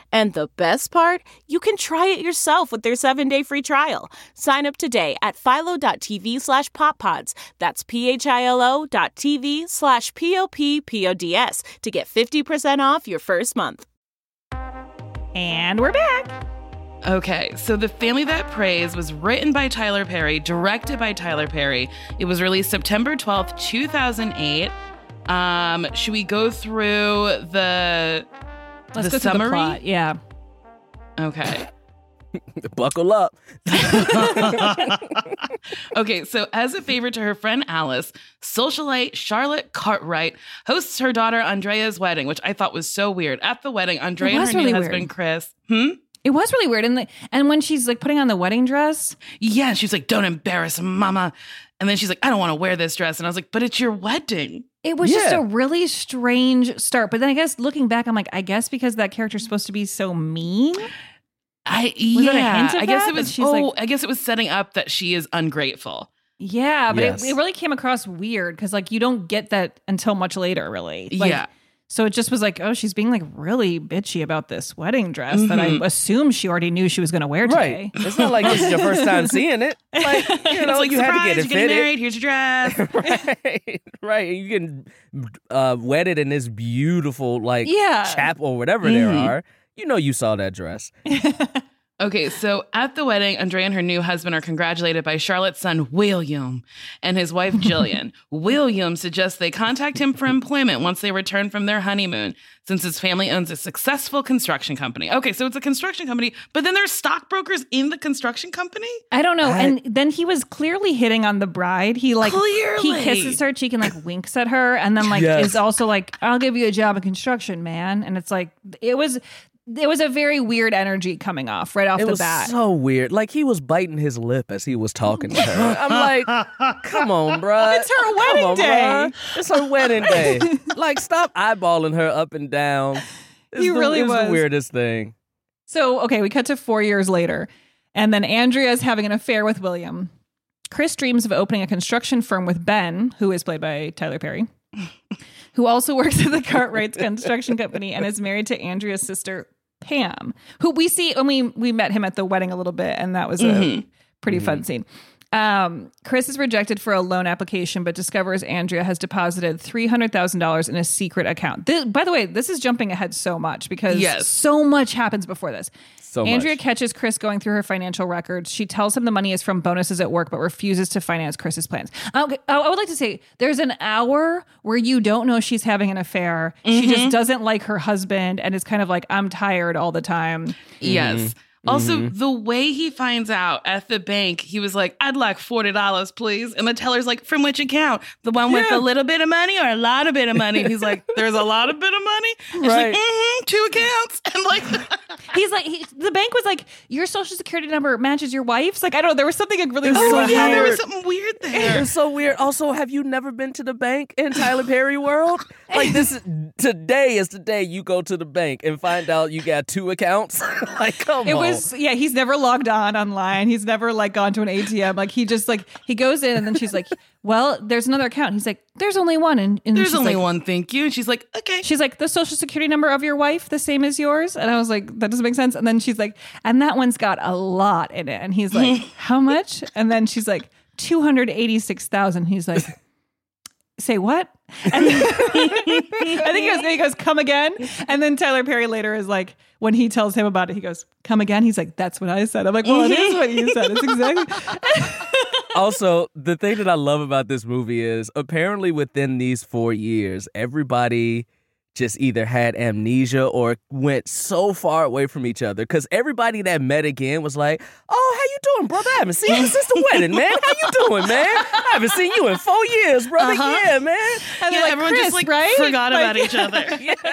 And 0.11 0.33
the 0.33 0.49
best 0.57 0.91
part? 0.91 1.21
You 1.47 1.59
can 1.59 1.77
try 1.77 2.07
it 2.07 2.19
yourself 2.19 2.71
with 2.71 2.81
their 2.81 2.95
seven-day 2.95 3.43
free 3.43 3.61
trial. 3.61 4.11
Sign 4.33 4.65
up 4.65 4.77
today 4.77 5.15
at 5.21 5.35
philo.tv 5.35 6.41
slash 6.41 6.69
poppods. 6.71 7.33
That's 7.59 7.83
p-h-i-l-o 7.83 8.85
dot 8.87 9.15
tv 9.15 9.69
slash 9.69 10.13
p-o-p-p-o-d-s 10.13 11.63
to 11.81 11.91
get 11.91 12.07
50% 12.07 12.79
off 12.79 13.07
your 13.07 13.19
first 13.19 13.55
month. 13.55 13.85
And 15.33 15.79
we're 15.79 15.93
back. 15.93 16.45
Okay, 17.07 17.51
so 17.55 17.75
The 17.75 17.87
Family 17.87 18.25
That 18.25 18.51
Preys 18.51 18.95
was 18.95 19.11
written 19.11 19.51
by 19.51 19.69
Tyler 19.69 20.05
Perry, 20.05 20.39
directed 20.39 20.99
by 20.99 21.13
Tyler 21.13 21.47
Perry. 21.47 21.89
It 22.19 22.25
was 22.25 22.43
released 22.43 22.69
September 22.69 23.15
12th, 23.15 23.57
2008. 23.57 24.69
Um, 25.27 25.87
should 25.95 26.11
we 26.11 26.23
go 26.23 26.51
through 26.51 27.47
the 27.49 28.25
Let's 28.95 29.07
the 29.09 29.11
go 29.11 29.17
summary? 29.19 29.39
through 29.39 29.49
the 29.49 29.55
plot. 29.55 29.83
Yeah. 29.83 30.13
Okay. 31.19 31.67
Buckle 32.75 33.11
up. 33.11 33.35
okay, 35.97 36.23
so 36.23 36.47
as 36.53 36.73
a 36.73 36.81
favor 36.81 37.11
to 37.11 37.19
her 37.19 37.35
friend 37.35 37.65
Alice, 37.67 38.13
socialite 38.41 39.15
Charlotte 39.15 39.73
Cartwright 39.73 40.35
hosts 40.65 40.99
her 40.99 41.11
daughter 41.11 41.39
Andrea's 41.39 41.99
wedding, 41.99 42.27
which 42.27 42.39
I 42.43 42.53
thought 42.53 42.73
was 42.73 42.87
so 42.89 43.11
weird. 43.11 43.39
At 43.41 43.61
the 43.63 43.71
wedding, 43.71 43.99
Andrea 43.99 44.39
and 44.39 44.47
her 44.49 44.57
really 44.57 44.71
new 44.71 44.79
weird. 44.79 44.91
husband 44.91 45.09
Chris. 45.09 45.53
Hmm? 45.67 45.89
It 46.23 46.29
was 46.29 46.53
really 46.53 46.67
weird. 46.67 46.85
And 46.85 46.97
the, 46.99 47.07
and 47.31 47.49
when 47.49 47.61
she's 47.61 47.87
like 47.87 47.99
putting 47.99 48.19
on 48.19 48.27
the 48.27 48.35
wedding 48.37 48.65
dress, 48.65 49.15
Yeah, 49.39 49.73
she's 49.73 49.91
like, 49.91 50.07
"Don't 50.07 50.23
embarrass 50.25 50.79
mama." 50.79 51.33
And 51.79 51.89
then 51.89 51.97
she's 51.97 52.09
like, 52.09 52.19
"I 52.21 52.29
don't 52.29 52.39
want 52.39 52.51
to 52.51 52.55
wear 52.55 52.75
this 52.75 52.95
dress." 52.95 53.19
And 53.19 53.25
I 53.25 53.29
was 53.29 53.35
like, 53.35 53.51
"But 53.51 53.63
it's 53.63 53.79
your 53.79 53.91
wedding." 53.91 54.65
It 54.83 54.97
was 54.97 55.11
just 55.11 55.33
a 55.33 55.41
really 55.41 55.85
strange 55.87 56.79
start. 56.79 57.11
But 57.11 57.19
then 57.19 57.29
I 57.29 57.33
guess 57.33 57.59
looking 57.59 57.87
back, 57.87 58.07
I'm 58.07 58.15
like, 58.15 58.29
I 58.33 58.41
guess 58.41 58.67
because 58.69 58.95
that 58.95 59.11
character's 59.11 59.43
supposed 59.43 59.65
to 59.67 59.71
be 59.71 59.85
so 59.85 60.13
mean. 60.13 60.75
I 61.65 61.83
Was 61.83 61.93
yeah, 61.97 62.31
that 62.31 62.35
a 62.35 62.57
hint 62.57 62.73
of 62.73 62.81
I 62.81 62.85
guess 62.87 63.03
that? 63.05 63.09
it 63.09 63.15
was. 63.15 63.31
She's 63.31 63.45
oh, 63.45 63.51
like- 63.51 63.73
I 63.81 63.85
guess 63.85 64.03
it 64.03 64.07
was 64.07 64.19
setting 64.19 64.49
up 64.49 64.73
that 64.73 64.89
she 64.89 65.13
is 65.13 65.27
ungrateful. 65.31 66.11
Yeah, 66.39 66.91
but 66.93 67.03
Yes. 67.03 67.23
it, 67.23 67.29
it 67.29 67.33
really 67.35 67.51
came 67.51 67.71
across 67.71 68.07
weird 68.07 68.55
because 68.55 68.73
like 68.73 68.91
you 68.91 68.99
don't 68.99 69.27
get 69.27 69.51
that 69.51 69.79
until 69.87 70.15
much 70.15 70.35
later, 70.35 70.69
really. 70.71 71.09
Like, 71.11 71.29
Yeah. 71.29 71.45
So 71.93 72.05
it 72.05 72.11
just 72.11 72.31
was 72.31 72.41
like, 72.41 72.61
oh, 72.61 72.73
she's 72.73 72.93
being 72.93 73.11
like 73.11 73.21
really 73.35 73.77
bitchy 73.77 74.23
about 74.23 74.47
this 74.47 74.77
wedding 74.77 75.11
dress 75.11 75.41
that 75.49 75.59
I 75.59 75.71
Mhm. 75.71 75.83
assume 75.85 76.31
she 76.31 76.47
already 76.47 76.71
knew 76.71 76.87
she 76.87 77.01
was 77.01 77.11
going 77.11 77.19
to 77.19 77.27
wear 77.27 77.47
today. 77.47 77.91
Right. 77.93 78.05
It's 78.07 78.17
not 78.17 78.31
like 78.31 78.45
this 78.45 78.61
is 78.61 78.69
your 78.69 78.79
first 78.79 79.03
time 79.03 79.27
seeing 79.35 79.61
it. 79.61 79.75
Like, 79.93 80.25
you 80.29 80.35
know, 80.65 80.69
it's 80.71 80.79
like 80.79 80.91
you 80.91 81.01
had 81.01 81.11
to 81.11 81.27
get 81.27 81.31
it 81.31 81.35
you're 81.35 81.35
getting 81.35 81.49
fitted. 81.49 81.69
married. 81.75 81.99
Here's 81.99 82.15
your 82.15 82.21
dress. 82.21 82.79
right, 82.93 83.81
right. 84.01 84.27
And 84.29 84.37
you 84.37 84.49
can 84.57 84.85
uh, 85.49 85.75
wet 85.77 86.07
it 86.07 86.17
in 86.17 86.29
this 86.29 86.47
beautiful 86.47 87.41
like 87.41 87.67
Yeah. 87.69 88.03
chapel 88.15 88.45
or 88.47 88.57
whatever 88.57 88.89
there 88.89 89.09
Mhm. 89.09 89.27
are. 89.27 89.43
You 89.75 89.85
know, 89.85 89.97
you 89.97 90.13
saw 90.13 90.37
that 90.37 90.53
dress. 90.53 90.93
Okay, 92.01 92.29
so 92.29 92.65
at 92.73 92.95
the 92.95 93.05
wedding, 93.05 93.37
Andrea 93.37 93.65
and 93.65 93.73
her 93.75 93.81
new 93.83 94.01
husband 94.01 94.33
are 94.33 94.41
congratulated 94.41 95.03
by 95.03 95.17
Charlotte's 95.17 95.59
son, 95.59 95.87
William, 95.91 96.63
and 97.03 97.15
his 97.17 97.31
wife, 97.31 97.53
Jillian. 97.67 98.11
William 98.31 98.95
suggests 98.95 99.37
they 99.37 99.51
contact 99.51 99.99
him 99.99 100.13
for 100.13 100.25
employment 100.25 100.81
once 100.81 100.99
they 101.01 101.11
return 101.11 101.49
from 101.51 101.67
their 101.67 101.81
honeymoon, 101.81 102.33
since 102.67 102.81
his 102.83 102.99
family 102.99 103.29
owns 103.29 103.51
a 103.51 103.55
successful 103.55 104.23
construction 104.23 104.75
company. 104.75 105.11
Okay, 105.11 105.31
so 105.31 105.45
it's 105.45 105.55
a 105.55 105.61
construction 105.61 106.07
company, 106.07 106.33
but 106.53 106.63
then 106.63 106.73
there's 106.73 106.91
stockbrokers 106.91 107.65
in 107.71 107.89
the 107.89 107.97
construction 107.97 108.51
company? 108.51 108.89
I 109.11 109.21
don't 109.21 109.37
know. 109.37 109.49
I- 109.51 109.59
and 109.61 109.81
then 109.85 110.09
he 110.09 110.25
was 110.25 110.43
clearly 110.43 110.93
hitting 110.93 111.25
on 111.25 111.37
the 111.39 111.47
bride. 111.47 111.97
He 111.97 112.15
like 112.15 112.33
Clearly. 112.33 112.81
he 112.81 113.03
kisses 113.03 113.39
her 113.39 113.53
cheek 113.53 113.73
and 113.73 113.81
like 113.83 113.93
winks 114.03 114.35
at 114.35 114.47
her, 114.47 114.75
and 114.75 114.97
then 114.97 115.07
like 115.09 115.21
Yes. 115.21 115.45
is 115.47 115.55
also 115.55 115.85
like, 115.85 116.17
"I'll 116.21 116.39
give 116.39 116.57
you 116.57 116.65
a 116.67 116.71
job 116.71 116.95
in 116.97 117.03
construction, 117.03 117.61
man." 117.61 118.03
And 118.03 118.17
it's 118.17 118.31
like 118.31 118.49
it 118.81 118.97
was 118.97 119.19
it 119.77 119.87
was 119.87 119.99
a 119.99 120.09
very 120.09 120.39
weird 120.39 120.73
energy 120.73 121.17
coming 121.17 121.49
off 121.49 121.75
right 121.75 121.87
off 121.87 121.99
It 121.99 122.05
the 122.05 122.11
was 122.11 122.19
bat. 122.19 122.49
so 122.49 122.71
weird. 122.71 123.11
Like 123.11 123.31
he 123.31 123.43
was 123.43 123.59
biting 123.61 123.97
his 123.97 124.17
lip 124.17 124.51
as 124.51 124.65
he 124.65 124.75
was 124.75 124.93
talking 124.93 125.29
to 125.29 125.41
her. 125.41 125.75
I'm 125.79 125.89
like, 126.25 126.25
come 126.83 127.11
on, 127.11 127.39
bruh. 127.41 127.79
It's 127.79 127.89
her 127.89 128.15
wedding 128.15 128.45
on, 128.45 128.55
day. 128.57 128.63
bruh. 128.63 129.37
It's 129.37 129.49
her 129.49 129.67
wedding 129.67 130.03
day. 130.03 130.39
like, 130.75 130.99
stop 130.99 131.33
eyeballing 131.35 131.93
her 131.95 132.07
up 132.09 132.33
and 132.33 132.49
down. 132.49 132.97
It's 133.51 133.61
He 133.61 133.69
the, 133.69 133.77
really 133.79 133.99
it's 134.01 134.09
was. 134.09 134.25
the 134.27 134.31
weirdest 134.31 134.71
thing. 134.71 135.13
So, 135.65 136.01
okay, 136.01 136.21
we 136.21 136.29
cut 136.29 136.45
to 136.47 136.57
four 136.57 136.81
years 136.81 137.09
later, 137.09 137.47
and 137.95 138.13
then 138.13 138.23
Andrea 138.23 138.71
is 138.71 138.81
having 138.81 139.05
an 139.05 139.11
affair 139.11 139.45
with 139.45 139.61
William. 139.61 140.09
Chris 140.69 140.95
dreams 140.95 141.25
of 141.25 141.31
opening 141.31 141.61
a 141.61 141.67
construction 141.67 142.21
firm 142.21 142.45
with 142.45 142.65
Ben, 142.65 143.13
who 143.19 143.31
is 143.31 143.43
played 143.43 143.61
by 143.61 143.89
Tyler 143.95 144.19
Perry, 144.19 144.47
who 145.53 145.65
also 145.67 145.95
works 145.95 146.25
at 146.25 146.31
the 146.31 146.41
Cartwright's 146.41 146.97
construction 146.97 147.57
company 147.57 147.93
and 147.93 148.05
is 148.05 148.21
married 148.21 148.47
to 148.47 148.59
Andrea's 148.61 149.01
sister, 149.01 149.47
Pam, 149.81 150.33
who 150.61 150.71
we 150.71 150.87
see 150.87 151.13
when 151.13 151.27
we, 151.27 151.41
we 151.41 151.71
met 151.71 151.91
him 151.91 152.05
at 152.05 152.15
the 152.15 152.23
wedding 152.23 152.51
a 152.51 152.55
little 152.55 152.71
bit, 152.73 152.95
and 152.97 153.15
that 153.15 153.27
was 153.27 153.41
a 153.41 153.45
Mhm. 153.45 153.85
pretty 154.21 154.39
fun 154.39 154.63
scene. 154.63 154.85
Um, 155.33 155.91
Chris 156.03 156.27
is 156.27 156.37
rejected 156.37 156.79
for 156.81 156.91
a 156.91 157.01
loan 157.01 157.25
application, 157.25 157.83
but 157.85 157.95
discovers 157.95 158.43
Andrea 158.43 158.83
has 158.83 158.99
deposited 158.99 159.61
three 159.61 159.87
hundred 159.87 160.11
thousand 160.11 160.41
dollars 160.41 160.67
in 160.67 160.75
a 160.75 160.83
secret 160.83 161.25
account. 161.25 161.65
Thi- 161.67 161.85
by 161.85 162.03
the 162.03 162.11
way, 162.11 162.25
this 162.25 162.49
is 162.49 162.59
jumping 162.59 162.91
ahead 162.91 163.13
so 163.15 163.39
much 163.39 163.69
because 163.69 163.97
Yes. 163.97 164.27
so 164.27 164.63
much 164.65 164.93
happens 164.93 165.25
before 165.25 165.51
this. 165.53 165.71
So 166.01 166.25
Andrea 166.25 166.53
much. 166.55 166.59
catches 166.59 166.91
Chris 166.91 167.17
going 167.17 167.39
through 167.39 167.53
her 167.53 167.63
financial 167.63 168.05
records. 168.05 168.51
She 168.51 168.65
tells 168.65 168.97
him 168.97 169.05
the 169.05 169.11
money 169.11 169.31
is 169.31 169.41
from 169.41 169.61
bonuses 169.61 170.01
at 170.01 170.11
work, 170.11 170.29
but 170.29 170.39
refuses 170.39 170.89
to 170.89 170.99
finance 170.99 171.37
Chris's 171.37 171.67
plans. 171.67 171.89
Okay, 172.13 172.37
I 172.49 172.57
I 172.59 172.67
would 172.69 172.77
like 172.77 172.89
to 172.89 172.97
say 172.97 173.21
there's 173.37 173.59
an 173.59 173.73
hour 173.79 174.45
where 174.63 174.75
you 174.75 174.99
don't 174.99 175.27
know 175.27 175.39
she's 175.39 175.63
having 175.63 175.89
an 175.89 175.95
affair. 175.97 176.53
She 176.65 176.81
Mm-hmm. 176.81 176.89
just 176.91 177.11
doesn't 177.13 177.41
like 177.41 177.63
her 177.63 177.77
husband 177.77 178.41
and 178.41 178.53
is 178.53 178.65
kind 178.65 178.81
of 178.81 178.89
like, 178.89 179.05
I'm 179.09 179.29
tired 179.29 179.77
all 179.77 179.93
the 179.93 180.01
time. 180.01 180.53
Yes. 180.81 181.33
Also, 181.67 182.09
the 182.09 182.31
way 182.31 182.71
he 182.71 182.89
finds 182.89 183.29
out 183.29 183.61
at 183.65 183.87
the 183.87 183.99
bank, 183.99 184.41
he 184.41 184.59
was 184.59 184.73
like, 184.73 184.95
I'd 184.99 185.15
like 185.15 185.37
$40, 185.37 186.15
please. 186.15 186.55
And 186.55 186.67
the 186.67 186.73
teller's 186.73 187.05
like, 187.05 187.23
from 187.23 187.43
which 187.43 187.59
account? 187.59 188.01
The 188.23 188.31
one 188.31 188.51
with 188.51 188.65
Yeah. 188.71 188.77
a 188.77 188.79
little 188.79 189.03
bit 189.03 189.21
of 189.21 189.29
money 189.29 189.59
or 189.59 189.67
a 189.69 189.75
lot 189.75 190.07
of 190.07 190.15
bit 190.15 190.27
of 190.27 190.35
money? 190.35 190.61
And 190.61 190.69
he's 190.71 190.81
like, 190.81 191.03
there's 191.15 191.35
a 191.35 191.43
lot 191.43 191.69
of 191.69 191.79
bit 191.79 191.93
of 191.93 192.03
money. 192.03 192.29
And 192.53 192.63
she's 192.63 192.71
Right. 192.73 192.93
like, 192.93 192.95
mm-hmm, 192.95 193.43
two 193.45 193.67
accounts. 193.69 194.21
And 194.33 194.43
like, 194.45 194.63
He's 195.35 195.51
like, 195.51 195.65
he, 195.65 195.85
the 195.97 196.09
bank 196.11 196.33
was 196.33 196.45
like, 196.45 196.65
your 196.89 197.05
social 197.05 197.37
security 197.37 197.67
number 197.67 197.97
matches 197.97 198.33
your 198.33 198.43
wife's. 198.43 198.81
Like, 198.81 198.95
I 198.95 199.01
don't 199.01 199.09
know. 199.11 199.15
There 199.15 199.25
was 199.25 199.35
something 199.35 199.59
like 199.59 199.71
really 199.71 199.89
It's 199.89 199.99
weird. 199.99 200.11
so 200.11 200.19
oh, 200.19 200.25
yeah, 200.27 200.47
there 200.49 200.63
was 200.63 200.77
something 200.79 201.03
weird 201.05 201.35
there. 201.41 201.81
It's 201.81 201.91
so 201.91 202.09
weird. 202.09 202.37
Also, 202.37 202.71
have 202.71 202.89
you 202.89 203.03
never 203.03 203.31
been 203.31 203.53
to 203.53 203.63
the 203.63 203.73
bank 203.73 204.13
in 204.17 204.31
Tyler 204.31 204.63
Perry 204.63 204.97
world? 204.97 205.41
Like 205.73 205.93
this 205.93 206.11
is 206.11 206.21
today 206.57 207.17
is 207.17 207.29
the 207.29 207.39
day 207.39 207.61
you 207.63 207.83
go 207.83 208.01
to 208.01 208.17
the 208.17 208.25
bank 208.25 208.61
and 208.63 208.79
find 208.81 209.09
out 209.09 209.31
you 209.31 209.41
got 209.41 209.67
two 209.67 209.89
accounts. 209.91 210.41
like, 210.79 210.97
come 210.99 211.27
It 211.27 211.33
on. 211.35 211.41
Was 211.53 211.73
yeah. 211.73 211.93
He's 211.93 212.13
never 212.13 212.35
logged 212.37 212.67
on 212.67 212.95
online. 212.95 213.47
He's 213.49 213.65
never 213.65 213.93
like 213.93 214.13
gone 214.13 214.33
to 214.33 214.41
an 214.41 214.47
ATM. 214.47 214.95
Like 214.95 215.11
he 215.11 215.25
just 215.25 215.47
like 215.47 215.65
he 215.85 215.95
goes 215.95 216.23
in 216.23 216.35
and 216.37 216.45
then 216.47 216.55
she's 216.55 216.73
like, 216.73 216.87
"Well, 217.23 217.59
there's 217.61 217.87
another 217.87 218.05
account." 218.05 218.33
He's 218.33 218.45
like, 218.45 218.63
"There's 218.75 218.97
only 218.97 219.17
one." 219.17 219.39
And, 219.39 219.61
and 219.65 219.75
There's 219.77 219.93
only 219.95 220.15
like- 220.15 220.21
one, 220.23 220.41
thank 220.41 220.73
you. 220.73 220.85
And 220.85 220.93
she's 220.93 221.07
like, 221.07 221.27
okay. 221.37 221.61
She's 221.61 221.79
like, 221.79 221.97
"The 221.97 222.07
social 222.07 222.35
security 222.37 222.67
number 222.67 222.89
of 222.89 223.03
your 223.03 223.15
wife 223.15 223.49
the 223.49 223.59
same 223.59 223.83
as 223.83 223.99
yours?" 223.99 224.35
And 224.35 224.49
I 224.49 224.57
was 224.57 224.69
like, 224.69 224.87
"That 224.99 225.11
doesn't 225.11 225.23
make 225.23 225.35
sense." 225.35 225.55
And 225.55 225.65
then 225.67 225.79
she's 225.79 225.99
like, 225.99 226.17
"And 226.43 226.61
that 226.61 226.77
one's 226.77 226.97
got 226.97 227.17
a 227.21 227.35
lot 227.35 227.91
in 227.91 228.07
it." 228.09 228.21
And 228.21 228.33
he's 228.33 228.53
like, 228.53 228.81
"How 228.97 229.19
much?" 229.19 229.63
And 229.75 229.91
then 229.91 230.05
she's 230.05 230.27
like, 230.27 230.49
286,000." 230.77 232.25
He's 232.25 232.47
like, 232.47 232.63
"Say 233.79 233.97
what?" 233.97 234.29
And 234.71 234.85
then, 234.87 235.03
I 235.03 236.31
think 236.31 236.35
he 236.35 236.47
goes, 236.47 236.61
he 236.61 236.77
goes, 236.77 236.95
"Come 236.95 237.19
again." 237.19 237.53
And 237.87 238.01
then 238.01 238.15
Tyler 238.15 238.43
Perry 238.43 238.67
later 238.67 238.93
is 238.93 239.07
like, 239.07 239.35
when 239.59 239.73
he 239.73 239.89
tells 239.89 240.15
him 240.15 240.25
about 240.25 240.49
it, 240.49 240.53
he 240.53 240.61
goes, 240.61 240.85
"Come 241.03 241.21
again." 241.21 241.43
He's 241.43 241.57
like, 241.57 241.75
"That's 241.75 242.01
what 242.01 242.09
I 242.09 242.25
said." 242.25 242.47
I'm 242.47 242.53
like, 242.53 242.65
"Well, 242.65 242.83
it 242.83 242.91
is 242.91 243.13
what 243.15 243.31
you 243.31 243.53
said. 243.53 243.71
It's 243.71 243.83
exactly." 243.83 244.25
also, 245.55 246.07
the 246.15 246.35
thing 246.35 246.57
that 246.57 246.67
I 246.67 246.73
love 246.73 247.01
about 247.01 247.27
this 247.27 247.45
movie 247.45 247.81
is 247.81 248.09
apparently 248.15 248.71
within 248.71 249.17
these 249.17 249.43
four 249.43 249.73
years, 249.73 250.27
everybody 250.35 251.27
just 251.75 251.99
either 251.99 252.25
had 252.25 252.55
amnesia 252.55 253.25
or 253.25 253.55
went 253.69 254.07
so 254.07 254.53
far 254.53 254.83
away 254.83 255.07
from 255.07 255.25
each 255.25 255.41
other. 255.41 255.63
Because 255.63 255.87
everybody 255.91 256.41
that 256.41 256.61
met 256.61 256.85
again 256.85 257.21
was 257.21 257.37
like, 257.37 257.61
"Oh, 257.89 258.15
how 258.17 258.23
you 258.23 258.37
doing, 258.57 258.67
brother? 258.67 258.89
I 258.89 258.99
haven't 258.99 259.13
seen 259.13 259.35
you 259.35 259.47
since 259.47 259.65
the 259.67 259.83
wedding, 259.91 260.11
man. 260.15 260.31
How 260.31 260.53
you 260.61 260.87
doing, 260.87 261.07
man? 261.07 261.27
I 261.27 261.69
haven't 261.73 261.91
seen 261.91 262.11
you 262.15 262.27
in 262.27 262.37
four 262.37 262.65
years, 262.65 263.07
brother. 263.07 263.33
Uh-huh. 263.33 263.59
Yeah, 263.65 263.79
man." 263.79 263.97
And 263.97 264.19
yeah, 264.41 264.49
they're 264.51 264.61
like, 264.61 264.71
everyone 264.73 264.91
"Chris, 264.93 265.03
just 265.05 265.13
like 265.15 265.27
right? 265.27 265.55
forgot 265.57 265.93
Like- 265.93 266.01
about 266.03 266.17
each 266.17 266.35
other. 266.35 266.65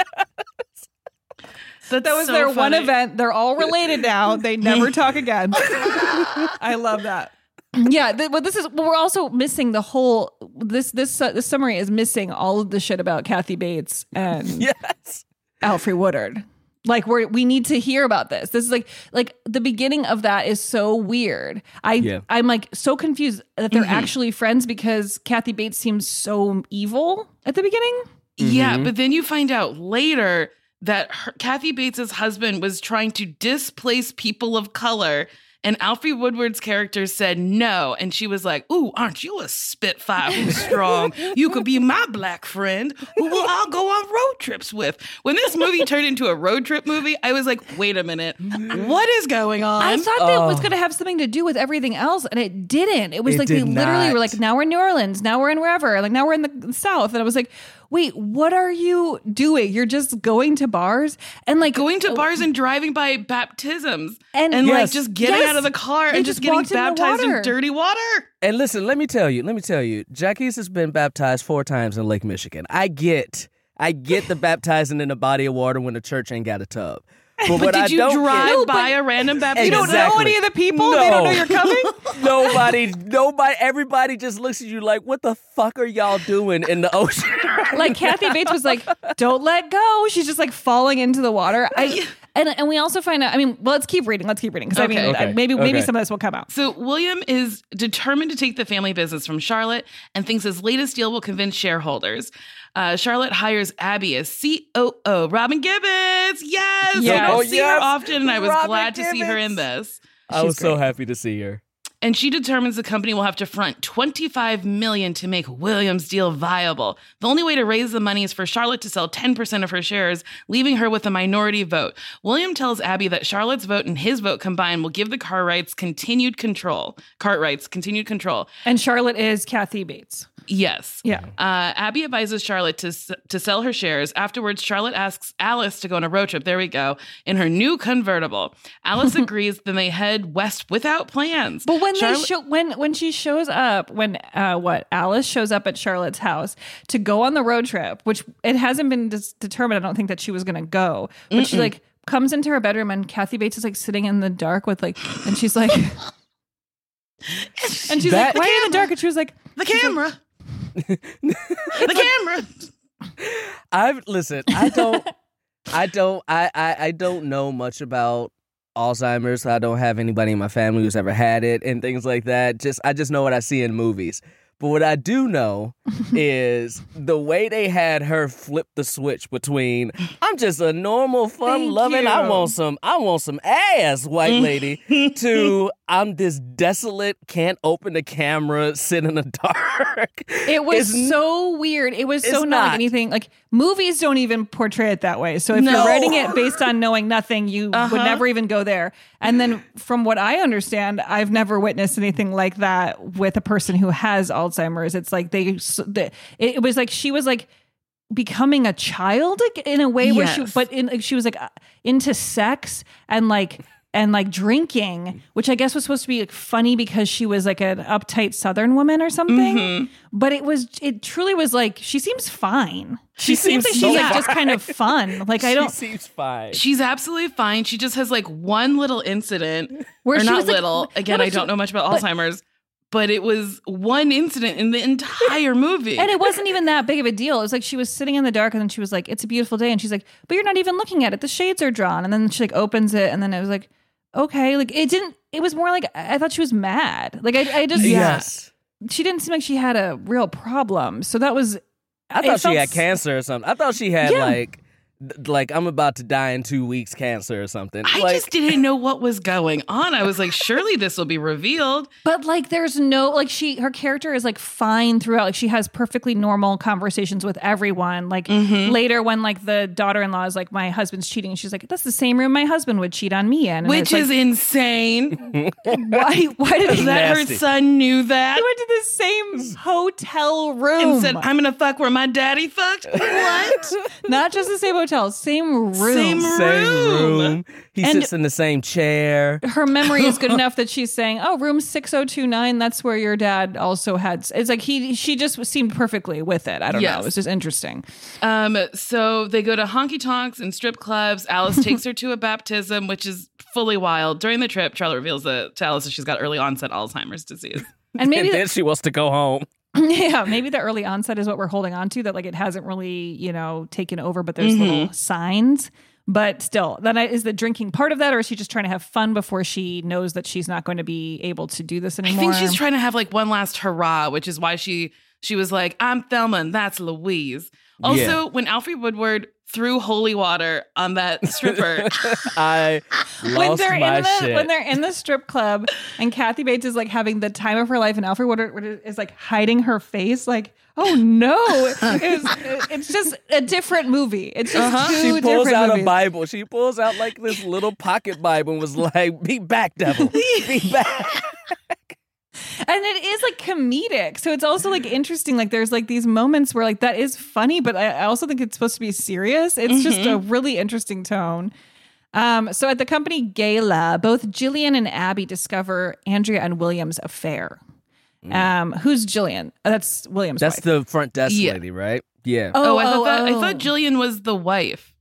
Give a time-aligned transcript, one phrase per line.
[1.91, 3.17] That's That was so their one event.
[3.17, 4.37] They're all related now.
[4.37, 5.53] They never talk again.
[5.57, 7.33] I love that.
[7.91, 8.67] Yeah, th- but this is.
[8.69, 10.37] But we're also missing the whole.
[10.57, 14.47] This this uh, this summary is missing all of the shit about Kathy Bates and
[14.63, 15.25] Yes.
[15.63, 16.45] Alfre Woodard.
[16.87, 18.51] Like we are we need to hear about this.
[18.51, 21.61] This is like like the beginning of that is so weird.
[21.85, 22.21] I Yeah.
[22.29, 23.89] I'm like so confused that they're Mhm.
[23.91, 28.03] actually friends because Kathy Bates seems so evil at the beginning.
[28.37, 28.85] Yeah, Mhm.
[28.85, 30.51] but then you find out later
[30.81, 35.27] that her, Kathy Bates's husband was trying to displace people of color.
[35.65, 37.97] And Alfre Woodard's character said no.
[37.99, 41.13] And she was like, Ooh, aren't you a spitfire who's strong?
[41.35, 44.97] You could be my black friend who we'll all go on road trips with.
[45.23, 48.37] When this movie turned into a road trip movie, I was like, wait a minute.
[48.39, 49.83] What is going on?
[49.83, 50.63] I thought that was oh.
[50.63, 53.13] going to have something to do with everything else, and it didn't.
[53.13, 54.13] It was It like they literally not.
[54.13, 56.43] were like, now we're in New Orleans, now we're in wherever, like now we're in
[56.43, 57.51] the South, and I was like,
[57.91, 59.73] wait, what are you doing?
[59.73, 61.17] You're just going to bars
[61.47, 65.51] and like going to bars and driving by baptisms And- and, like just getting Yes.
[65.51, 67.99] out of the car They and just just getting walked in baptized in dirty water.
[68.43, 71.65] And listen, let me tell you, let me tell you, Jacquis has been baptized four
[71.65, 72.67] times in Lake Michigan.
[72.71, 76.47] I get, I get the baptizing in a body of water when the church ain't
[76.47, 77.03] got a tub.
[77.47, 79.67] But, But did I you don't drive get- by a random baptism?
[79.67, 80.91] You don't know any of the people?
[80.91, 81.77] They don't know you're coming?
[82.23, 86.81] nobody, nobody, everybody just looks at you like, what the fuck are y'all doing in
[86.81, 87.31] the ocean?
[87.77, 88.83] like Kathy Bates was like,
[89.17, 91.69] "Don't let go." She's just like falling into the water.
[91.77, 93.35] I and and we also find out.
[93.35, 94.27] I mean, well, let's keep reading.
[94.27, 95.33] Let's keep reading because I mean, Okay.
[95.33, 96.51] maybe maybe some of this will come out.
[96.51, 99.85] So William is determined to take the family business from Charlotte
[100.15, 102.31] and thinks his latest deal will convince shareholders.
[102.75, 105.29] Uh, Charlotte hires Abby as COO.
[105.29, 107.29] Robin Givens, yes, we Yes.
[107.29, 107.71] don't Oh, see yes.
[107.75, 109.57] her often, and I was Robin glad to see her in Givens.
[109.89, 110.01] this.
[110.31, 111.63] I was She's so happy to see her.
[112.01, 116.31] and she determines the company will have to front 25 million to make Williams' deal
[116.31, 116.97] viable.
[117.21, 119.83] The only way to raise the money is for Charlotte to sell 10% of her
[119.83, 121.95] shares, leaving her with a minority vote.
[122.23, 126.37] William tells Abby that Charlotte's vote and his vote combined will give the Cartwrights continued
[126.37, 126.97] control.
[127.19, 128.49] Cartwrights continued control.
[128.65, 130.28] And Charlotte is Kathy Bates.
[130.51, 131.01] Yes.
[131.05, 131.21] Yeah.
[131.39, 132.93] Uh, Abby advises Charlotte to
[133.29, 134.13] to sell her shares.
[134.17, 136.45] Afterwards, Charlotte asks Alice to go on a road trip.
[136.45, 136.97] There we go
[137.27, 138.55] in her new convertible.
[138.85, 139.61] Alice agrees.
[139.65, 141.65] Then they head west without plans.
[141.67, 145.67] But when they show when when she shows up, when uh what Alice shows up
[145.67, 146.57] at Charlotte's house
[146.89, 149.85] to go on the road trip, which it hasn't been dis- determined.
[149.85, 151.61] I don't think that she was going to go, but she Mm-mm.
[151.61, 154.83] like comes into her bedroom and Kathy Bates is like sitting in the dark with
[154.83, 154.97] like,
[155.27, 155.71] and she's like,
[157.91, 158.91] and she's That- like, why you in the dark?
[158.91, 160.21] And she was like, the camera.
[161.23, 163.17] the camera.
[163.73, 164.43] I've listen.
[164.49, 165.07] I don't.
[165.73, 166.23] I don't.
[166.29, 166.77] I, I.
[166.79, 168.33] I don't know much about
[168.77, 169.45] Alzheimer's.
[169.45, 172.59] I don't have anybody in my family who's ever had it and things like that.
[172.59, 174.23] Just I just know what I see in movies.
[174.61, 175.75] But what I do know
[176.13, 181.71] is the way they had her flip the switch between I'm just a normal, fun
[181.71, 184.83] loving, I want some, I want some ass white lady
[185.17, 190.23] to I'm this desolate, can't open the camera, sit in the dark.
[190.29, 191.95] It was It's so weird.
[191.95, 192.65] It was so not, not.
[192.67, 193.11] like anything.
[193.11, 195.39] Like movies don't even portray it that way.
[195.39, 195.71] So if No.
[195.73, 197.89] you're writing it based on knowing nothing, you Uh-huh.
[197.93, 198.93] would never even go there.
[199.21, 203.75] And then, from what I understand, I've never witnessed anything like that with a person
[203.75, 204.95] who has Alzheimer's.
[204.95, 207.49] It's like they, the, it it was like she was like
[208.13, 211.49] becoming a child in a way where she, but in like, she was like uh,
[211.85, 213.61] into sex and like.
[213.95, 217.47] And like drinking, which I guess was supposed to be like funny because she was
[217.47, 219.85] like an uptight Southern woman or something Mm-hmm.
[220.13, 223.73] but it was it truly was like she seems fine she, She seems, seems like
[223.73, 226.53] she's so like just kind of fun like i don't seems fine.
[226.53, 227.65] She's absolutely fine.
[227.65, 230.81] She just has like one little incident, Where or she not was, little.
[230.81, 232.43] what Again, if I don't she- know much about but- Alzheimer's,
[232.91, 235.99] but it was one incident in the entire movie.
[235.99, 238.15] and it wasn't even that big of a deal it was like she was sitting
[238.15, 240.05] in the dark and then she was like it's a beautiful day and she's like
[240.27, 242.53] but you're not even looking at it the shades are drawn and then she like
[242.55, 243.69] opens it and then it was like
[244.15, 247.37] okay like it didn't it was more like i I thought she was mad like
[247.37, 248.53] i, I just yes.
[248.91, 251.59] she didn't seem like she had a real problem so that was
[252.11, 253.51] I thought she felt had cancer or something.
[253.51, 254.25] I thought she had Yeah.
[254.25, 254.65] like, th-
[255.27, 257.85] like I'm about to die in two weeks, cancer or something.
[257.87, 259.95] I like, just didn't know what was going on.
[259.95, 261.89] I was like, surely this will be revealed.
[262.05, 265.25] But like there's no like she her character is like fine throughout.
[265.25, 268.09] Like she has perfectly normal conversations with everyone.
[268.09, 268.71] Like Mm-hmm.
[268.73, 272.19] later when like the daughter-in-law is like my husband's cheating she's like that's the same
[272.19, 273.57] room my husband would cheat on me in.
[273.59, 275.51] And Which is like, insane.
[275.65, 280.93] why why did that her son knew that He went to the same hotel room.
[280.93, 282.87] and said, I'm going to fuck where my daddy fucked.
[282.99, 283.73] What?
[284.09, 285.75] Not just the same hotel, same room.
[285.95, 287.19] Same same room.
[287.21, 287.45] room.
[287.73, 289.41] He And- sits in the same chair.
[289.43, 293.57] her memory is good enough that she's saying, "Oh, room 6029, that's where your dad
[293.57, 296.63] also had." It's like he she just seemed perfectly with it.
[296.63, 296.99] I don't know.
[297.01, 297.85] It was just interesting.
[298.23, 301.27] Um, so they go to honky tonks and strip clubs.
[301.29, 304.21] Alice takes her to a baptism, which is fully wild.
[304.21, 307.63] During the trip, Charlotte reveals that to Alice that she's got early onset Alzheimer's disease.
[307.99, 309.45] And maybe and then she wants to go home.
[309.77, 312.03] yeah, maybe the early onset is what we're holding on to.
[312.03, 314.93] That like it hasn't really, you know, taken over, but there's little mm-hmm.
[314.93, 315.71] signs.
[316.11, 318.65] But still, then I, is the drinking part of that, or is she just trying
[318.65, 321.81] to have fun before she knows that she's not going to be able to do
[321.81, 322.31] this anymore?
[322.31, 325.37] I think she's trying to have like one last hurrah, which is why she She
[325.37, 327.51] was like, I'm Thelma and that's Louise.
[327.83, 328.25] Also, Yeah.
[328.25, 331.89] when Alfre Woodard threw holy water on that stripper,
[332.37, 332.83] I
[333.23, 334.35] when they're in the shit.
[334.35, 335.67] when they're in the strip club
[335.99, 339.17] and Kathy Bates is like having the time of her life and Alfre is like
[339.17, 344.75] hiding her face like oh no it was, it's just a different movie it's just
[344.75, 344.89] Uh-huh.
[345.03, 345.83] two She pulls out movies.
[345.83, 346.25] a Bible.
[346.27, 350.07] She pulls out like this little pocket Bible and was like, "Be back, devil.
[350.47, 351.07] Be back."
[352.85, 356.55] And it is like comedic so it's also like interesting like there's like these moments
[356.55, 359.59] where like that is funny but I, I also think it's supposed to be serious
[359.59, 361.53] it's just a really interesting tone
[362.15, 367.59] um so at the company gala both Jillian and Abby discover Andrea and William's affair
[368.31, 370.65] um who's Jillian Uh, that's William's That's wife.
[370.65, 371.53] the front desk Yeah.
[371.53, 372.03] lady, right?
[372.25, 372.51] Yeah.
[372.55, 373.41] oh, I, Oh, thought that, I oh.
[373.41, 374.93] thought Jillian was the wife.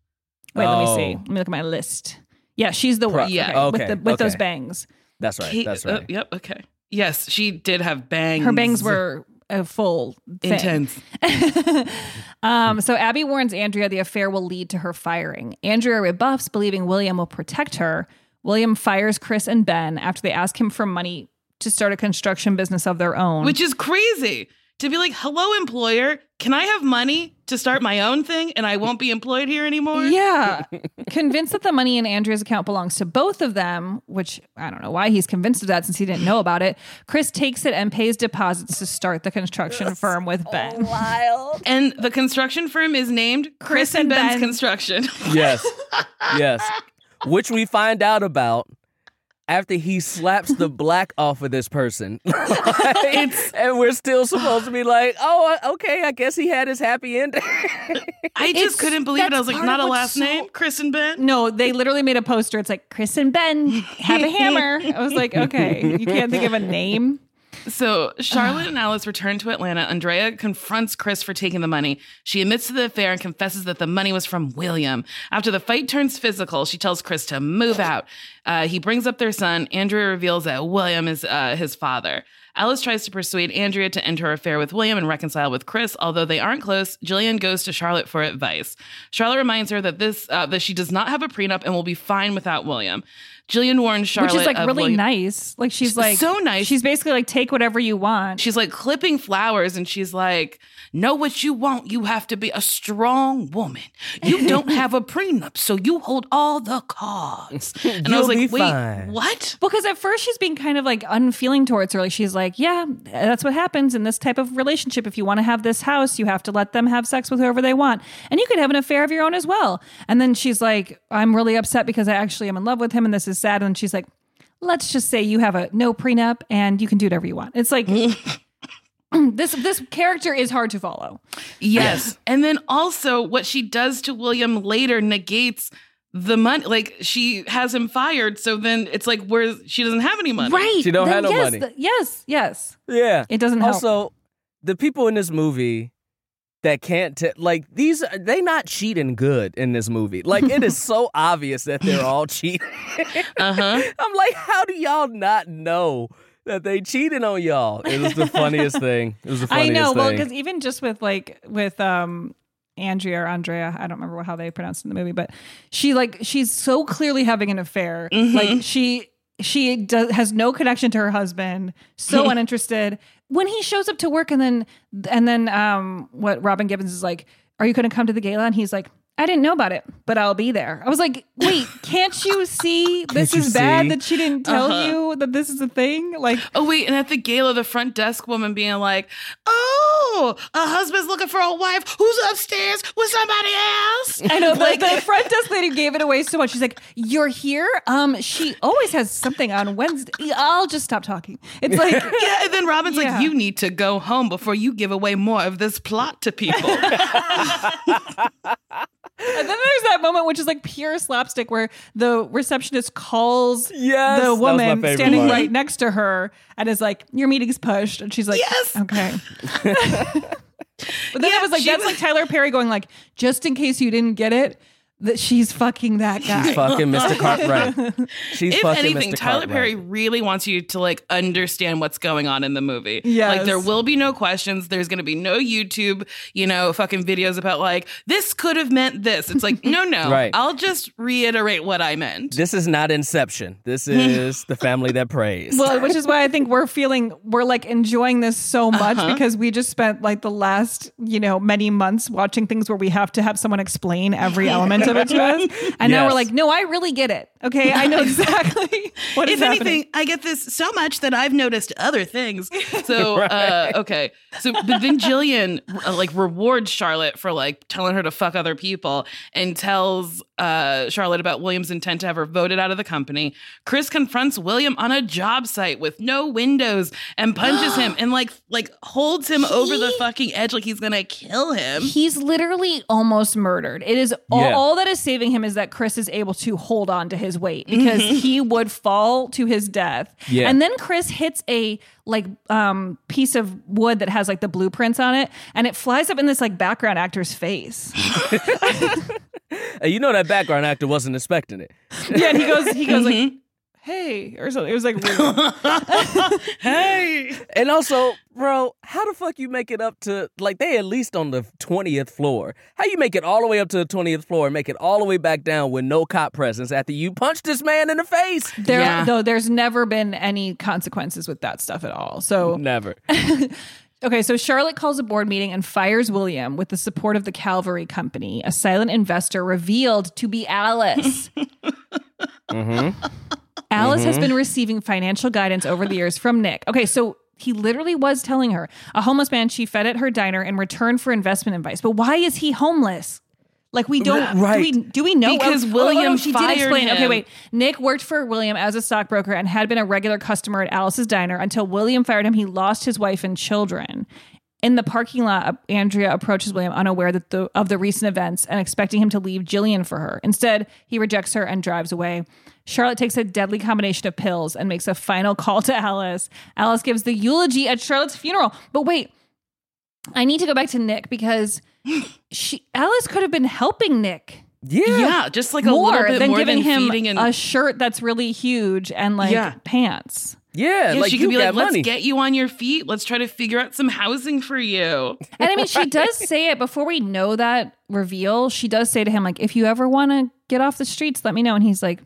[0.56, 0.96] Wait, let me Oh.
[0.96, 1.16] see.
[1.16, 2.20] Let me look at my list.
[2.56, 3.32] Yeah, she's the Pro- wife.
[3.32, 3.50] yeah.
[3.50, 4.88] okay, Okay, with, the, with those bangs.
[5.20, 5.52] That's right.
[5.52, 6.06] Kate- That's uh, right.
[6.10, 6.28] yep.
[6.34, 6.62] Okay.
[6.90, 8.46] Yes, she did have bangs.
[8.46, 10.54] Her bangs were a full thing.
[10.54, 11.00] intense.
[12.44, 15.56] um, so Abby warns Andrea the affair will lead to her firing.
[15.64, 18.08] Andrea rebuffs, believing William will protect her.
[18.44, 21.30] William fires Chris and Ben after they ask him for money
[21.60, 23.46] to start a construction business of their own.
[23.46, 24.48] Which is crazy
[24.80, 28.66] to be like, hello, employer, can I have money to start my own thing and
[28.66, 30.04] I won't be employed here anymore?
[30.04, 30.64] Yeah.
[31.10, 34.82] convinced that the money in Andrea's account belongs to both of them, which I don't
[34.84, 36.78] know why he's convinced of that since he didn't know about it.
[37.08, 40.86] Chris takes it and pays deposits to start the construction firm with Ben.
[40.86, 41.64] Wild.
[41.66, 44.40] And the construction firm is named Chris, Chris and and Ben's Ben.
[44.40, 45.08] Construction.
[45.34, 45.66] Yes.
[46.38, 46.64] yes.
[47.26, 48.68] Which we find out about
[49.48, 52.20] after he slaps the black off of this person.
[52.26, 56.68] it's and we're still supposed to be like, oh, uh, okay, I guess he had
[56.68, 57.42] his happy ending.
[57.44, 57.94] I
[58.54, 59.34] just It's- couldn't believe it.
[59.34, 61.26] I was like, not a last so- name, Chris and Ben.
[61.26, 62.60] No, they literally made a poster.
[62.60, 64.80] It's like Chris and Ben have a hammer.
[64.96, 67.20] I was like, okay, you can't think of a name.
[67.68, 69.82] So Charlotte and Alice return to Atlanta.
[69.82, 72.00] Andrea confronts Chris for taking the money.
[72.24, 75.04] She admits to the affair and confesses that the money was from William.
[75.32, 78.06] After the fight turns physical, she tells Chris to move out.
[78.46, 79.68] Uh, he brings up their son.
[79.72, 82.24] Andrea reveals that William is uh, his father.
[82.58, 85.96] Alice tries to persuade Andrea to end her affair with William and reconcile with Chris.
[86.00, 88.76] Although they aren't close, Jillian goes to Charlotte for advice.
[89.12, 91.84] Charlotte reminds her that this uh, that she does not have a prenup and will
[91.84, 93.04] be fine without William.
[93.48, 95.56] Jillian warns Charlotte, Which is like really William- nice.
[95.58, 96.68] Like she's like so nice.
[96.68, 98.40] She's basically like take whatever you want.
[98.42, 100.60] She's like clipping flowers and she's like,
[100.98, 101.92] Know what you want.
[101.92, 103.84] You have to be a strong woman.
[104.24, 107.74] You don't have a prenup, so you hold all the cards.
[107.88, 109.58] And I was like, be Wait, fine." what?
[109.62, 112.00] Because at first she's being kind of like unfeeling towards her.
[112.00, 115.06] Like she's like, yeah, that's what happens in this type of relationship.
[115.06, 117.40] If you want to have this house, you have to let them have sex with
[117.40, 118.02] whoever they want.
[118.32, 119.82] And you could have an affair of your own as well.
[120.08, 123.06] And then she's like, I'm really upset because I actually am in love with him
[123.06, 123.62] and this is sad.
[123.62, 124.08] And she's like,
[124.62, 127.56] let's just say you have a no prenup and you can do whatever you want.
[127.56, 127.88] It's like
[129.34, 131.22] this this character is hard to follow.
[131.60, 132.18] Yes.
[132.28, 135.70] And then also what she does to William later negates
[136.14, 136.66] the money.
[136.66, 140.54] Like she has him fired, so then it's like where she doesn't have any money.
[140.54, 140.82] Right.
[140.84, 141.60] She don't Then have no yes, money.
[141.60, 142.78] th- yes, yes.
[142.88, 143.26] yeah.
[143.30, 143.76] It doesn't help.
[143.76, 144.14] Also,
[144.64, 145.92] the people in this movie
[146.64, 150.24] that can't t- like these they not cheating good in this movie.
[150.24, 152.68] Like it is so obvious that they're all cheating.
[153.38, 153.82] Uh-huh.
[154.00, 156.10] I'm like, how do y'all not know
[156.48, 157.82] that they cheated on y'all?
[157.82, 159.16] It was the funniest thing.
[159.24, 159.78] It was the funniest thing.
[159.78, 159.94] I know.
[159.94, 162.36] Well, because even just with like with um
[162.78, 165.32] Andrea or Andrea, I don't remember how they pronounced it in the movie, but
[165.72, 168.10] she like she's so clearly having an affair.
[168.12, 168.36] Mm-hmm.
[168.36, 173.00] Like she she does has no connection to her husband, so uninterested.
[173.30, 174.66] When he shows up to work and then
[175.10, 177.26] and then um what Robin Givens is like,
[177.60, 178.90] "Are you going to come to the gala?" and he's like.
[179.20, 180.84] I didn't know about it, but I'll be there.
[180.86, 184.72] I was like, wait, can't you see this you is bad that she didn't tell
[184.72, 184.88] Uh-huh.
[184.92, 186.14] you that this is a thing?
[186.20, 189.10] Like, Oh wait, and at the gala, the front desk woman being like,
[189.48, 194.80] "Oh, a husband's looking for a wife who's upstairs with somebody else." I know, like
[194.80, 196.52] the, the front desk lady gave it away so much.
[196.52, 200.12] She's like, "You're here." Um, she always has something on Wednesday.
[200.36, 201.40] I'll just stop talking.
[201.62, 203.14] It's like, Yeah, and then Robin's Yeah.
[203.14, 206.32] like, "You need to go home before you give away more of this plot to
[206.32, 206.70] people."
[209.20, 214.24] and then there's that moment which is like pure slapstick where the receptionist calls Yes,
[214.24, 218.28] the woman standing right next to her and is like, "Your meeting's pushed," and she's
[218.28, 218.76] like, Yes.
[218.76, 219.16] okay."
[221.12, 223.56] But then Yeah, it was like that's was- like Tyler Perry going like, just in
[223.56, 224.60] case you didn't get it,
[225.02, 226.44] that she's fucking that guy.
[226.48, 227.18] She's fucking Mr.
[227.20, 228.10] Cartwright.
[228.34, 229.18] She's if fucking anything, Mr.
[229.18, 229.50] Tyler Cartwright.
[229.56, 233.02] Perry really wants you to like understand what's going on in the movie.
[233.04, 234.70] Yeah, Like there will be no questions.
[234.70, 238.72] There's going to be no YouTube, you know, fucking videos about like this could have
[238.72, 239.30] meant this.
[239.30, 240.10] It's like no, no.
[240.18, 240.32] Right.
[240.34, 242.36] I'll just reiterate what I meant.
[242.36, 243.58] This is not Inception.
[243.66, 245.58] This is The Family That Preys.
[245.60, 249.14] Well, which is why I think we're feeling we're like enjoying this so much Uh-huh.
[249.14, 252.90] because we just spent like the last, you know, many months watching things where we
[252.90, 255.74] have to have someone explain every element of it to us.
[255.80, 257.30] And now we're like, no, I really get it.
[257.44, 257.72] Okay.
[257.72, 259.68] I know exactly what is if happening.
[259.68, 262.50] anything, I get this so much that I've noticed other things.
[262.86, 264.12] So, uh, okay.
[264.40, 268.56] So, but then Jillian uh, like rewards Charlotte for like telling her to fuck other
[268.56, 272.84] people and tells uh, Charlotte about William's intent to have her voted out of the
[272.84, 273.34] company.
[273.66, 278.32] Chris confronts William on a job site with no windows and punches him and like
[278.50, 281.82] like holds him over the fucking edge like he's gonna kill him.
[281.84, 283.84] He's literally almost murdered.
[283.86, 284.56] It is all, Yeah.
[284.56, 287.38] all that is saving him is that Chris is able to hold on to his
[287.38, 288.20] weight because Mhm.
[288.20, 290.16] he would fall to his death.
[290.30, 290.50] Yeah.
[290.50, 295.00] And then Chris hits a like um piece of wood that has like the blueprints
[295.00, 297.92] on it and it flies up in this like background actor's face.
[299.82, 301.72] Hey, you know that background actor wasn't expecting it.
[302.14, 303.36] yeah, and he goes he goes like Mm-hmm.
[303.88, 304.70] Hey or something.
[304.70, 306.42] It was like weird.
[306.60, 307.32] hey.
[307.56, 311.16] And also, bro, how the fuck you make it up to like they at least
[311.16, 312.54] on the twentieth floor?
[312.76, 314.76] How you make it all the way up to the twentieth floor and make it
[314.80, 317.98] all the way back down with no cop presence after you punched this man in
[317.98, 318.52] the face?
[318.58, 322.22] There though there's never been any consequences with that stuff at all.
[322.22, 322.96] So Never.
[324.04, 327.32] Okay, so Charlotte calls a board meeting and fires William with the support of the
[327.32, 331.32] Calvary Company, a silent investor revealed to be Alice.
[332.48, 332.92] Mm-hmm.
[333.70, 334.22] Alice has Mhm.
[334.22, 336.64] been receiving financial guidance over the years from Nick.
[336.68, 340.42] Okay, so he literally was telling her a homeless man she fed at her diner
[340.42, 341.82] in return for investment advice.
[341.82, 343.22] But why is he homeless?
[343.74, 344.56] Like we don't Right.
[344.74, 346.90] do we do we know Because Oh, oh, William oh, she fired did explain.
[346.90, 347.28] Okay, wait.
[347.52, 351.06] Nick worked for William as a stockbroker and had been a regular customer at Alice's
[351.06, 352.34] diner until William fired him.
[352.34, 354.08] He lost his wife and children.
[354.64, 358.60] In the parking lot, Andrea approaches William unaware that the, of the recent events and
[358.60, 360.20] expecting him to leave Jillian for her.
[360.24, 362.24] Instead, he rejects her and drives away.
[362.68, 366.30] Charlotte takes a deadly combination of pills and makes a final call to Alice.
[366.58, 368.54] Alice gives the eulogy at Charlotte's funeral.
[368.74, 369.10] But wait,
[370.14, 371.62] I need to go back to Nick because
[372.32, 374.44] she Alice could have been helping Nick.
[374.64, 374.84] Yeah.
[374.98, 377.78] Yeah, just like a more little bit than more giving than him and a shirt
[377.80, 379.54] that's really huge and like Yeah.
[379.64, 380.36] pants.
[380.54, 382.86] Yeah, Yeah, like she could be got like, let's get you on your feet.
[382.86, 385.18] Let's try to figure out some housing for you.
[385.40, 388.50] And I mean, she does say it before we know that reveal.
[388.50, 391.24] She does say to him like, "If you ever want to get off the streets,
[391.24, 392.00] let me know." And he's like,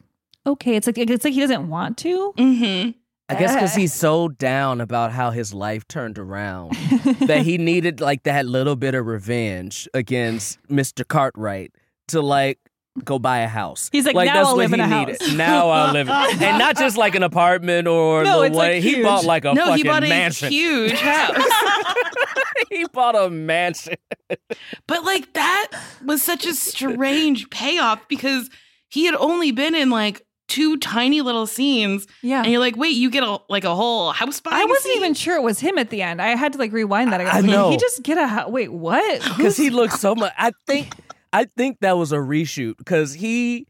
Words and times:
"Okay." 0.46 0.76
It's 0.76 0.88
like 0.88 0.98
it's 0.98 1.24
like 1.24 1.34
he 1.34 1.40
doesn't 1.40 1.70
want 1.70 1.98
to. 2.00 2.34
Mm-hmm. 2.38 2.92
I 3.30 3.36
guess 3.40 3.54
because 3.54 3.76
he's 3.76 3.94
so 4.08 4.28
down 4.28 4.82
about 4.82 5.12
how 5.12 5.32
his 5.32 5.54
life 5.54 5.88
turned 5.88 6.20
around 6.20 6.72
that 7.28 7.44
he 7.44 7.58
needed 7.58 8.02
like 8.02 8.24
that 8.24 8.46
little 8.46 8.76
bit 8.76 8.94
of 8.94 9.06
revenge 9.06 9.88
against 9.94 10.62
Mr. 10.68 11.08
Cartwright 11.08 11.72
to 12.10 12.22
like 12.22 12.60
go 13.06 13.20
buy 13.20 13.40
a 13.40 13.48
house. 13.48 13.90
He's 13.92 14.06
like, 14.06 14.16
"Now 14.26 14.48
I'll 14.48 14.58
live 14.58 14.74
in 14.74 14.82
a 14.82 14.88
house." 14.88 15.34
Now 15.34 15.70
I'll 15.70 15.94
live, 15.94 16.10
in-" 16.10 16.14
and 16.44 16.60
not 16.60 16.78
just 16.78 16.98
like 16.98 17.16
an 17.16 17.24
apartment 17.24 17.88
or 17.88 18.24
No, 18.24 18.40
the 18.42 18.48
it's, 18.48 18.56
like, 18.56 18.68
way 18.70 18.82
he 18.82 19.02
bought 19.02 19.24
like 19.24 19.46
a 19.46 19.54
no, 19.54 19.66
fucking 19.68 19.78
he 19.78 19.84
bought 19.84 20.04
a 20.04 20.10
mansion. 20.10 20.52
huge 20.52 21.00
house. 21.00 21.42
he 22.70 22.86
bought 22.92 23.16
a 23.16 23.30
mansion. 23.30 23.96
but 24.88 25.06
like 25.06 25.32
that 25.34 25.68
was 26.06 26.22
such 26.22 26.46
a 26.46 26.54
strange 26.54 27.50
payoff 27.50 28.06
because 28.10 28.50
he 28.90 29.06
had 29.06 29.16
only 29.16 29.52
been 29.54 29.74
in 29.74 29.90
like 29.90 30.26
two 30.52 30.78
tiny 30.78 31.22
little 31.22 31.48
scenes. 31.48 32.06
Yeah. 32.22 32.42
And 32.44 32.52
you're 32.52 32.60
like, 32.60 32.76
wait, 32.76 32.90
you 32.96 33.10
get 33.10 33.24
a 33.24 33.40
like 33.50 33.64
a 33.64 33.74
whole 33.76 34.12
house 34.12 34.40
buying 34.42 34.62
I 34.62 34.66
wasn't 34.66 34.84
scene? 34.94 34.98
even 34.98 35.14
sure 35.14 35.36
it 35.38 35.44
was 35.44 35.60
him 35.60 35.78
at 35.78 35.90
the 35.90 36.02
end. 36.02 36.22
I 36.22 36.36
had 36.36 36.54
to 36.54 36.60
like 36.60 36.72
rewind 36.74 37.12
that. 37.14 37.22
I 37.22 37.24
was 37.24 37.34
like, 37.34 37.46
know. 37.46 37.70
He 37.72 37.78
just 37.78 38.04
get 38.04 38.18
a 38.18 38.50
wait. 38.50 38.72
What? 38.72 39.22
because 39.38 39.56
he 39.58 39.70
looks 39.70 40.00
so 40.00 40.14
much. 40.16 40.34
I 40.38 40.52
think 40.68 40.94
I 41.34 41.46
think 41.58 41.80
that 41.80 41.98
was 41.98 42.12
a 42.12 42.18
reshoot 42.18 42.78
because 42.78 43.14
he 43.14 43.66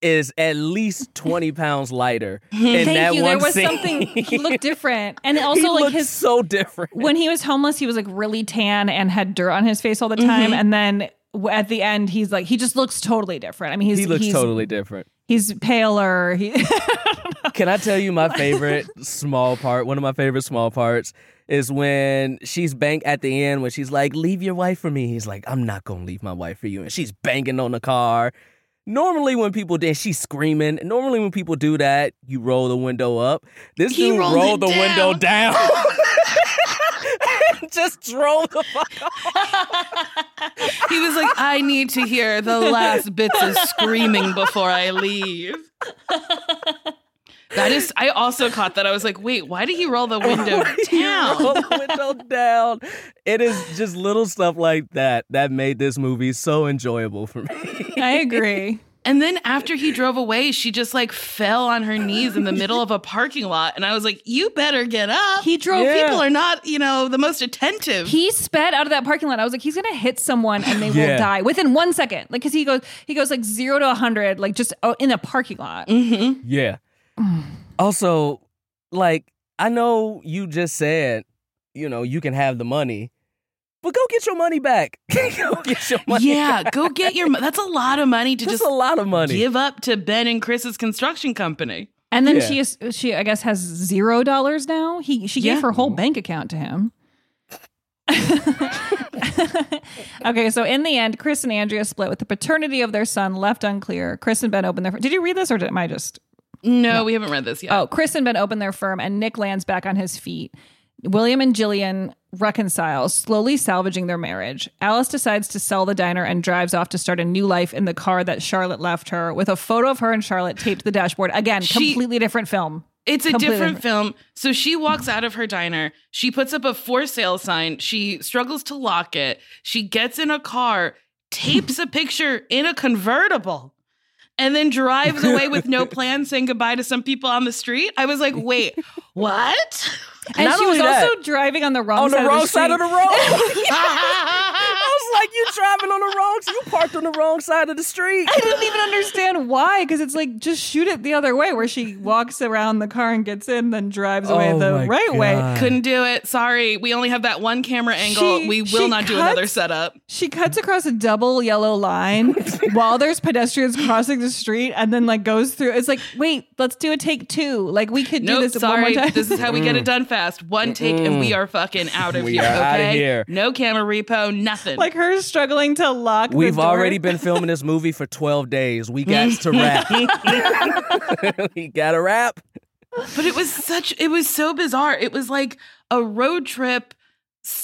is 0.00 0.32
at 0.38 0.56
least 0.56 1.14
twenty 1.14 1.52
pounds 1.52 1.92
lighter 1.92 2.40
in 2.52 2.58
Thank 2.58 2.86
that 2.86 3.14
you. 3.14 3.22
one 3.22 3.38
There 3.38 3.44
was 3.46 3.54
scene. 3.54 3.66
something. 3.66 4.02
He 4.06 4.38
looked 4.38 4.60
different, 4.62 5.18
and 5.24 5.36
He 5.38 5.42
also 5.44 5.72
like 5.72 5.80
looked 5.84 5.92
his 5.94 6.08
so 6.08 6.42
different. 6.42 6.90
when 6.94 7.16
he 7.16 7.28
was 7.28 7.42
homeless, 7.42 7.78
he 7.78 7.86
was 7.86 7.96
like 7.96 8.06
really 8.08 8.44
tan 8.44 8.88
and 8.88 9.10
had 9.10 9.34
dirt 9.34 9.50
on 9.50 9.64
his 9.64 9.80
face 9.80 10.02
all 10.02 10.08
the 10.08 10.16
time. 10.16 10.50
Mhm. 10.50 10.54
And 10.54 10.72
then 10.72 11.08
at 11.50 11.68
the 11.68 11.82
end, 11.82 12.10
he's 12.10 12.30
like 12.32 12.46
he 12.46 12.56
just 12.56 12.74
looks 12.76 13.00
totally 13.00 13.38
different. 13.38 13.72
I 13.72 13.76
mean, 13.76 13.88
he's 13.88 13.98
he 13.98 14.06
looks 14.06 14.24
he's, 14.24 14.32
totally 14.34 14.66
different. 14.66 15.06
He's 15.28 15.54
paler. 15.54 16.34
He, 16.34 16.50
Can 17.54 17.68
I 17.68 17.76
tell 17.76 17.98
you 17.98 18.12
my 18.12 18.28
favorite 18.30 18.86
small 19.04 19.56
part? 19.56 19.86
One 19.86 19.98
of 19.98 20.02
my 20.02 20.12
favorite 20.12 20.42
small 20.42 20.70
parts 20.70 21.12
is 21.48 21.70
when 21.70 22.38
she's 22.44 22.74
bang 22.74 23.02
at 23.04 23.20
the 23.20 23.44
end 23.44 23.62
when 23.62 23.70
she's 23.70 23.90
like, 23.90 24.14
"Leave 24.14 24.42
your 24.42 24.54
wife 24.54 24.78
for 24.78 24.90
me." 24.90 25.08
He's 25.08 25.26
like, 25.26 25.44
"I'm 25.46 25.64
not 25.64 25.84
gonna 25.84 26.04
leave 26.04 26.22
my 26.22 26.32
wife 26.32 26.58
for 26.58 26.66
you," 26.66 26.82
and 26.82 26.92
she's 26.92 27.12
banging 27.12 27.60
on 27.60 27.72
the 27.72 27.80
car. 27.80 28.32
Normally, 28.86 29.36
when 29.36 29.52
people 29.52 29.78
did, 29.78 29.96
she's 29.96 30.18
screaming. 30.18 30.80
Normally, 30.82 31.20
when 31.20 31.30
people 31.30 31.54
do 31.54 31.78
that, 31.78 32.14
you 32.26 32.40
roll 32.40 32.68
the 32.68 32.76
window 32.76 33.18
up. 33.18 33.44
This 33.76 33.94
He 33.94 34.10
dude 34.10 34.18
rolled 34.18 34.34
rolled 34.34 34.64
it 34.64 34.66
the 34.66 34.80
window 34.80 35.14
down. 35.14 35.54
Just 37.70 38.00
drove 38.02 38.50
the 38.50 38.62
fuck 38.72 38.92
off. 39.02 40.88
He 40.88 41.00
was 41.00 41.14
like, 41.16 41.30
I 41.36 41.60
need 41.60 41.90
to 41.90 42.02
hear 42.02 42.40
the 42.40 42.58
last 42.60 43.14
bits 43.14 43.40
of 43.42 43.56
screaming 43.56 44.32
before 44.34 44.70
I 44.70 44.90
leave. 44.90 45.56
That 47.54 47.70
is, 47.70 47.92
I 47.98 48.08
also 48.08 48.48
caught 48.50 48.76
that. 48.76 48.86
I 48.86 48.92
was 48.92 49.04
like, 49.04 49.22
wait, 49.22 49.46
why 49.46 49.66
did 49.66 49.76
he 49.76 49.84
roll 49.84 50.06
the 50.06 50.18
window 50.20 50.62
down? 50.90 51.42
roll 51.42 51.52
the 51.54 51.76
window 51.86 52.14
down. 52.24 52.80
It 53.26 53.42
is 53.42 53.76
just 53.76 53.94
little 53.94 54.24
stuff 54.26 54.56
like 54.56 54.90
that 54.92 55.26
that 55.30 55.50
made 55.50 55.78
this 55.78 55.98
movie 55.98 56.32
so 56.32 56.66
enjoyable 56.66 57.26
for 57.26 57.42
me. 57.42 57.92
I 57.98 58.12
agree. 58.22 58.80
And 59.04 59.20
then 59.20 59.38
after 59.44 59.74
he 59.74 59.90
drove 59.90 60.16
away, 60.16 60.52
she 60.52 60.70
just 60.70 60.94
like 60.94 61.10
fell 61.12 61.66
on 61.66 61.82
her 61.82 61.98
knees 61.98 62.36
in 62.36 62.44
the 62.44 62.52
middle 62.52 62.80
of 62.80 62.90
a 62.90 62.98
parking 62.98 63.44
lot. 63.46 63.72
And 63.76 63.84
I 63.84 63.94
was 63.94 64.04
like, 64.04 64.22
you 64.24 64.50
better 64.50 64.84
get 64.84 65.10
up. 65.10 65.42
He 65.42 65.56
drove- 65.56 65.86
People 65.92 66.20
are 66.20 66.30
not, 66.30 66.64
you 66.66 66.78
know, 66.78 67.08
the 67.08 67.18
most 67.18 67.42
attentive. 67.42 68.06
he 68.08 68.30
sped 68.30 68.74
out 68.74 68.86
of 68.86 68.90
that 68.90 69.04
parking 69.04 69.28
lot. 69.28 69.40
I 69.40 69.44
was 69.44 69.52
like, 69.52 69.62
he's 69.62 69.74
gonna 69.74 69.94
hit 69.94 70.20
someone 70.20 70.62
and 70.64 70.80
they 70.80 70.90
Yeah. 70.90 71.06
will 71.12 71.18
die 71.18 71.42
within 71.42 71.74
one 71.74 71.92
second. 71.92 72.26
Like, 72.30 72.42
cause 72.42 72.52
he 72.52 72.64
goes, 72.64 72.80
he 73.06 73.14
goes 73.14 73.30
like 73.30 73.44
zero 73.44 73.78
to 73.78 73.90
a 73.90 73.94
hundred, 73.94 74.38
like 74.40 74.54
just 74.54 74.72
oh, 74.82 74.94
in 74.98 75.10
a 75.10 75.18
parking 75.18 75.58
lot. 75.58 75.88
Mm-hmm. 75.88 76.40
Yeah. 76.44 76.76
also, 77.78 78.40
like, 78.90 79.32
I 79.58 79.68
know 79.68 80.20
you 80.24 80.46
just 80.46 80.76
said, 80.76 81.24
you 81.74 81.88
know, 81.88 82.02
you 82.02 82.20
can 82.20 82.34
have 82.34 82.58
the 82.58 82.64
money, 82.64 83.11
But 83.82 83.94
go 83.94 84.00
get 84.10 84.24
your 84.26 84.36
money 84.36 84.60
back. 84.60 84.98
go 85.12 85.60
get 85.62 85.90
your 85.90 85.98
money. 86.06 86.26
yeah, 86.34 86.62
back. 86.62 86.72
go 86.72 86.88
get 86.88 87.14
your. 87.14 87.28
mo- 87.28 87.40
That's 87.40 87.58
a 87.58 87.62
lot 87.64 87.98
of 87.98 88.06
money 88.08 88.36
to 88.36 88.44
That's 88.44 88.58
just 88.60 88.70
a 88.70 88.72
lot 88.72 88.98
of 88.98 89.08
money. 89.08 89.36
give 89.36 89.56
up 89.56 89.80
to 89.82 89.96
Ben 89.96 90.26
and 90.28 90.40
Chris's 90.40 90.76
construction 90.76 91.34
company. 91.34 91.90
And 92.12 92.26
then 92.26 92.36
Yeah. 92.36 92.40
she 92.42 92.58
is 92.58 92.78
she 92.90 93.14
I 93.14 93.22
guess 93.22 93.42
has 93.42 93.58
zero 93.58 94.22
dollars 94.22 94.68
now. 94.68 95.00
He 95.00 95.26
she 95.26 95.40
gave 95.40 95.62
her 95.62 95.72
whole 95.72 95.90
bank 95.90 96.16
account 96.16 96.50
to 96.50 96.56
him. 96.56 96.92
okay, 100.26 100.50
so 100.50 100.64
in 100.64 100.82
the 100.82 100.96
end, 100.98 101.18
Chris 101.18 101.44
and 101.44 101.52
Andrea 101.52 101.84
split 101.84 102.08
with 102.10 102.18
the 102.18 102.26
paternity 102.26 102.80
of 102.82 102.92
their 102.92 103.04
son 103.04 103.34
left 103.34 103.64
unclear. 103.64 104.16
Chris 104.16 104.42
and 104.42 104.52
Ben 104.52 104.64
open 104.64 104.82
their. 104.82 104.92
Did 104.92 105.12
you 105.12 105.22
read 105.22 105.36
this 105.36 105.50
or 105.50 105.58
did, 105.58 105.68
am 105.68 105.78
I 105.78 105.86
just? 105.86 106.18
No, 106.62 107.04
we 107.04 107.12
haven't 107.14 107.30
read 107.30 107.44
this 107.44 107.62
yet. 107.62 107.72
Oh, 107.72 107.86
Chris 107.86 108.14
and 108.14 108.24
Ben 108.24 108.36
open 108.36 108.58
their 108.60 108.72
firm, 108.72 109.00
and 109.00 109.18
Nick 109.18 109.36
lands 109.38 109.64
back 109.64 109.84
on 109.86 109.96
his 109.96 110.16
feet. 110.18 110.54
William 111.04 111.40
and 111.40 111.54
Jillian 111.54 112.12
reconcile, 112.38 113.08
slowly 113.08 113.56
salvaging 113.56 114.06
their 114.06 114.16
marriage. 114.18 114.70
Alice 114.80 115.08
decides 115.08 115.48
to 115.48 115.58
sell 115.58 115.84
the 115.84 115.94
diner 115.94 116.24
and 116.24 116.42
drives 116.42 116.74
off 116.74 116.88
to 116.90 116.98
start 116.98 117.20
a 117.20 117.24
new 117.24 117.46
life 117.46 117.74
in 117.74 117.84
the 117.84 117.92
car 117.94 118.24
that 118.24 118.42
Charlotte 118.42 118.80
left 118.80 119.10
her, 119.10 119.34
with 119.34 119.48
a 119.48 119.56
photo 119.56 119.90
of 119.90 119.98
her 119.98 120.12
and 120.12 120.24
Charlotte 120.24 120.56
taped 120.58 120.80
to 120.80 120.84
the 120.84 120.90
dashboard. 120.92 121.30
Again, 121.34 121.62
She- 121.62 121.92
completely 121.92 122.18
different 122.18 122.48
film. 122.48 122.84
It's 123.04 123.26
a 123.26 123.30
Completely 123.30 123.56
different 123.56 123.82
film. 123.82 124.14
So 124.36 124.52
she 124.52 124.76
walks 124.76 125.08
out 125.08 125.24
of 125.24 125.34
her 125.34 125.44
diner. 125.46 125.92
She 126.12 126.30
puts 126.30 126.52
up 126.52 126.64
a 126.64 126.72
for 126.72 127.04
sale 127.08 127.36
sign. 127.36 127.78
She 127.78 128.22
struggles 128.22 128.62
to 128.64 128.76
lock 128.76 129.16
it. 129.16 129.40
She 129.64 129.82
gets 129.82 130.20
in 130.20 130.30
a 130.30 130.38
car, 130.38 130.94
tapes 131.32 131.80
a 131.80 131.86
picture 131.88 132.42
in 132.48 132.64
a 132.64 132.74
convertible, 132.74 133.74
and 134.38 134.54
then 134.54 134.70
drives 134.70 135.24
away 135.24 135.48
with 135.48 135.66
no 135.66 135.84
plan, 135.96 136.24
saying 136.24 136.44
goodbye 136.46 136.76
to 136.76 136.84
some 136.84 137.02
people 137.02 137.28
on 137.28 137.44
the 137.44 137.50
street. 137.52 137.92
I 137.98 138.06
was 138.06 138.20
like, 138.20 138.34
wait, 138.36 138.74
what? 139.14 139.98
And 140.36 140.44
Not 140.44 140.58
she 140.58 140.66
was 140.66 140.78
that- 140.78 141.02
also 141.04 141.22
driving 141.22 141.64
on 141.64 141.72
the 141.72 141.82
wrong 141.82 142.04
on 142.04 142.10
side 142.10 142.24
the 142.24 142.30
of 142.30 142.40
the 142.42 142.46
side 142.46 142.70
of 142.70 142.78
the 142.78 142.84
road. 142.84 142.92
I 145.12 145.18
was 145.18 145.20
like, 145.20 145.34
you 145.34 145.46
driving 145.54 145.90
on 145.90 146.00
the 146.00 146.16
wrong. 146.16 146.38
You 146.46 146.60
parked 146.66 146.96
on 146.96 147.04
the 147.04 147.18
wrong 147.18 147.40
side 147.40 147.68
of 147.68 147.76
the 147.76 147.82
street. 147.82 148.28
I 148.30 148.40
didn't 148.40 148.62
even 148.62 148.80
understand 148.80 149.48
why, 149.48 149.84
because 149.84 150.00
it's 150.00 150.14
like 150.14 150.38
just 150.38 150.62
shoot 150.62 150.88
it 150.88 151.02
the 151.02 151.14
other 151.14 151.34
way, 151.36 151.52
where 151.52 151.68
she 151.68 151.96
walks 151.96 152.40
around 152.42 152.78
the 152.78 152.88
car 152.88 153.12
and 153.12 153.24
gets 153.24 153.48
in, 153.48 153.70
then 153.70 153.88
drives 153.88 154.30
away 154.30 154.52
Oh 154.52 154.58
the 154.58 154.72
my 154.72 154.86
right 154.86 155.14
way. 155.14 155.56
Couldn't 155.58 155.82
do 155.82 156.04
it. 156.04 156.26
Sorry. 156.26 156.76
We 156.76 156.94
only 156.94 157.10
have 157.10 157.22
that 157.22 157.40
one 157.40 157.62
camera 157.62 157.94
angle. 157.94 158.40
She- 158.40 158.48
we 158.48 158.62
will 158.62 158.68
she 158.68 158.88
not 158.88 159.06
do 159.06 159.14
another 159.16 159.46
setup. 159.46 159.96
She 160.06 160.28
cuts 160.28 160.56
across 160.56 160.86
a 160.86 160.92
double 160.92 161.42
yellow 161.42 161.74
line 161.74 162.34
while 162.72 162.98
there's 162.98 163.20
pedestrians 163.20 163.76
crossing 163.76 164.20
the 164.20 164.30
street, 164.30 164.72
and 164.74 164.92
then 164.92 165.06
like 165.06 165.24
goes 165.24 165.54
through. 165.54 165.72
It's 165.72 165.88
like, 165.88 166.00
wait, 166.16 166.48
let's 166.58 166.76
do 166.76 166.92
a 166.92 166.96
take 166.96 167.28
two. 167.28 167.68
Like 167.68 167.90
we 167.90 168.04
could 168.04 168.26
do 168.26 168.34
Nope, 168.34 168.52
this 168.52 168.62
one 168.62 168.80
more 168.80 168.90
time. 168.90 169.10
This 169.12 169.30
is 169.30 169.38
how 169.38 169.52
we 169.52 169.60
get 169.60 169.76
it 169.76 169.82
mm. 169.82 169.86
done 169.86 170.04
fast. 170.04 170.42
One 170.42 170.74
take 170.74 170.96
and 170.98 171.20
we 171.20 171.32
are 171.32 171.46
fucking 171.46 171.90
out 171.90 172.16
of 172.16 172.24
We 172.24 172.32
here. 172.32 172.42
are 172.42 172.46
outta 172.46 172.82
okay? 172.82 172.96
here. 172.96 173.24
No 173.28 173.52
camera 173.52 173.82
repo, 173.82 174.34
nothing. 174.36 174.76
like 174.78 174.94
her 174.94 175.01
struggling 175.20 175.74
to 175.76 175.90
lock. 175.90 176.30
We've 176.32 176.56
door. 176.56 176.64
already 176.64 176.98
been 176.98 177.18
filming 177.18 177.46
this 177.48 177.62
movie 177.62 177.92
for 177.92 178.06
12 178.06 178.48
days. 178.50 178.90
We 178.90 179.04
got 179.04 179.32
to 179.40 179.50
wrap. 179.50 179.90
we 181.54 181.68
got 181.68 181.92
to 181.92 182.00
wrap. 182.02 182.40
but 183.16 183.24
it 183.24 183.34
was 183.34 183.50
such 183.52 183.94
it 183.98 184.08
was 184.08 184.28
so 184.28 184.52
bizarre 184.52 184.92
it 184.94 185.12
was 185.12 185.30
like 185.30 185.56
a 185.90 186.02
road 186.02 186.44
trip 186.44 186.92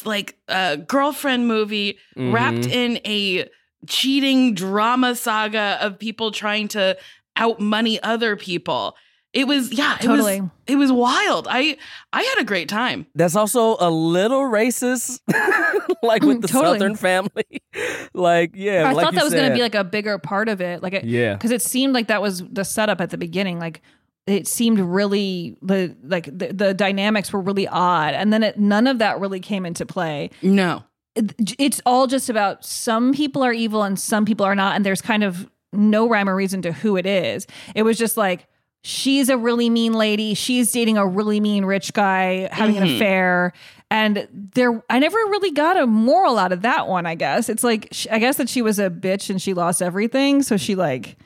like 0.05 0.39
a 0.49 0.77
girlfriend 0.79 1.47
movie 1.47 1.99
wrapped 2.17 2.61
Mhm. 2.67 2.71
in 2.73 2.97
a 3.05 3.49
cheating 3.87 4.55
drama 4.55 5.15
saga 5.15 5.79
of 5.83 5.99
people 5.99 6.31
trying 6.33 6.67
to 6.69 6.97
out 7.37 7.61
money 7.61 8.03
other 8.03 8.37
people 8.37 8.97
it 9.35 9.47
was 9.47 9.73
yeah 9.73 9.97
it 9.97 10.03
Totally. 10.03 10.41
was 10.41 10.51
it 10.67 10.77
was 10.77 10.91
wild 10.91 11.47
i 11.51 11.77
i 12.13 12.23
had 12.23 12.39
a 12.41 12.45
great 12.45 12.69
time 12.69 13.07
That's 13.15 13.37
also 13.37 13.77
a 13.81 13.91
little 13.91 14.43
racist, 14.43 15.21
like 16.03 16.23
with 16.23 16.39
mm, 16.39 16.43
the 16.43 16.49
Totally. 16.49 16.79
Southern 16.79 16.97
family. 16.97 17.63
like, 18.15 18.53
yeah, 18.55 18.89
I 18.89 18.93
like 18.93 19.05
thought 19.05 19.13
you 19.13 19.19
that 19.19 19.25
was 19.25 19.35
going 19.35 19.49
to 19.49 19.55
be 19.55 19.61
like 19.63 19.75
a 19.75 19.85
bigger 19.85 20.19
part 20.19 20.49
of 20.49 20.61
it. 20.61 20.83
Like, 20.83 20.93
it, 20.95 21.05
Yeah. 21.05 21.35
because 21.35 21.51
it 21.51 21.63
seemed 21.63 21.93
like 21.95 22.07
that 22.09 22.23
was 22.23 22.43
the 22.51 22.65
setup 22.65 23.01
at 23.01 23.11
the 23.11 23.19
beginning. 23.19 23.59
Like, 23.59 23.83
it 24.27 24.47
seemed 24.47 24.79
really 24.79 25.57
the 25.63 25.97
like 26.05 26.25
the, 26.27 26.53
the 26.53 26.75
dynamics 26.75 27.33
were 27.33 27.41
really 27.41 27.67
odd, 27.69 28.15
and 28.15 28.33
then 28.33 28.43
it, 28.43 28.59
none 28.59 28.87
of 28.87 28.99
that 28.99 29.21
really 29.21 29.41
came 29.41 29.65
into 29.67 29.85
play. 29.87 30.31
no 30.43 30.85
It- 31.15 31.55
It's 31.59 31.81
all 31.87 32.07
just 32.07 32.29
about 32.31 32.65
some 32.65 33.13
people 33.13 33.43
are 33.43 33.53
evil 33.53 33.83
and 33.83 33.99
some 33.99 34.25
people 34.25 34.45
are 34.47 34.55
not, 34.55 34.77
and 34.77 34.85
there's 34.85 35.03
kind 35.03 35.23
of 35.25 35.49
no 35.73 36.09
rhyme 36.09 36.29
or 36.29 36.37
reason 36.37 36.63
to 36.63 36.73
who 36.73 36.97
it 36.97 37.07
is. 37.07 37.47
It 37.75 37.83
was 37.83 37.99
just 37.99 38.17
like. 38.17 38.47
She's 38.83 39.29
a 39.29 39.37
really 39.37 39.69
mean 39.71 39.93
lady. 39.93 40.35
She's 40.35 40.71
dating 40.73 40.97
a 40.99 41.07
really 41.07 41.41
mean 41.41 41.65
rich 41.65 41.93
guy, 41.93 42.49
having 42.53 42.77
an 42.77 42.85
Mhm. 42.89 42.97
affair, 42.97 43.53
and 43.91 44.29
there. 44.33 44.83
I 44.89 44.99
never 44.99 45.17
really 45.17 45.51
got 45.51 45.77
a 45.77 45.87
moral 45.87 46.39
out 46.39 46.53
of 46.53 46.63
that 46.63 46.89
one. 46.89 47.05
I 47.05 47.15
guess 47.15 47.49
it's 47.49 47.65
like 47.65 47.89
sh- 47.93 48.07
I 48.11 48.19
guess 48.19 48.37
that 48.37 48.49
she 48.49 48.63
was 48.63 48.79
a 48.79 48.89
bitch 48.89 49.31
and 49.31 49.43
she 49.43 49.53
lost 49.55 49.83
everything, 49.83 50.43
so 50.43 50.57
she 50.57 50.75
like 50.75 51.17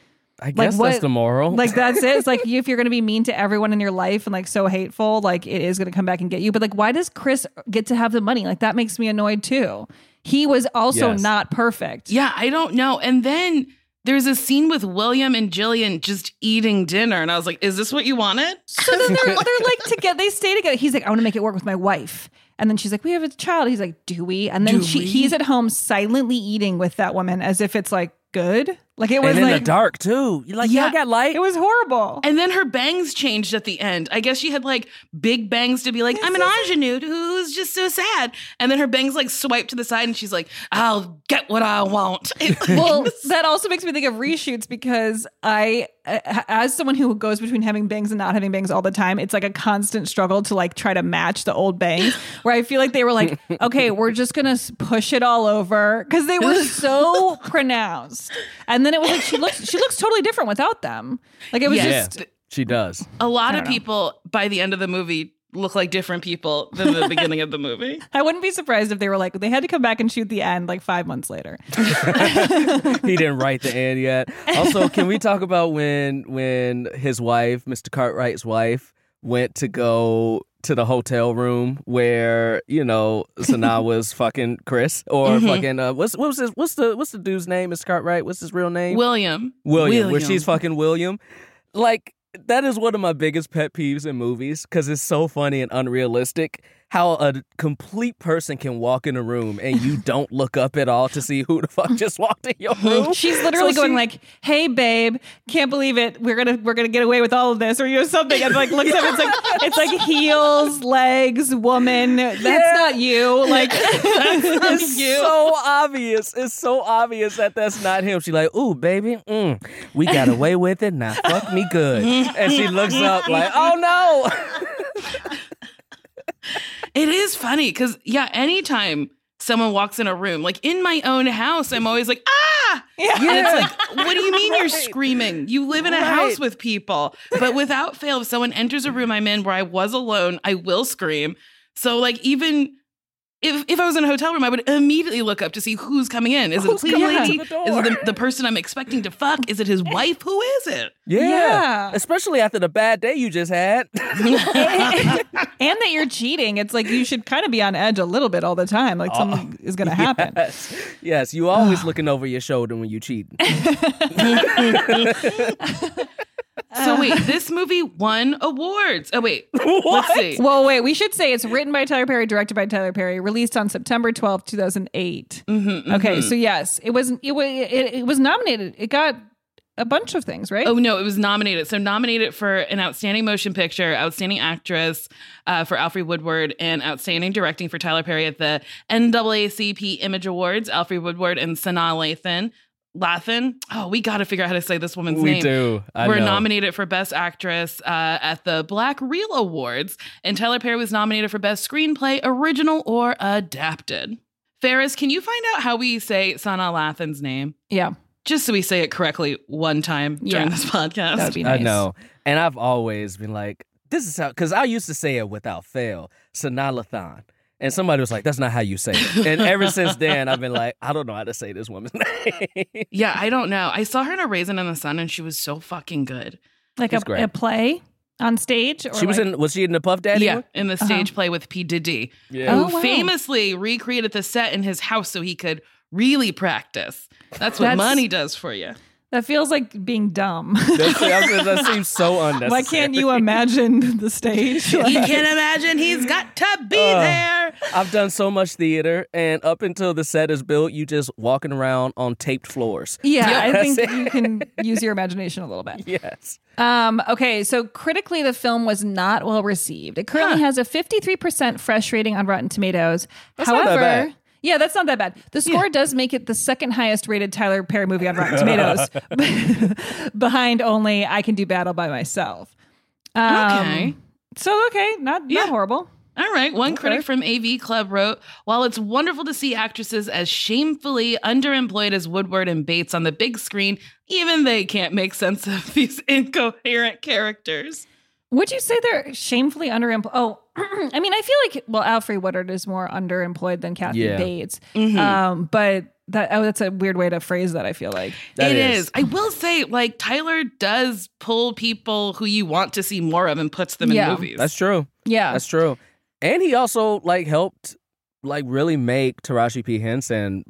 I 0.41 0.51
guess 0.51 0.77
what- 0.77 0.89
that's 0.89 1.01
the 1.01 1.09
moral. 1.09 1.55
like 1.55 1.75
that's 1.75 2.03
it. 2.03 2.17
It's 2.17 2.27
like 2.27 2.41
if 2.47 2.67
you're 2.67 2.77
going 2.77 2.87
to 2.87 2.91
be 2.91 3.01
mean 3.03 3.23
to 3.25 3.39
everyone 3.39 3.73
in 3.73 3.79
your 3.81 3.91
life 3.93 4.27
and 4.27 4.33
like 4.33 4.49
so 4.49 4.67
hateful, 4.67 5.21
like 5.21 5.47
it 5.47 5.61
is 5.63 5.79
going 5.79 5.87
to 5.91 5.95
come 5.95 6.07
back 6.07 6.21
and 6.21 6.31
get 6.31 6.41
you. 6.41 6.51
But 6.53 6.63
like, 6.63 6.75
why 6.75 6.91
does 6.91 7.09
Chris 7.11 7.47
get 7.71 7.87
to 7.87 7.95
have 7.97 8.13
the 8.13 8.21
money? 8.21 8.45
Like 8.45 8.61
that 8.61 8.75
makes 8.75 8.99
me 8.99 9.09
annoyed 9.09 9.43
too. 9.43 9.87
He 10.25 10.47
was 10.47 10.67
also 10.75 11.11
Yes. 11.13 11.21
not 11.21 11.51
perfect. 11.51 12.09
yeah 12.11 12.33
i 12.37 12.49
don't 12.49 12.75
know 12.75 12.99
and 13.01 13.25
then 13.25 13.67
there's 14.05 14.27
a 14.27 14.35
scene 14.35 14.69
with 14.69 14.85
william 14.85 15.35
and 15.35 15.51
jillian 15.51 16.01
just 16.01 16.33
eating 16.41 16.85
dinner 16.87 17.17
and 17.17 17.31
i 17.31 17.37
was 17.37 17.47
like 17.47 17.59
is 17.63 17.77
this 17.77 17.93
what 17.93 18.05
you 18.05 18.17
wanted 18.17 18.55
So 18.67 18.91
then 18.93 19.09
they're, 19.09 19.25
they're 19.27 19.65
like 19.65 19.79
together. 19.85 20.19
They 20.19 20.31
stay 20.31 20.55
together. 20.55 20.77
He's 20.77 20.95
like, 20.95 21.05
I 21.05 21.09
want 21.09 21.19
to 21.21 21.25
make 21.25 21.37
it 21.37 21.43
work 21.43 21.55
with 21.55 21.65
my 21.65 21.75
wife. 21.75 22.31
And 22.59 22.71
then 22.71 22.77
she's 22.77 22.93
like, 22.93 23.05
we 23.05 23.13
have 23.13 23.23
a 23.23 23.29
child. 23.29 23.69
He's 23.69 23.81
like, 23.81 24.07
do 24.07 24.25
we? 24.25 24.49
And 24.49 24.67
then 24.67 24.83
she, 24.83 25.05
he's 25.05 25.33
at 25.33 25.43
home 25.43 25.69
silently 25.69 26.37
eating 26.37 26.79
with 26.79 26.97
that 26.97 27.15
woman 27.15 27.43
as 27.43 27.61
if 27.61 27.75
it's 27.77 27.93
like 27.93 28.13
good. 28.33 28.77
Like 28.99 29.11
it 29.11 29.23
was 29.23 29.31
and 29.31 29.39
in 29.39 29.45
like 29.51 29.63
the 29.63 29.65
dark, 29.65 29.99
too. 29.99 30.45
You're 30.47 30.57
like, 30.59 30.71
yeah, 30.71 30.83
Yeah. 30.83 30.89
I 30.89 30.93
got 30.93 31.09
light. 31.09 31.35
it 31.35 31.41
was 31.41 31.57
horrible. 31.57 32.21
And 32.25 32.37
then 32.39 32.51
her 32.51 32.67
bangs 32.67 33.15
changed 33.15 33.55
at 33.55 33.65
the 33.65 33.81
end. 33.81 34.09
I 34.13 34.21
guess 34.21 34.37
she 34.39 34.51
had 34.51 34.65
like 34.65 34.87
big 35.19 35.49
bangs 35.49 35.83
to 35.85 35.93
be 35.93 36.03
like, 36.03 36.19
I'm 36.23 36.35
an 36.35 36.43
ingenue 36.43 37.01
who's 37.01 37.55
just 37.55 37.75
so 37.75 37.89
sad. 37.89 38.33
And 38.61 38.71
then 38.71 38.79
her 38.79 38.87
bangs 38.87 39.15
like 39.15 39.31
swipe 39.31 39.69
to 39.69 39.77
the 39.77 39.85
side 39.85 40.05
and 40.05 40.17
she's 40.17 40.33
like, 40.33 40.49
I'll 40.73 41.21
get 41.29 41.49
what 41.49 41.63
I 41.63 41.83
want. 41.83 42.33
well, 42.69 43.05
that 43.29 43.45
also 43.47 43.69
makes 43.71 43.83
me 43.83 43.93
think 43.93 44.07
of 44.07 44.15
reshoots 44.15 44.69
because 44.69 45.27
I, 45.43 45.89
as 46.05 46.75
someone 46.75 46.97
who 46.97 47.15
goes 47.15 47.41
between 47.41 47.63
having 47.63 47.87
bangs 47.87 48.11
and 48.11 48.19
not 48.19 48.35
having 48.35 48.51
bangs 48.51 48.71
all 48.71 48.83
the 48.83 48.91
time, 48.91 49.19
it's 49.19 49.33
like 49.33 49.45
a 49.45 49.51
constant 49.51 50.09
struggle 50.09 50.43
to 50.43 50.55
like 50.55 50.75
try 50.75 50.93
to 50.93 51.03
match 51.03 51.45
the 51.45 51.55
old 51.55 51.79
bangs. 51.79 52.15
Where 52.43 52.55
I 52.55 52.63
feel 52.63 52.81
like 52.81 52.93
they 52.93 53.05
were 53.05 53.13
like, 53.13 53.39
okay, 53.61 53.91
we're 53.91 54.11
just 54.11 54.35
gonna 54.35 54.59
push 54.79 55.13
it 55.13 55.23
all 55.23 55.47
over 55.47 56.05
because 56.05 56.27
they 56.27 56.39
were 56.39 56.63
so 56.65 57.37
pronounced, 57.45 58.33
and 58.67 58.85
then 58.85 58.95
it 58.95 59.01
was 59.01 59.11
like 59.11 59.23
she 59.23 59.37
looks 59.37 59.65
she 59.69 59.79
looks 59.79 59.97
totally 59.97 60.23
different 60.23 60.49
without 60.49 60.83
them. 60.83 61.21
Like 61.53 61.63
it 61.63 61.69
was 61.69 61.79
yeah, 61.79 62.09
just 62.09 62.25
she 62.51 62.65
does. 62.65 63.07
a 63.21 63.29
lot 63.29 63.55
of 63.55 63.61
don't 63.61 63.65
know. 63.65 63.71
people 63.71 64.21
by 64.31 64.49
the 64.49 64.61
end 64.61 64.73
of 64.73 64.81
the 64.81 64.89
movie 64.89 65.35
look 65.55 65.75
like 65.75 65.91
different 65.91 66.23
people 66.25 66.71
than 66.73 66.93
the 66.95 67.09
beginning 67.11 67.41
of 67.43 67.51
the 67.51 67.59
movie. 67.59 68.01
I 68.13 68.23
wouldn't 68.23 68.43
be 68.43 68.51
surprised 68.51 68.91
if 68.93 68.99
they 68.99 69.09
were 69.09 69.19
like 69.19 69.35
they 69.35 69.51
had 69.51 69.61
to 69.63 69.69
come 69.69 69.83
back 69.83 70.01
and 70.01 70.11
shoot 70.11 70.29
the 70.29 70.43
end 70.43 70.67
like 70.69 70.81
five 70.83 71.07
months 71.07 71.29
later. 71.31 71.59
he 71.77 73.17
didn't 73.17 73.39
write 73.39 73.63
the 73.63 73.75
end 73.75 74.01
yet. 74.01 74.29
Also, 74.57 74.89
can 74.89 75.07
we 75.07 75.19
talk 75.19 75.43
about 75.43 75.73
when 75.73 76.25
when 76.27 76.89
his 76.95 77.21
wife, 77.21 77.65
Mr. 77.65 77.91
Cartwright's 77.91 78.45
wife, 78.45 78.93
went 79.23 79.55
to 79.57 79.69
go 79.69 80.43
to 80.63 80.75
the 80.77 80.85
hotel 80.85 81.35
room 81.35 81.81
where 81.87 82.63
you 82.69 82.85
know 82.85 83.25
Sanaa 83.39 83.83
was 83.83 84.13
fucking 84.15 84.59
Chris 84.65 85.03
or 85.09 85.29
Mhm. 85.31 85.47
fucking 85.49 85.79
uh, 85.81 85.93
what's 85.93 86.17
what 86.17 86.29
was 86.29 86.39
his 86.39 86.51
what's 86.55 86.75
the 86.77 86.97
what's 86.97 87.11
the 87.13 87.19
dude's 87.19 87.49
name? 87.49 87.71
Mr. 87.71 87.85
Cartwright. 87.85 88.25
What's 88.25 88.41
his 88.41 88.53
real 88.53 88.71
name? 88.71 88.97
William. 88.97 89.53
William, 89.65 90.11
where 90.11 90.21
she's 90.21 90.45
fucking 90.45 90.77
William. 90.77 91.19
Like 91.75 92.15
that 92.47 92.65
is 92.65 92.79
one 92.79 92.95
of 92.95 93.01
my 93.01 93.13
biggest 93.13 93.51
pet 93.51 93.75
peeves 93.75 94.07
in 94.07 94.17
movies 94.17 94.63
because 94.63 94.89
it's 94.89 95.03
so 95.03 95.29
funny 95.29 95.61
and 95.61 95.71
unrealistic 95.73 96.63
how 96.93 97.13
a 97.13 97.33
complete 97.57 98.19
person 98.19 98.59
can 98.59 98.79
walk 98.79 99.07
in 99.07 99.17
a 99.17 99.23
room 99.23 99.59
and 99.63 99.81
you 99.81 99.97
don't 100.05 100.31
look 100.31 100.59
up 100.59 100.77
at 100.77 100.91
all 100.91 101.09
to 101.09 101.23
see 101.23 101.43
who 101.43 101.63
the 101.63 101.67
fuck 101.67 101.91
just 101.97 102.19
walked 102.19 102.47
in 102.47 102.53
your 102.59 102.75
room. 102.85 103.15
She's 103.15 103.43
literally 103.43 103.73
So 103.73 103.81
going 103.81 103.93
she- 103.93 103.97
like, 103.97 104.21
"Hey, 104.43 104.69
babe, 104.69 105.17
can't 105.49 105.71
believe 105.71 105.97
it. 105.97 106.21
We're 106.21 106.37
gonna 106.37 106.59
we're 106.63 106.75
gonna 106.75 106.89
get 106.89 107.03
away 107.03 107.23
with 107.23 107.33
all 107.33 107.51
of 107.51 107.59
this," 107.59 107.81
or 107.81 107.87
you 107.87 107.97
know 107.97 108.05
something, 108.05 108.43
and 108.43 108.55
like 108.55 108.71
looks 108.73 108.93
up, 108.93 109.03
it's 109.05 109.19
like 109.19 109.35
it's 109.63 109.77
like 109.79 110.01
heels, 110.03 110.83
legs, 110.85 111.55
woman. 111.55 112.17
That's 112.17 112.43
Yeah. 112.43 112.73
not 112.77 112.97
you. 112.97 113.49
Like 113.49 113.71
that's 113.71 114.99
you. 114.99 115.15
so 115.17 115.53
obvious. 115.65 116.35
It's 116.37 116.53
so 116.53 116.83
obvious 116.83 117.37
that 117.37 117.55
that's 117.55 117.83
not 117.83 118.05
him. 118.05 118.21
She 118.21 118.33
like, 118.33 118.55
ooh, 118.55 118.75
baby, 118.75 119.17
mm, 119.27 119.59
we 119.95 120.05
got 120.05 120.29
away 120.29 120.57
with 120.57 120.83
it. 120.83 120.93
Now 120.93 121.15
fuck 121.15 121.55
me 121.55 121.65
good. 121.71 122.05
And 122.05 122.53
she 122.53 122.69
looks 122.69 122.93
up 122.97 123.29
like, 123.31 123.51
oh 123.55 123.77
no. 123.81 124.31
It 126.95 127.09
is 127.09 127.35
funny 127.35 127.71
because 127.71 127.99
yeah, 128.05 128.29
anytime 128.33 129.11
someone 129.41 129.73
walks 129.73 129.99
in 129.99 130.07
a 130.07 130.15
room, 130.15 130.43
like 130.43 130.61
in 130.63 130.83
my 130.83 131.01
own 131.05 131.27
house, 131.27 131.73
I'm 131.73 131.87
always 131.87 132.09
like, 132.09 132.23
ah! 132.29 132.85
Yeah. 132.99 133.15
And 133.19 133.47
it's 133.47 133.53
like, 133.91 133.97
what 134.07 134.15
do 134.15 134.21
you 134.21 134.31
mean 134.33 134.55
you're 134.55 134.69
screaming? 134.69 135.49
You 135.49 135.67
live 135.69 135.85
in 135.87 135.93
a 135.95 135.99
Right. 135.99 136.07
house 136.07 136.39
with 136.39 136.59
people. 136.59 137.15
But 137.39 137.55
without 137.55 137.97
fail, 137.97 138.21
if 138.21 138.27
someone 138.27 138.53
enters 138.53 138.85
a 138.85 138.93
room 138.93 139.11
I'm 139.11 139.27
in 139.27 139.43
where 139.43 139.55
I 139.55 139.63
was 139.63 139.93
alone, 139.93 140.39
I 140.45 140.55
will 140.55 140.85
scream. 140.85 141.35
So 141.75 141.99
like 141.99 142.19
even 142.21 142.77
if, 143.43 143.65
if 143.69 143.81
I 143.81 143.87
was 143.87 143.97
in 143.97 144.05
a 144.05 144.07
hotel 144.07 144.33
room, 144.33 144.45
I 144.45 144.49
would 144.49 144.69
immediately 144.69 145.21
look 145.23 145.43
up 145.43 145.53
to 145.53 145.61
see 145.61 145.75
who's 145.75 146.09
coming 146.09 146.33
in. 146.33 146.53
Is 146.53 146.65
it 146.65 146.69
a 146.69 146.71
Who's 146.71 146.81
cleaning 146.81 147.01
coming 147.01 147.19
lady? 147.19 147.39
the 147.39 147.43
Is 147.43 147.77
it 147.77 147.85
the, 147.85 147.99
the 148.07 148.15
person 148.15 148.47
I'm 148.47 148.57
expecting 148.57 149.03
to 149.03 149.11
fuck? 149.11 149.51
Is 149.51 149.59
it 149.59 149.67
his 149.67 149.83
wife? 149.83 150.23
Who 150.23 150.41
is 150.41 150.67
it? 150.69 150.93
Yeah. 151.07 151.29
Yeah. 151.29 151.91
Especially 151.93 152.41
after 152.41 152.61
the 152.61 152.69
bad 152.69 153.01
day 153.01 153.15
you 153.15 153.31
just 153.31 153.51
had. 153.51 153.89
and 153.95 154.09
that 155.81 155.89
you're 155.91 156.09
cheating. 156.09 156.59
It's 156.59 156.73
like 156.73 156.87
you 156.87 157.05
should 157.05 157.27
kind 157.27 157.45
of 157.45 157.51
be 157.51 157.61
on 157.61 157.75
edge 157.75 157.99
a 157.99 158.05
little 158.05 158.29
bit 158.29 158.45
all 158.45 158.55
the 158.55 158.67
time. 158.67 158.99
Like 158.99 159.15
something 159.15 159.55
uh, 159.55 159.67
is 159.67 159.75
going 159.75 159.89
to 159.89 159.95
happen. 159.95 160.33
Yes. 160.37 160.75
yes, 161.01 161.35
you 161.35 161.49
always 161.49 161.83
looking 161.85 162.07
over 162.09 162.27
your 162.27 162.41
shoulder 162.41 162.77
when 162.77 162.89
you 162.91 163.01
cheat. 163.01 163.27
So 166.75 166.99
wait, 166.99 167.19
this 167.27 167.51
movie 167.51 167.83
won 167.83 168.37
awards. 168.41 169.11
Oh 169.13 169.21
wait, 169.21 169.49
let's 169.85 170.15
see. 170.15 170.37
Well, 170.39 170.65
wait, 170.65 170.81
we 170.81 170.95
should 170.95 171.13
say 171.15 171.33
it's 171.33 171.45
written 171.45 171.73
by 171.73 171.85
Tyler 171.85 172.07
Perry, 172.07 172.27
directed 172.27 172.55
by 172.55 172.67
Tyler 172.67 172.93
Perry, 172.93 173.21
released 173.21 173.57
on 173.57 173.69
September 173.69 174.13
12th, 174.13 174.47
2008. 174.47 175.45
Mm-hmm, 175.47 175.93
Okay, 175.93 176.17
mhm. 176.19 176.23
so 176.23 176.35
yes, 176.35 176.79
it 176.83 176.91
was 176.91 177.11
it 177.23 177.33
was 177.33 177.47
it, 177.47 177.95
it 177.95 178.07
was 178.07 178.19
nominated. 178.19 178.75
It 178.79 178.89
got 178.89 179.17
a 179.79 179.85
bunch 179.87 180.15
of 180.15 180.25
things, 180.25 180.51
right? 180.51 180.67
Oh 180.67 180.75
no, 180.75 180.99
it 180.99 181.03
was 181.03 181.19
nominated. 181.19 181.67
So 181.67 181.79
nominated 181.79 182.35
for 182.35 182.57
an 182.59 182.79
outstanding 182.79 183.25
motion 183.25 183.55
picture, 183.55 183.95
outstanding 183.95 184.39
actress 184.39 185.09
uh, 185.47 185.65
for 185.65 185.77
Alfre 185.77 186.05
Woodard, 186.07 186.55
and 186.61 186.83
outstanding 186.83 187.33
directing 187.33 187.69
for 187.69 187.79
Tyler 187.79 188.03
Perry 188.03 188.27
at 188.27 188.39
the 188.39 188.61
NAACP 188.91 189.99
Image 190.01 190.27
Awards. 190.27 190.69
Alfre 190.69 191.03
Woodard 191.03 191.39
and 191.39 191.57
Sanaa 191.57 191.95
Lathan. 191.97 192.51
Lathan. 192.97 193.55
Oh, 193.73 193.89
we 193.89 194.01
got 194.01 194.19
to 194.19 194.25
figure 194.25 194.45
out 194.45 194.49
how 194.49 194.55
to 194.55 194.61
say 194.61 194.77
this 194.79 194.97
woman's 194.97 195.21
We 195.23 195.31
name. 195.31 195.37
We 195.39 195.43
do. 195.43 195.85
I 195.95 196.09
We're 196.09 196.19
know. 196.19 196.27
nominated 196.27 196.75
for 196.75 196.85
Best 196.87 197.13
Actress 197.13 197.81
uh, 197.83 198.19
at 198.21 198.45
the 198.45 198.65
Black 198.69 199.01
Reel 199.01 199.33
Awards, 199.33 199.97
and 200.25 200.37
Tyler 200.37 200.59
Perry 200.59 200.77
was 200.77 200.93
nominated 200.93 201.31
for 201.31 201.39
Best 201.39 201.69
Screenplay, 201.69 202.21
Original 202.23 202.83
or 202.87 203.17
Adapted. 203.21 204.19
Ferris, 204.61 204.95
can 204.95 205.11
you 205.11 205.21
find 205.21 205.43
out 205.55 205.63
how 205.63 205.77
we 205.77 205.99
say 205.99 206.35
Sanaa 206.35 206.73
Lathan's 206.73 207.21
name? 207.23 207.55
Yeah. 207.71 207.93
Just 208.25 208.47
so 208.47 208.53
we 208.53 208.63
say 208.63 208.81
it 208.83 208.93
correctly 208.93 209.39
one 209.49 209.83
time 209.83 210.17
during 210.17 210.45
Yeah. 210.45 210.49
this 210.51 210.65
podcast. 210.65 211.17
That 211.17 211.25
would 211.25 211.35
be 211.35 211.45
I 211.45 211.59
know. 211.59 211.95
And 212.25 212.39
I've 212.39 212.57
always 212.57 213.17
been 213.17 213.33
like, 213.33 213.67
this 213.91 214.07
is 214.07 214.17
how, 214.17 214.29
because 214.29 214.53
I 214.53 214.63
used 214.65 214.87
to 214.87 214.95
say 214.95 215.17
it 215.17 215.29
without 215.29 215.65
fail, 215.65 216.11
Sanalathan. 216.33 217.23
And 217.63 217.73
somebody 217.73 218.01
was 218.01 218.11
like, 218.11 218.25
that's 218.25 218.39
not 218.41 218.51
how 218.51 218.61
you 218.61 218.77
say 218.77 218.93
it. 218.95 219.27
And 219.27 219.41
ever 219.41 219.71
since 219.71 219.97
then, 219.97 220.29
I've 220.29 220.41
been 220.41 220.53
like, 220.53 220.77
I 220.83 220.93
don't 220.93 221.07
know 221.07 221.15
how 221.15 221.25
to 221.25 221.33
say 221.33 221.53
this 221.53 221.71
woman's 221.71 221.93
name. 222.55 222.67
Yeah, 222.91 223.15
I 223.17 223.31
don't 223.31 223.49
know. 223.49 223.71
I 223.73 223.85
saw 223.85 224.03
her 224.03 224.13
in 224.13 224.21
a 224.21 224.27
Raisin 224.27 224.59
in 224.59 224.67
the 224.67 224.75
Sun, 224.77 224.99
and 224.99 225.09
she 225.11 225.23
was 225.23 225.39
so 225.39 225.61
fucking 225.61 226.05
good. 226.05 226.39
Like 226.77 226.93
a, 226.93 227.01
a 227.23 227.29
play 227.29 227.81
on 228.19 228.37
stage. 228.37 228.85
Or 228.85 228.95
she 228.95 229.07
was 229.07 229.17
like- 229.17 229.29
in, 229.29 229.39
was 229.39 229.53
she 229.53 229.63
in 229.65 229.71
the 229.73 229.81
Puff 229.81 230.03
Daddy? 230.03 230.25
yeah, 230.25 230.35
one? 230.37 230.45
in 230.55 230.67
the 230.67 230.75
uh-huh. 230.75 230.87
stage 230.87 231.15
play 231.15 231.29
with 231.31 231.49
P 231.49 231.63
Diddy, 231.65 232.11
Yeah. 232.31 232.55
who 232.55 232.63
Oh, 232.65 232.75
wow. 232.75 232.81
famously 232.83 233.55
recreated 233.55 234.11
the 234.13 234.23
set 234.25 234.53
in 234.53 234.63
his 234.65 234.81
house 234.81 235.09
so 235.11 235.23
he 235.23 235.35
could 235.37 235.63
really 235.93 236.33
practice. 236.33 237.09
That's 237.39 237.61
what 237.61 237.67
That's- 237.67 237.77
money 237.77 238.09
does 238.09 238.35
for 238.35 238.53
you. 238.53 238.75
That 239.13 239.25
feels 239.27 239.51
like 239.51 239.85
being 239.85 240.11
dumb. 240.11 240.55
That, 240.59 241.43
that 241.45 241.67
seems 241.67 241.87
so 241.89 242.21
unnecessary. 242.23 242.51
Why 242.51 242.63
can't 242.63 242.95
you 242.95 243.11
imagine 243.23 243.99
the 243.99 244.09
stage? 244.11 244.73
You 244.73 244.81
Like- 244.83 245.07
can 245.07 245.25
imagine 245.31 245.79
he's 245.79 246.05
got 246.07 246.35
to 246.37 246.47
be 246.69 246.77
Uh, 246.79 247.01
there. 247.01 247.53
I've 247.75 247.91
done 247.93 248.09
so 248.11 248.31
much 248.31 248.55
theater, 248.57 249.07
and 249.13 249.45
up 249.45 249.61
until 249.63 249.93
the 249.95 250.03
set 250.05 250.31
is 250.31 250.43
built, 250.43 250.73
you 250.73 250.87
just 250.87 251.11
walking 251.19 251.53
around 251.53 251.93
on 251.97 252.17
taped 252.17 252.47
floors. 252.51 252.99
yeah, 253.03 253.41
I 253.45 253.53
think 253.63 253.79
it. 253.79 253.91
you 253.91 254.11
can 254.11 254.43
use 254.63 254.83
your 254.83 254.93
imagination 254.93 255.43
a 255.43 255.47
little 255.47 255.63
bit. 255.63 255.87
Yes. 255.87 256.39
Um, 256.59 257.03
okay, 257.09 257.45
so 257.45 257.65
critically, 257.65 258.23
the 258.23 258.33
film 258.33 258.65
was 258.65 258.83
not 258.83 259.25
well 259.27 259.43
received. 259.43 259.99
It 259.99 260.07
currently 260.07 260.41
has 260.41 260.57
a 260.59 260.65
53% 260.65 261.61
fresh 261.61 261.93
rating 261.93 262.17
on 262.17 262.27
Rotten 262.27 262.49
Tomatoes. 262.49 263.07
That's 263.37 263.49
not 263.49 263.65
However, 263.65 263.81
that 263.81 264.07
bad. 264.09 264.17
Yeah, 264.43 264.59
that's 264.59 264.75
not 264.75 264.87
that 264.87 264.99
bad. 264.99 265.15
The 265.31 265.41
score 265.41 265.69
does 265.69 265.95
make 265.95 266.13
it 266.13 266.27
the 266.27 266.35
second 266.35 266.73
highest 266.73 267.07
rated 267.09 267.33
Tyler 267.33 267.63
Perry 267.63 267.87
movie 267.87 268.09
on 268.09 268.17
Rotten 268.17 268.39
Tomatoes, 268.39 268.89
behind 270.19 270.61
only 270.61 271.07
I 271.07 271.23
Can 271.23 271.35
Do 271.35 271.47
Bad 271.47 271.67
All 271.67 271.75
by 271.75 271.89
Myself. 271.89 272.55
Um, 273.15 273.35
Okay. 273.47 273.95
So, 274.37 274.67
okay, 274.69 274.97
not, 274.99 275.23
Yeah. 275.31 275.41
not 275.41 275.49
horrible. 275.51 275.89
All 276.17 276.33
right. 276.33 276.53
One 276.53 276.75
critic 276.77 277.03
from 277.05 277.23
AV 277.23 277.59
Club 277.59 277.91
wrote 277.93 278.19
While 278.45 278.65
it's 278.65 278.79
wonderful 278.79 279.25
to 279.25 279.33
see 279.35 279.55
actresses 279.55 280.09
as 280.09 280.29
shamefully 280.29 281.17
underemployed 281.25 281.93
as 281.93 282.07
Woodard 282.07 282.49
and 282.49 282.67
Bates 282.67 282.93
on 282.95 283.03
the 283.03 283.13
big 283.13 283.39
screen, 283.39 283.79
even 284.09 284.45
they 284.45 284.65
can't 284.65 284.93
make 284.93 285.15
sense 285.15 285.47
of 285.47 285.73
these 285.75 286.01
incoherent 286.09 287.01
characters. 287.03 287.87
Would 288.33 288.51
you 288.51 288.59
say 288.61 288.77
they're 288.83 289.15
shamefully 289.15 289.69
underemployed? 289.69 290.11
Oh, 290.15 290.39
I 290.57 290.99
mean, 291.01 291.15
I 291.15 291.21
feel 291.21 291.37
like 291.45 291.65
well, 291.69 291.83
Alfre 291.85 292.21
Woodard 292.21 292.51
is 292.51 292.67
more 292.67 292.89
underemployed 292.89 293.61
than 293.61 293.75
Kathy 293.75 294.01
Yeah. 294.01 294.17
Bates. 294.17 294.59
Mhm. 294.75 294.97
Um, 294.99 295.45
but 295.53 295.85
that 296.09 296.31
oh, 296.33 296.43
that's 296.43 296.61
a 296.61 296.71
weird 296.71 296.97
way 296.97 297.09
to 297.09 297.21
phrase 297.21 297.53
that. 297.53 297.65
I 297.67 297.73
feel 297.75 297.93
like 297.93 298.13
That 298.37 298.51
It 298.51 298.57
is. 298.57 298.79
is. 298.87 298.91
I 298.95 299.05
will 299.05 299.31
say, 299.31 299.65
like, 299.65 299.99
Tyler 299.99 300.43
does 300.59 301.09
pull 301.21 301.53
people 301.53 302.15
who 302.15 302.25
you 302.25 302.45
want 302.45 302.73
to 302.75 302.83
see 302.83 303.01
more 303.01 303.29
of 303.29 303.39
and 303.39 303.53
puts 303.53 303.77
them 303.77 303.93
Yeah. 303.93 304.09
in 304.09 304.15
movies. 304.15 304.39
That's 304.39 304.55
true. 304.55 304.87
yeah, 305.05 305.33
That's 305.33 305.47
true. 305.47 305.79
And 306.21 306.43
he 306.43 306.55
also 306.55 307.01
like 307.01 307.27
helped 307.27 307.77
like 308.23 308.45
really 308.47 308.77
make 308.77 309.21
Taraji 309.23 309.65
P. 309.65 309.79
Henson 309.79 310.45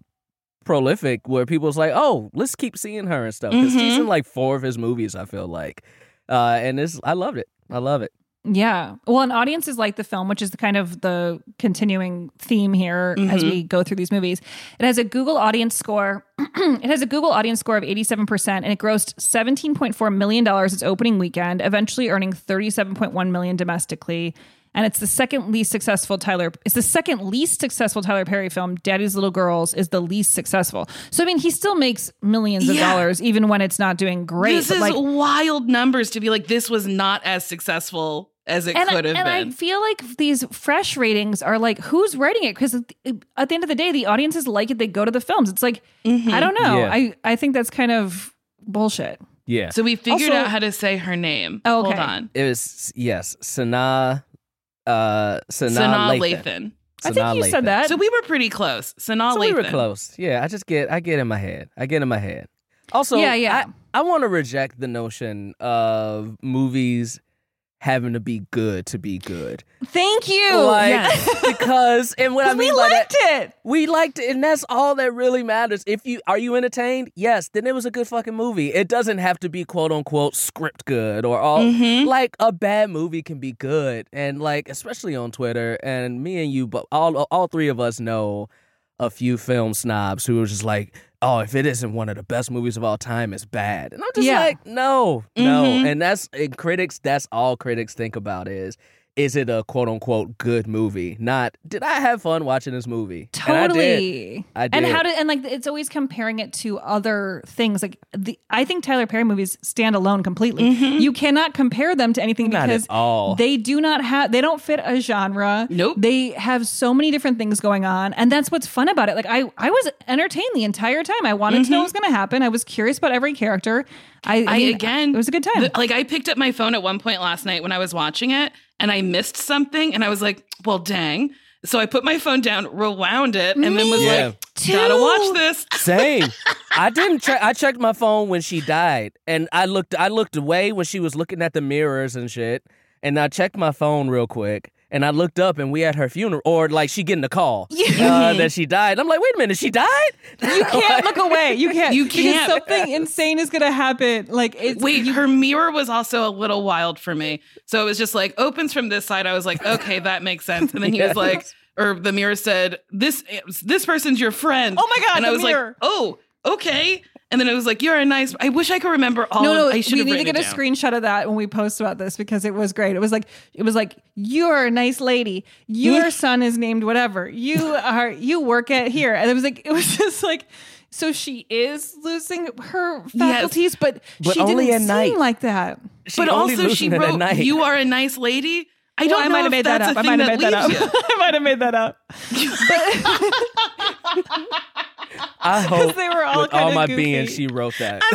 prolific 0.64 1.26
where 1.26 1.46
people's 1.46 1.76
like, 1.76 1.92
oh, 1.94 2.30
let's 2.34 2.54
keep 2.54 2.76
seeing 2.78 3.06
her 3.06 3.24
and 3.24 3.34
stuff. 3.34 3.50
Because 3.52 3.72
she's 3.72 3.94
Mhm. 3.94 4.00
in 4.00 4.06
like 4.06 4.26
four 4.26 4.54
of 4.56 4.62
his 4.62 4.78
movies, 4.78 5.14
I 5.14 5.24
feel 5.24 5.48
like. 5.48 5.82
Uh, 6.28 6.58
and 6.62 6.78
this 6.78 7.00
I 7.02 7.14
loved 7.14 7.38
it. 7.38 7.48
I 7.72 7.78
love 7.78 8.02
it. 8.02 8.12
yeah. 8.44 8.96
Well, 9.06 9.20
and 9.22 9.32
audiences 9.32 9.78
like 9.78 9.94
the 9.96 10.02
film, 10.04 10.28
which 10.28 10.42
is 10.42 10.50
the 10.50 10.56
kind 10.56 10.76
of 10.76 11.00
the 11.00 11.40
continuing 11.60 12.30
theme 12.40 12.72
here 12.72 13.14
as 13.18 13.42
Mhm. 13.42 13.50
we 13.50 13.62
go 13.62 13.82
through 13.84 13.96
these 13.96 14.10
movies. 14.10 14.40
It 14.80 14.84
has 14.84 14.98
a 14.98 15.04
Google 15.04 15.36
audience 15.36 15.76
score. 15.76 16.26
it 16.56 16.84
has 16.84 17.02
a 17.02 17.06
Google 17.06 17.30
audience 17.30 17.60
score 17.60 17.76
of 17.76 17.84
eighty-seven 17.84 18.26
percent, 18.26 18.64
and 18.64 18.72
it 18.72 18.78
grossed 18.80 19.14
seventeen 19.20 19.74
point 19.74 19.94
four 19.94 20.10
million 20.10 20.42
dollars 20.44 20.72
its 20.72 20.82
opening 20.82 21.18
weekend, 21.20 21.62
eventually 21.62 22.08
earning 22.08 22.32
thirty-seven 22.32 22.94
point 22.94 23.12
one 23.12 23.30
million 23.30 23.56
domestically. 23.56 24.34
And 24.74 24.86
it's 24.86 24.98
the 25.00 25.06
second 25.06 25.52
least 25.52 25.70
successful 25.70 26.18
Tyler. 26.18 26.52
It's 26.64 26.74
the 26.74 26.82
second 26.82 27.20
least 27.22 27.60
successful 27.60 28.02
Tyler 28.02 28.24
Perry 28.24 28.48
film. 28.48 28.76
Daddy's 28.76 29.14
Little 29.14 29.30
Girls 29.30 29.74
is 29.74 29.90
the 29.90 30.00
least 30.00 30.32
successful. 30.34 30.88
So 31.10 31.22
I 31.22 31.26
mean, 31.26 31.38
he 31.38 31.50
still 31.50 31.74
makes 31.74 32.10
millions 32.22 32.68
of 32.68 32.76
Yeah. 32.76 32.90
dollars 32.92 33.20
even 33.20 33.48
when 33.48 33.60
it's 33.60 33.78
not 33.78 33.96
doing 33.98 34.24
great. 34.24 34.54
This 34.54 34.68
but, 34.68 34.74
is 34.76 34.80
like, 34.80 34.94
wild 34.96 35.68
numbers 35.68 36.10
to 36.10 36.20
be 36.20 36.30
like, 36.30 36.46
this 36.46 36.70
was 36.70 36.86
not 36.86 37.22
as 37.24 37.44
successful 37.44 38.30
as 38.46 38.66
it 38.66 38.74
and, 38.74 38.88
could 38.88 39.04
have 39.04 39.14
been. 39.14 39.16
and 39.16 39.28
I 39.28 39.50
feel 39.50 39.80
like 39.80 40.16
these 40.16 40.44
fresh 40.50 40.96
ratings 40.96 41.42
are 41.42 41.58
like, 41.58 41.78
who's 41.78 42.16
writing 42.16 42.44
it? 42.44 42.54
Because 42.54 42.74
at 42.74 43.48
the 43.48 43.54
end 43.54 43.62
of 43.62 43.68
the 43.68 43.74
day, 43.74 43.92
the 43.92 44.06
audiences 44.06 44.48
like 44.48 44.70
it. 44.70 44.78
They 44.78 44.88
go 44.88 45.04
to 45.04 45.10
the 45.10 45.20
films. 45.20 45.48
It's 45.48 45.62
like, 45.62 45.82
I 46.04 46.08
mm-hmm. 46.08 46.40
don't 46.40 46.60
know. 46.60 46.78
Yeah. 46.78 46.90
I, 46.92 47.14
I 47.24 47.36
think 47.36 47.54
that's 47.54 47.70
kind 47.70 47.92
of 47.92 48.34
bullshit. 48.66 49.20
Yeah. 49.44 49.70
so 49.70 49.82
we 49.82 49.96
figured 49.96 50.30
Also- 50.30 50.42
out 50.42 50.48
how 50.48 50.60
to 50.60 50.72
say 50.72 50.96
her 50.96 51.16
name. 51.16 51.60
Oh, 51.64 51.82
Hold 51.82 51.94
on. 51.96 52.30
It 52.32 52.44
was 52.44 52.92
yes, 52.94 53.36
Sanaa 53.42 54.22
uh 54.86 55.38
Sanaa, 55.50 55.70
Sanaa 55.70 56.18
Lathan. 56.18 56.20
Lathan. 56.20 56.72
I 57.04 57.10
think 57.10 57.16
Sanaa 57.26 57.36
you 57.36 57.44
said 57.44 57.62
Lathan. 57.62 57.66
that. 57.66 57.88
So 57.88 57.96
we 57.96 58.08
were 58.08 58.22
pretty 58.22 58.48
close. 58.48 58.94
Sanaa 58.94 59.32
So 59.34 59.40
Lathan. 59.40 59.40
we 59.40 59.52
were 59.54 59.64
close. 59.64 60.14
Yeah, 60.18 60.42
I 60.44 60.48
just 60.48 60.66
get 60.66 60.90
I 60.90 61.00
get 61.00 61.18
in 61.18 61.28
my 61.28 61.38
head. 61.38 61.68
I 61.76 61.86
get 61.86 62.02
in 62.02 62.08
my 62.08 62.18
head. 62.18 62.46
Also, 62.92 63.16
Yeah, 63.16 63.34
yeah. 63.34 63.64
I, 63.94 64.00
I 64.00 64.02
want 64.02 64.22
to 64.22 64.28
reject 64.28 64.78
the 64.78 64.88
notion 64.88 65.54
of 65.60 66.36
movies 66.42 67.20
having 67.82 68.12
to 68.12 68.20
be 68.20 68.46
good 68.52 68.86
to 68.86 68.96
be 68.96 69.18
good. 69.18 69.64
Thank 69.86 70.28
you. 70.28 70.56
Like 70.60 70.90
Yes. 70.90 71.40
because 71.58 72.12
and 72.12 72.32
what 72.32 72.46
I 72.46 72.50
mean 72.54 72.72
we 72.72 72.80
by 72.80 72.88
liked 72.88 73.16
that, 73.24 73.42
it. 73.42 73.52
we 73.64 73.88
liked 73.88 74.20
it, 74.20 74.30
and 74.30 74.42
that's 74.44 74.64
all 74.68 74.94
that 74.94 75.12
really 75.12 75.42
matters. 75.42 75.82
If 75.84 76.06
you 76.06 76.20
are 76.28 76.38
you 76.38 76.54
entertained, 76.54 77.10
yes, 77.16 77.48
then 77.48 77.66
it 77.66 77.74
was 77.74 77.84
a 77.84 77.90
good 77.90 78.06
fucking 78.06 78.36
movie. 78.36 78.72
It 78.72 78.86
doesn't 78.86 79.18
have 79.18 79.40
to 79.40 79.48
be 79.48 79.64
quote 79.64 79.90
unquote 79.90 80.36
script 80.36 80.84
good 80.84 81.24
or 81.24 81.40
all 81.40 81.58
Mhm. 81.64 82.06
like 82.06 82.36
a 82.38 82.52
bad 82.52 82.90
movie 82.90 83.20
can 83.22 83.38
be 83.40 83.50
good, 83.50 84.06
and 84.12 84.40
like 84.40 84.68
especially 84.68 85.16
on 85.16 85.32
Twitter. 85.32 85.76
And 85.82 86.22
me 86.22 86.40
and 86.40 86.52
you, 86.52 86.68
but 86.68 86.86
all 86.92 87.16
all 87.32 87.48
three 87.48 87.66
of 87.66 87.80
us 87.80 87.98
know 87.98 88.48
a 89.00 89.10
few 89.10 89.36
film 89.36 89.74
snobs 89.74 90.24
who 90.24 90.40
are 90.40 90.46
just 90.46 90.62
like, 90.62 90.94
oh, 91.22 91.38
if 91.38 91.54
it 91.54 91.64
isn't 91.64 91.92
one 91.94 92.08
of 92.08 92.16
the 92.16 92.22
best 92.24 92.50
movies 92.50 92.76
of 92.76 92.84
all 92.84 92.98
time, 92.98 93.32
it's 93.32 93.44
bad. 93.44 93.92
And 93.92 94.02
I'm 94.02 94.10
just 94.14 94.26
Yeah. 94.26 94.40
like, 94.40 94.66
no, 94.66 95.24
no. 95.36 95.64
Mhm. 95.64 95.90
And 95.90 96.02
that's 96.02 96.28
and 96.32 96.56
critics. 96.56 96.98
That's 97.02 97.28
all 97.32 97.56
critics 97.56 97.94
think 97.94 98.16
about 98.16 98.48
is. 98.48 98.76
Is 99.14 99.36
it 99.36 99.50
a 99.50 99.62
quote 99.64 99.88
unquote 99.88 100.38
good 100.38 100.66
movie? 100.66 101.16
Not 101.20 101.56
did 101.68 101.82
I 101.82 102.00
have 102.00 102.22
fun 102.22 102.46
watching 102.46 102.72
this 102.72 102.86
movie? 102.86 103.28
And 103.46 103.56
I 103.56 103.66
did. 103.66 103.68
Totally. 103.68 104.46
I 104.56 104.68
did. 104.68 104.84
And 104.84 104.86
how 104.86 105.02
did 105.02 105.18
and 105.18 105.28
like 105.28 105.44
it's 105.44 105.66
always 105.66 105.90
comparing 105.90 106.38
it 106.38 106.52
to 106.54 106.78
other 106.78 107.42
things. 107.46 107.82
Like 107.82 107.98
the 108.16 108.38
I 108.48 108.64
think 108.64 108.84
Tyler 108.84 109.06
Perry 109.06 109.24
movies 109.24 109.58
stand 109.60 109.96
alone 109.96 110.22
completely. 110.22 110.74
Mm-hmm. 110.74 111.00
You 111.00 111.12
cannot 111.12 111.52
compare 111.52 111.94
them 111.94 112.14
to 112.14 112.22
anything 112.22 112.48
Not 112.48 112.68
because 112.68 112.86
all. 112.88 113.34
they 113.34 113.58
do 113.58 113.82
not 113.82 114.02
have 114.02 114.32
they 114.32 114.40
don't 114.40 114.62
fit 114.62 114.80
a 114.82 114.98
genre. 115.00 115.66
Nope. 115.68 115.96
They 115.98 116.30
have 116.30 116.66
so 116.66 116.94
many 116.94 117.10
different 117.10 117.36
things 117.36 117.60
going 117.60 117.84
on. 117.84 118.14
And 118.14 118.32
that's 118.32 118.50
what's 118.50 118.66
fun 118.66 118.88
about 118.88 119.10
it. 119.10 119.16
Like 119.16 119.26
I 119.28 119.44
I 119.58 119.70
was 119.70 119.90
entertained 120.08 120.50
the 120.54 120.64
entire 120.64 121.02
time. 121.02 121.26
I 121.26 121.34
wanted 121.34 121.64
to 121.64 121.70
know 121.70 121.76
mm-hmm. 121.76 121.80
what 121.80 121.82
was 121.82 121.92
gonna 121.92 122.10
happen. 122.10 122.42
I 122.42 122.48
was 122.48 122.64
curious 122.64 122.96
about 122.96 123.12
every 123.12 123.34
character. 123.34 123.84
I, 124.24 124.44
I 124.46 124.58
mean, 124.58 124.74
again, 124.74 125.14
it 125.14 125.16
was 125.16 125.28
a 125.28 125.32
good 125.32 125.42
time. 125.42 125.62
the- 125.62 125.70
like 125.76 125.90
I 125.90 126.04
picked 126.04 126.28
up 126.28 126.38
my 126.38 126.52
phone 126.52 126.74
at 126.74 126.82
one 126.82 126.98
point 126.98 127.20
last 127.20 127.44
night 127.44 127.62
when 127.62 127.72
I 127.72 127.78
was 127.78 127.92
watching 127.92 128.30
it, 128.30 128.52
and 128.82 128.92
I 128.92 129.00
missed 129.00 129.38
something, 129.38 129.94
and 129.94 130.04
I 130.04 130.10
was 130.10 130.20
like, 130.20 130.44
"Well, 130.66 130.78
dang." 130.78 131.30
So 131.64 131.78
I 131.78 131.86
put 131.86 132.02
my 132.02 132.18
phone 132.18 132.40
down, 132.40 132.66
rewound 132.76 133.36
it, 133.36 133.54
and 133.54 133.64
then 133.64 133.88
was 133.88 134.00
Me 134.00 134.08
like, 134.08 134.36
gotta 134.66 134.96
watch 134.96 135.32
this. 135.34 135.64
Same. 135.74 136.24
I 136.76 136.90
didn't 136.90 137.20
check. 137.20 137.40
I 137.40 137.52
checked 137.52 137.78
my 137.78 137.92
phone 137.92 138.28
when 138.28 138.40
she 138.40 138.60
died, 138.60 139.12
and 139.26 139.48
I 139.52 139.66
looked. 139.66 139.94
I 139.94 140.08
looked 140.08 140.36
away 140.36 140.72
when 140.72 140.84
she 140.84 140.98
was 141.00 141.14
looking 141.14 141.40
at 141.40 141.54
the 141.54 141.60
mirrors 141.60 142.16
and 142.16 142.30
shit. 142.30 142.64
And 143.04 143.18
I 143.18 143.28
checked 143.28 143.56
my 143.56 143.72
phone 143.72 144.10
real 144.10 144.26
quick, 144.26 144.72
and 144.92 145.04
I 145.04 145.10
looked 145.10 145.40
up, 145.40 145.58
and 145.58 145.72
we 145.72 145.84
at 145.84 145.96
her 145.96 146.08
funeral, 146.08 146.42
or 146.44 146.68
like 146.68 146.88
she 146.90 147.02
getting 147.02 147.24
a 147.24 147.28
call 147.28 147.66
uh, 147.72 148.34
that 148.34 148.52
she 148.52 148.66
died. 148.66 149.00
I'm 149.00 149.08
like, 149.08 149.20
wait 149.20 149.34
a 149.34 149.38
minute, 149.38 149.58
she 149.58 149.70
died? 149.70 150.10
You 150.40 150.64
can't 150.70 151.04
look 151.04 151.16
away. 151.16 151.54
You 151.54 151.70
can't. 151.70 151.94
You 151.94 152.06
can't. 152.06 152.48
something 152.48 152.92
insane 152.92 153.40
is 153.40 153.50
gonna 153.50 153.72
happen. 153.72 154.26
Like 154.28 154.54
it's 154.60 154.80
Wait, 154.80 155.06
her 155.08 155.26
mirror 155.26 155.72
was 155.72 155.88
also 155.88 156.28
a 156.28 156.30
little 156.30 156.62
wild 156.62 156.98
for 157.00 157.14
me. 157.14 157.42
So 157.66 157.82
it 157.82 157.84
was 157.86 157.98
just 157.98 158.14
like 158.14 158.34
opens 158.38 158.72
from 158.72 158.88
this 158.90 159.04
side. 159.04 159.26
I 159.26 159.32
was 159.32 159.46
like, 159.46 159.64
okay, 159.66 159.98
that 159.98 160.22
makes 160.22 160.44
sense. 160.44 160.72
And 160.74 160.82
then 160.84 160.92
he 160.92 161.02
was 161.02 161.16
like, 161.16 161.44
or 161.76 161.94
the 161.94 162.12
mirror 162.12 162.36
said, 162.36 162.78
"This 162.90 163.24
this 163.62 163.86
person's 163.86 164.20
your 164.20 164.30
friend." 164.30 164.76
Oh 164.78 164.86
my 164.94 165.04
God, 165.06 165.16
And 165.16 165.26
I 165.26 165.30
was 165.30 165.42
mirror. 165.42 165.68
like, 165.68 165.76
oh, 165.80 166.18
okay. 166.44 167.02
And 167.32 167.40
then 167.40 167.48
it 167.48 167.54
was 167.54 167.66
like, 167.66 167.82
you're 167.82 167.96
a 167.98 168.04
nice. 168.04 168.34
I 168.38 168.50
wish 168.50 168.70
I 168.70 168.78
could 168.78 168.90
remember 168.90 169.26
all. 169.30 169.42
no, 169.42 169.54
no. 169.54 169.68
of, 169.68 169.74
I 169.74 169.80
should 169.80 169.94
we 169.94 169.98
have 170.00 170.06
need 170.06 170.18
to 170.18 170.24
get 170.24 170.36
a 170.38 170.42
down. 170.42 170.52
screenshot 170.54 170.94
of 170.94 171.02
that 171.02 171.26
when 171.26 171.34
we 171.34 171.46
post 171.48 171.80
about 171.80 171.98
this 171.98 172.16
because 172.16 172.44
it 172.44 172.52
was 172.54 172.72
great. 172.72 172.94
It 172.94 173.00
was 173.00 173.10
like 173.10 173.24
it 173.54 173.62
was 173.64 173.74
like 173.74 173.96
you're 174.14 174.66
a 174.66 174.70
nice 174.70 175.00
lady. 175.00 175.44
Your 175.66 176.10
son 176.22 176.42
is 176.42 176.58
named 176.58 176.84
whatever. 176.84 177.28
You 177.28 177.74
are 177.74 178.10
you 178.10 178.40
work 178.42 178.70
at 178.70 178.88
here, 178.88 179.14
and 179.14 179.28
it 179.30 179.34
was 179.34 179.42
like 179.42 179.62
it 179.64 179.72
was 179.72 179.96
just 179.96 180.22
like. 180.22 180.44
So 180.94 181.10
she 181.10 181.46
is 181.48 181.96
losing 182.02 182.48
her 182.60 183.02
faculties, 183.08 183.74
but, 183.76 184.02
But 184.20 184.34
she 184.34 184.40
only 184.40 184.66
didn't 184.66 184.74
at 184.74 184.78
seem 184.80 184.88
night. 184.88 185.16
like 185.18 185.40
that. 185.40 185.80
but 186.18 186.28
also, 186.28 186.54
she 186.68 186.90
losing 186.90 186.92
it 186.92 187.00
at 187.00 187.18
wrote, 187.18 187.36
"You 187.38 187.62
are 187.62 187.74
a 187.74 187.84
nice 187.86 188.18
lady." 188.18 188.68
I 188.98 189.06
don't 189.06 189.22
I 189.22 189.28
know 189.28 189.30
might 189.30 189.38
have 189.38 189.46
if 189.46 189.50
made 189.52 189.64
that 189.64 189.80
up. 189.80 189.96
a 189.96 189.98
I 189.98 190.02
thing 190.02 190.18
might 190.18 190.20
have 190.20 190.38
that 190.38 190.52
made 190.52 190.52
that 190.52 190.52
up. 190.52 190.70
you. 190.70 191.00
I 191.02 191.16
might 191.18 191.32
have 191.32 191.42
made 191.42 191.60
that 191.60 191.74
up. 191.74 191.96
I 195.40 195.60
hope 195.72 195.94
they 195.96 196.08
were 196.08 196.24
all 196.24 196.42
with 196.42 196.54
all 196.54 196.72
my 196.72 196.86
goofy. 196.86 197.04
being 197.04 197.26
she 197.26 197.46
wrote 197.46 197.74
that. 197.78 198.02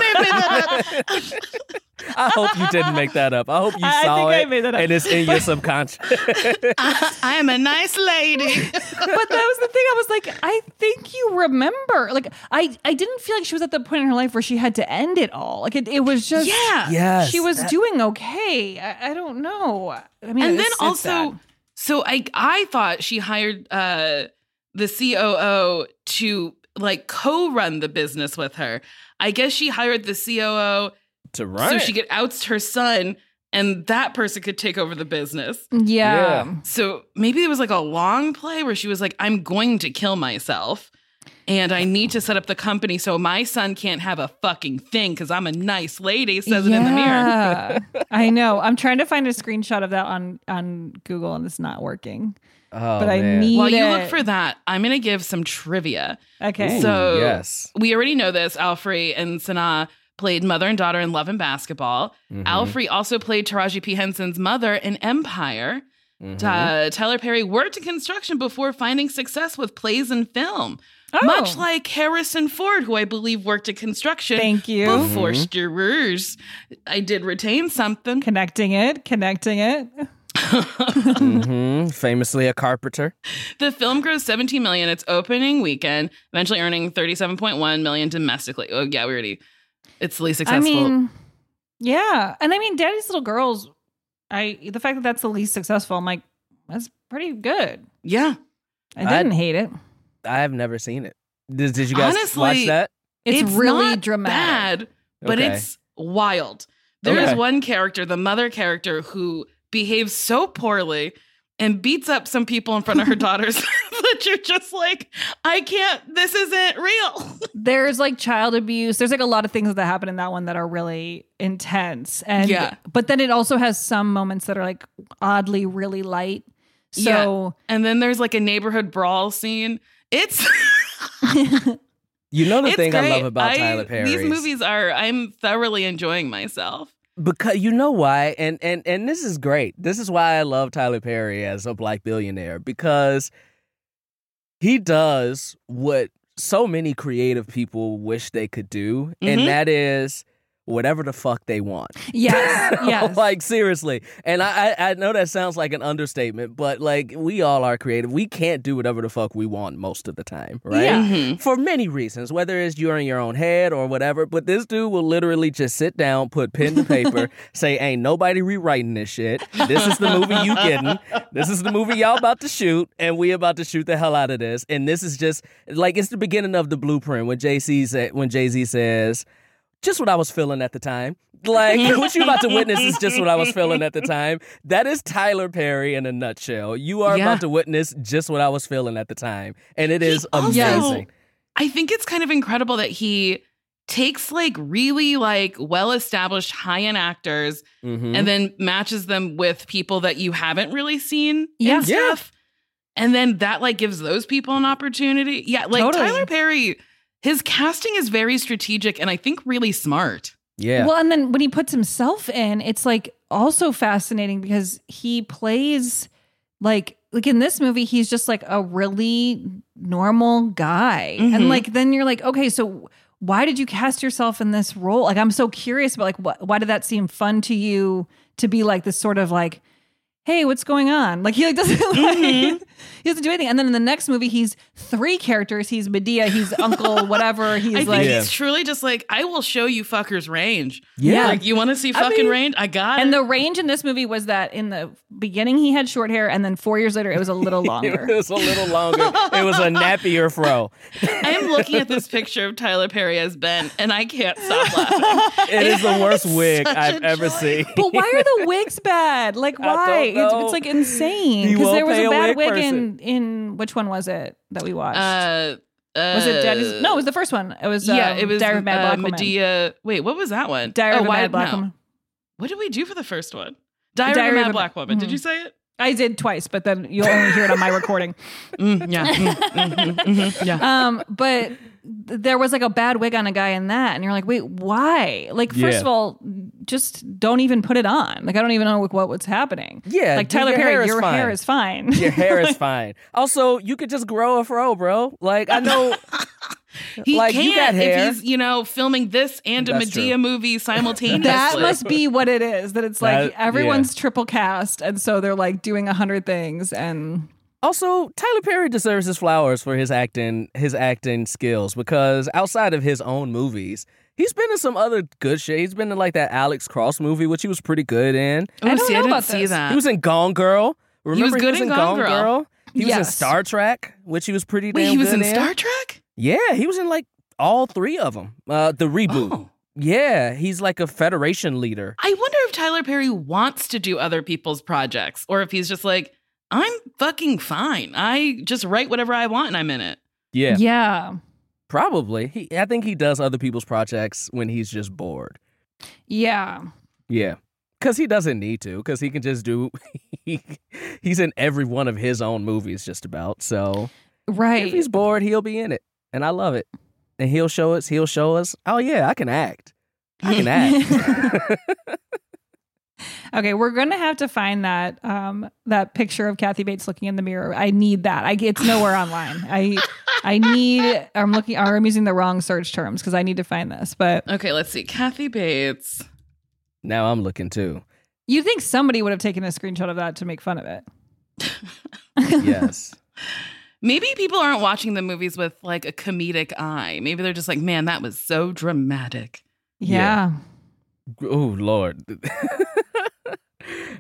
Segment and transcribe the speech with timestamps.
[2.16, 3.50] I hope you didn't make that up.
[3.50, 4.82] I hope you I- I saw I it made that up.
[4.82, 5.98] and it's in your subconscious.
[6.78, 8.46] I am a nice lady.
[8.46, 9.84] but that was the thing.
[9.92, 12.10] I was like, I think you remember.
[12.14, 14.42] Like, I, I didn't feel like she was at the point in her life where
[14.44, 15.62] she had to end it all.
[15.62, 16.90] Like, it, it was just, Yeah.
[16.90, 18.80] Yes, she was that- doing okay.
[18.80, 19.90] I, I don't know.
[19.90, 21.40] I mean, and it's- then it's also, sad.
[21.76, 24.26] so I I thought she hired uh
[24.76, 28.82] the COO to like co-run the business with her.
[29.20, 30.96] I guess she hired the COO
[31.34, 31.82] to run so it.
[31.82, 33.18] she could oust her son
[33.54, 35.58] and that person could take over the business.
[35.72, 35.86] yeah.
[36.46, 36.56] Yeah.
[36.64, 39.90] So maybe it was like a long play where she was like, I'm going to
[39.90, 40.92] kill myself.
[41.50, 44.80] And I need to set up the company so my son can't have a fucking
[44.80, 47.80] thing because I'm a nice lady, says it in the mirror.
[48.12, 48.60] I know.
[48.60, 52.36] I'm trying to find a screenshot of that on on Google and it's not working.
[52.72, 53.40] Oh, but I man.
[53.40, 53.90] need While you it.
[53.90, 56.18] look for that, I'm going to give some trivia.
[56.42, 56.78] Okay.
[56.78, 57.72] Ooh, So yes.
[57.80, 58.58] we already know this.
[58.58, 59.88] Alfre and Sanaa
[60.18, 62.16] played mother and daughter in Love and Basketball.
[62.34, 62.44] Mhm.
[62.44, 63.96] Alfre also played Taraji P.
[63.96, 65.82] Henson's mother in Empire.
[66.22, 66.44] Mhm.
[66.44, 70.80] Uh, Tyler Perry worked in construction before finding success with plays and film.
[71.14, 71.20] Oh.
[71.26, 74.88] Much like Harrison Ford, who I believe worked in construction Thank you.
[74.88, 76.36] before Star Wars.
[76.86, 78.20] I did retain something.
[78.20, 79.88] Connecting it, connecting it.
[80.38, 81.94] Mhm.
[81.94, 83.14] Famously a carpenter.
[83.60, 88.68] The film grossed 17 million its opening weekend, eventually earning 37.1 million domestically.
[88.72, 89.40] Oh yeah, we already
[90.00, 90.60] it's the least successful.
[90.86, 91.10] I mean,
[91.80, 93.70] yeah, and I mean, Daddy's Little Girls.
[94.30, 96.22] I the fact that that's the least successful, I'm like,
[96.68, 97.86] that's pretty good.
[98.04, 98.36] yeah.
[98.96, 99.70] I didn't I- hate it.
[100.26, 101.14] I have never seen it.
[101.54, 102.90] Did, did you guys Honestly, watch that?
[103.26, 104.88] It's, really not dramatic.
[104.90, 105.54] bad, but Okay.
[105.54, 106.66] it's wild.
[107.04, 107.36] There is Okay.
[107.38, 111.14] one character, the mother character, who behaves so poorly
[111.60, 113.56] and beats up some people in front of her daughters
[113.92, 115.12] that you're just like,
[115.44, 117.38] I can't, this isn't real.
[117.56, 118.98] There's like child abuse.
[118.98, 122.22] There's like a lot of things that happen in that one that are really intense.
[122.24, 122.76] And Yeah.
[122.92, 124.86] but then it also has some moments that are like
[125.22, 126.44] oddly really light.
[126.92, 129.80] So And then there's like a neighborhood brawl scene.
[130.12, 130.48] It's
[132.30, 134.06] You know the it's thing I love about Tyler Perry.
[134.10, 136.94] These movies are I'm thoroughly enjoying myself.
[137.22, 140.70] Because you know why and and and this is great this is why i love
[140.72, 143.32] tyler perry as a black billionaire because
[144.60, 149.28] he does what so many creative people wish they could do Mhm.
[149.30, 150.24] and that is
[150.68, 153.18] whatever the fuck they want yes, yes.
[153.18, 157.42] like seriously and I, I i know that sounds like an understatement but like we
[157.42, 160.62] all are creative we can't do whatever the fuck we want most of the time
[160.64, 161.04] right Yeah.
[161.04, 161.40] Mhm.
[161.42, 164.26] for many reasons, whether it's you're in your own head or whatever.
[164.26, 168.42] But this dude will literally just sit down, put pen to paper, say, "Ain't nobody
[168.42, 169.42] rewriting this shit.
[169.68, 171.00] This is the movie you getting.
[171.32, 174.16] This is the movie y'all about to shoot, and we about to shoot the hell
[174.16, 174.66] out of this.
[174.70, 178.14] And this is just like it's the beginning of the blueprint when Jay Z said
[178.14, 179.26] when Jay Z says."
[179.82, 181.16] Just what I was feeling at the time.
[181.46, 184.40] Like what you're about to witness is just what I was feeling at the time.
[184.66, 186.76] That is Tyler Perry in a nutshell.
[186.76, 187.26] You are Yeah.
[187.26, 190.48] about to witness just what I was feeling at the time, and it is also-
[190.62, 191.08] amazing.
[191.56, 193.44] I think it's kind of incredible that he
[193.88, 198.16] takes like really like well established high end actors Mhm.
[198.18, 201.78] and then matches them with people that you haven't really seen Yeah.
[201.78, 201.96] and Yeah.
[202.16, 202.32] stuff.
[202.98, 205.44] And then that like gives those people an opportunity.
[205.48, 206.06] Yeah, like Totally.
[206.06, 206.78] Tyler Perry,
[207.22, 210.36] his casting is very strategic and I think really smart.
[210.58, 210.86] yeah.
[210.86, 216.10] Well, and then when he puts himself in, it's like also fascinating because he plays
[216.62, 219.46] like like in this movie, he's just like a really
[219.76, 221.18] normal guy.
[221.20, 221.36] Mhm.
[221.36, 222.90] And like then you're like, okay, so
[223.20, 225.04] why did you cast yourself in this role?
[225.04, 228.08] Like I'm so curious about like what why did that seem fun to you
[228.38, 229.62] to be like this sort of like
[230.26, 231.24] hey, what's going on?
[231.24, 232.58] Like he like doesn't Mm-hmm.
[233.04, 233.48] He doesn't do anything.
[233.48, 235.70] And then in the next movie, he's three characters.
[235.70, 236.30] He's Madea.
[236.30, 237.58] He's Uncle whatever.
[237.58, 240.82] He's I think like he's truly just like, I will show you fuckers range.
[240.98, 241.28] Yeah.
[241.28, 242.56] Like, you want to see I fucking mean- range?
[242.58, 243.02] I got it.
[243.04, 243.18] And it.
[243.18, 246.44] the range in this movie was that in the beginning he had short hair, and
[246.44, 248.08] then four years later it was a little longer.
[248.10, 249.04] it was a little longer.
[249.04, 250.72] it was a nappier fro.
[251.02, 254.78] I am looking at this picture of Tyler Perry as Ben, and I can't stop
[254.78, 255.56] laughing.
[255.56, 257.66] It is the worst wig I've ever seen.
[257.76, 259.36] but why are the wigs bad?
[259.36, 260.14] Like why?
[260.16, 261.54] It's, it's like insane.
[261.54, 264.74] Because there was a bad wig wig in in which one was it that we
[264.74, 264.98] watched?
[265.00, 265.58] Uh,
[265.96, 266.74] was it Daddy's?
[266.74, 267.56] uh, No, it was the first one.
[267.62, 269.12] It was yeah, um, it was Diary of Mad uh, Black Woman.
[269.14, 269.74] Madea.
[269.84, 270.72] Wait, what was that one?
[270.72, 271.56] Diary oh, of Mad Black no.
[271.58, 271.74] Woman.
[272.38, 273.56] What did we do for the first one?
[273.96, 274.98] Diary, Diary of a of Mad Black Woman.
[275.00, 275.12] Did Mhm.
[275.14, 275.56] you say it?
[275.80, 278.16] I did twice, but then you'll only hear it on my recording.
[278.60, 279.08] Mm, yeah.
[279.08, 280.60] Mm, mhm, mhm, yeah.
[280.88, 281.52] Um, but
[281.90, 284.46] there was like a bad wig on a guy in that, and you're like, wait,
[284.46, 285.30] why?
[285.32, 285.80] Like, first Yeah.
[285.82, 286.20] of all,
[286.66, 288.26] just don't even put it on.
[288.26, 289.82] Like, I don't even know what, what's happening.
[289.86, 291.14] Yeah, like dude, Tyler your Perry, hair your fine.
[291.14, 291.92] hair is fine.
[291.94, 292.94] Your hair is fine.
[293.14, 295.18] Also, you could just grow a fro, bro.
[295.22, 295.96] Like I know,
[297.06, 298.10] He like can't you got hair.
[298.10, 300.18] if he's, you know, filming this and a That's Madea true.
[300.18, 301.24] movie simultaneously.
[301.24, 302.74] that must be what it is.
[302.74, 306.74] That it's like That- everyone's triple cast, and so they're like doing a hundred things,
[306.74, 307.30] and
[307.64, 312.84] Also, Tyler Perry deserves his flowers for his acting, his acting skills because outside of
[312.84, 313.86] his own movies,
[314.16, 315.60] he's been in some other good shit.
[315.60, 318.46] He's been in like that Alex Cross movie, which he was pretty good in.
[318.62, 319.50] Oh, I don't see, know I didn't about see this.
[319.50, 319.70] that.
[319.72, 320.78] He was in Gone Girl.
[321.04, 322.46] Remember he was good he was in Gone Girl.
[322.74, 325.26] He was in Star Trek, which he was pretty Wait, damn he was good in
[325.26, 326.04] Star Trek?
[326.16, 327.06] Yeah, he was in like
[327.40, 328.36] all three of them.
[328.48, 329.30] Uh, the reboot.
[329.32, 329.50] Oh.
[329.80, 331.96] Yeah, he's like a Federation leader.
[332.00, 335.86] I wonder if Tyler Perry wants to do other people's projects or if he's just
[335.86, 336.14] like,
[336.52, 337.94] I'm fucking fine.
[337.96, 340.00] I just write whatever I want and I'm in it.
[340.34, 341.16] Yeah, yeah,
[341.68, 342.28] probably.
[342.28, 345.40] He, I think he does other people's projects when he's just bored.
[346.08, 346.64] yeah.
[347.10, 347.36] Yeah.
[347.80, 349.70] Because he doesn't need to, because he can just do.
[350.26, 350.44] He,
[351.02, 353.42] he's in every one of his own movies, just about.
[353.42, 353.90] So
[354.28, 354.68] Right.
[354.68, 355.82] if he's bored, he'll be in it,
[356.12, 356.68] and I love it.
[357.18, 357.88] And he'll show us.
[357.88, 358.54] He'll show us.
[358.66, 359.74] Oh yeah, I can act.
[360.22, 361.60] I can act.
[363.34, 367.16] Okay, we're gonna have to find that um that picture of Kathy Bates looking in
[367.16, 367.54] the mirror.
[367.56, 368.26] I need that.
[368.26, 369.38] I it's nowhere online.
[369.50, 369.78] I
[370.24, 371.08] I need.
[371.16, 371.58] I'm looking.
[371.58, 373.94] I'm using the wrong search terms because I need to find this.
[373.94, 374.84] But Okay, let's see.
[374.84, 376.04] Kathy Bates.
[376.84, 377.84] now I'm looking too.
[378.28, 380.84] you think somebody would have taken a screenshot of that to make fun of it?
[382.44, 382.96] Yes.
[383.82, 387.00] Maybe people aren't watching the movies with like a comedic eye.
[387.04, 389.44] Maybe they're just like, man, that was so dramatic.
[389.80, 390.32] Yeah.
[391.22, 392.04] oh Lord.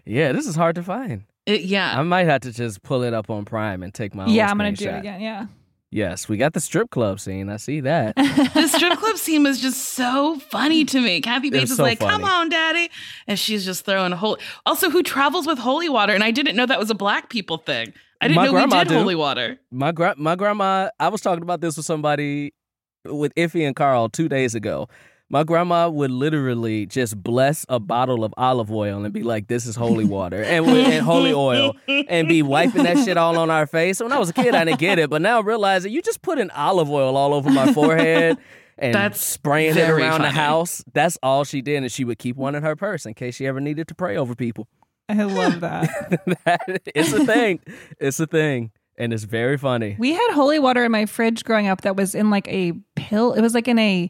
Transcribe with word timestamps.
yeah, 0.05 0.31
this 0.31 0.47
is 0.47 0.55
hard 0.55 0.75
to 0.75 0.83
find. 0.83 1.23
It, 1.45 1.61
yeah. 1.61 1.97
I 1.97 2.01
might 2.03 2.25
have 2.25 2.41
to 2.41 2.51
just 2.51 2.83
pull 2.83 3.03
it 3.03 3.13
up 3.13 3.29
on 3.29 3.45
Prime 3.45 3.81
and 3.83 3.93
take 3.93 4.13
my 4.13 4.25
own 4.25 4.29
Yeah, 4.29 4.49
I'm 4.49 4.57
gonna 4.57 4.73
do 4.73 4.89
it 4.89 4.99
again. 4.99 5.21
Yeah. 5.21 5.45
Yes, 5.89 6.27
we 6.27 6.35
got 6.35 6.51
the 6.51 6.59
strip 6.59 6.89
club 6.89 7.17
scene. 7.21 7.47
I 7.49 7.55
see 7.55 7.79
that. 7.79 8.13
the 8.53 8.67
strip 8.67 8.99
club 8.99 9.15
scene 9.17 9.43
was 9.43 9.61
just 9.61 9.93
so 9.93 10.37
funny 10.51 10.83
to 10.83 10.99
me. 10.99 11.21
Kathy 11.21 11.49
Bates 11.49 11.71
is 11.71 11.77
so 11.77 11.83
like, 11.83 11.99
"Come 11.99 12.25
on, 12.25 12.49
daddy," 12.49 12.89
and 13.25 13.39
she's 13.39 13.63
just 13.63 13.85
throwing 13.85 14.11
a 14.11 14.17
whole. 14.17 14.37
Also, 14.65 14.89
who 14.89 15.01
travels 15.01 15.47
with 15.47 15.57
holy 15.57 15.87
water? 15.87 16.13
And 16.13 16.25
I 16.25 16.31
didn't 16.31 16.57
know 16.57 16.65
that 16.65 16.77
was 16.77 16.89
a 16.89 16.95
black 16.95 17.29
people 17.29 17.57
thing. 17.57 17.93
I 18.19 18.27
didn't 18.27 18.35
My 18.35 18.45
know 18.47 18.51
we 18.51 18.57
grandma 18.57 18.83
did 18.83 18.89
do. 18.89 18.95
holy 18.95 19.15
water. 19.15 19.59
My 19.71 19.93
gra- 19.93 20.15
my 20.17 20.35
grandma. 20.35 20.89
I 20.99 21.07
was 21.07 21.21
talking 21.21 21.43
about 21.43 21.61
this 21.61 21.77
with 21.77 21.85
somebody 21.85 22.53
with 23.05 23.33
Iffy 23.35 23.65
and 23.65 23.73
Carl 23.73 24.09
two 24.09 24.27
days 24.27 24.55
ago. 24.55 24.89
My 25.29 25.43
grandma 25.43 25.89
would 25.89 26.11
literally 26.11 26.85
just 26.85 27.21
bless 27.21 27.65
a 27.67 27.79
bottle 27.79 28.23
of 28.23 28.33
olive 28.37 28.71
oil 28.71 29.03
and 29.03 29.13
be 29.13 29.23
like, 29.23 29.47
"This 29.47 29.65
is 29.65 29.75
holy 29.75 30.05
water 30.05 30.41
and, 30.41 30.65
and 30.65 31.05
holy 31.05 31.33
oil," 31.33 31.75
and 31.87 32.27
be 32.29 32.41
wiping 32.41 32.83
that 32.83 32.97
shit 33.03 33.17
all 33.17 33.37
on 33.37 33.49
our 33.51 33.67
face. 33.67 33.99
When 33.99 34.13
I 34.13 34.19
was 34.19 34.29
a 34.29 34.33
kid, 34.33 34.55
I 34.55 34.63
didn't 34.63 34.79
get 34.79 34.99
it, 34.99 35.09
but 35.09 35.21
now 35.21 35.39
I 35.39 35.41
realize 35.41 35.83
that 35.83 35.89
you 35.89 36.01
just 36.01 36.21
put 36.21 36.39
an 36.39 36.49
olive 36.51 36.89
oil 36.89 37.17
all 37.17 37.33
over 37.33 37.49
my 37.49 37.73
forehead 37.73 38.37
and 38.77 38.93
That's 38.93 39.19
spraying 39.23 39.75
it 39.75 39.89
around 39.89 40.21
the 40.21 40.29
house. 40.29 40.83
That's 40.93 41.17
all 41.21 41.43
she 41.43 41.61
did, 41.61 41.83
and 41.83 41.91
she 41.91 42.05
would 42.05 42.19
keep 42.19 42.37
one 42.37 42.55
in 42.55 42.63
her 42.63 42.75
purse 42.77 43.05
in 43.05 43.13
case 43.13 43.35
she 43.35 43.47
ever 43.47 43.59
needed 43.59 43.87
to 43.89 43.95
pray 43.95 44.15
over 44.17 44.33
people. 44.35 44.67
I 45.09 45.23
love 45.23 45.59
that. 45.61 46.21
That- 46.45 46.81
it's 46.95 47.11
a 47.11 47.25
thing. 47.25 47.59
It's 47.99 48.19
a 48.21 48.27
thing, 48.27 48.71
and 48.97 49.11
it's 49.11 49.23
very 49.23 49.57
funny. 49.57 49.97
we 49.99 50.13
had 50.13 50.31
holy 50.31 50.59
water 50.59 50.85
in 50.85 50.91
my 50.93 51.05
fridge 51.05 51.43
growing 51.43 51.67
up 51.67 51.81
that 51.81 51.97
was 51.97 52.15
in 52.15 52.29
like 52.29 52.47
a 52.47 52.73
pill. 52.95 53.33
It 53.33 53.41
was 53.41 53.53
like 53.53 53.67
in 53.67 53.79
a 53.79 54.09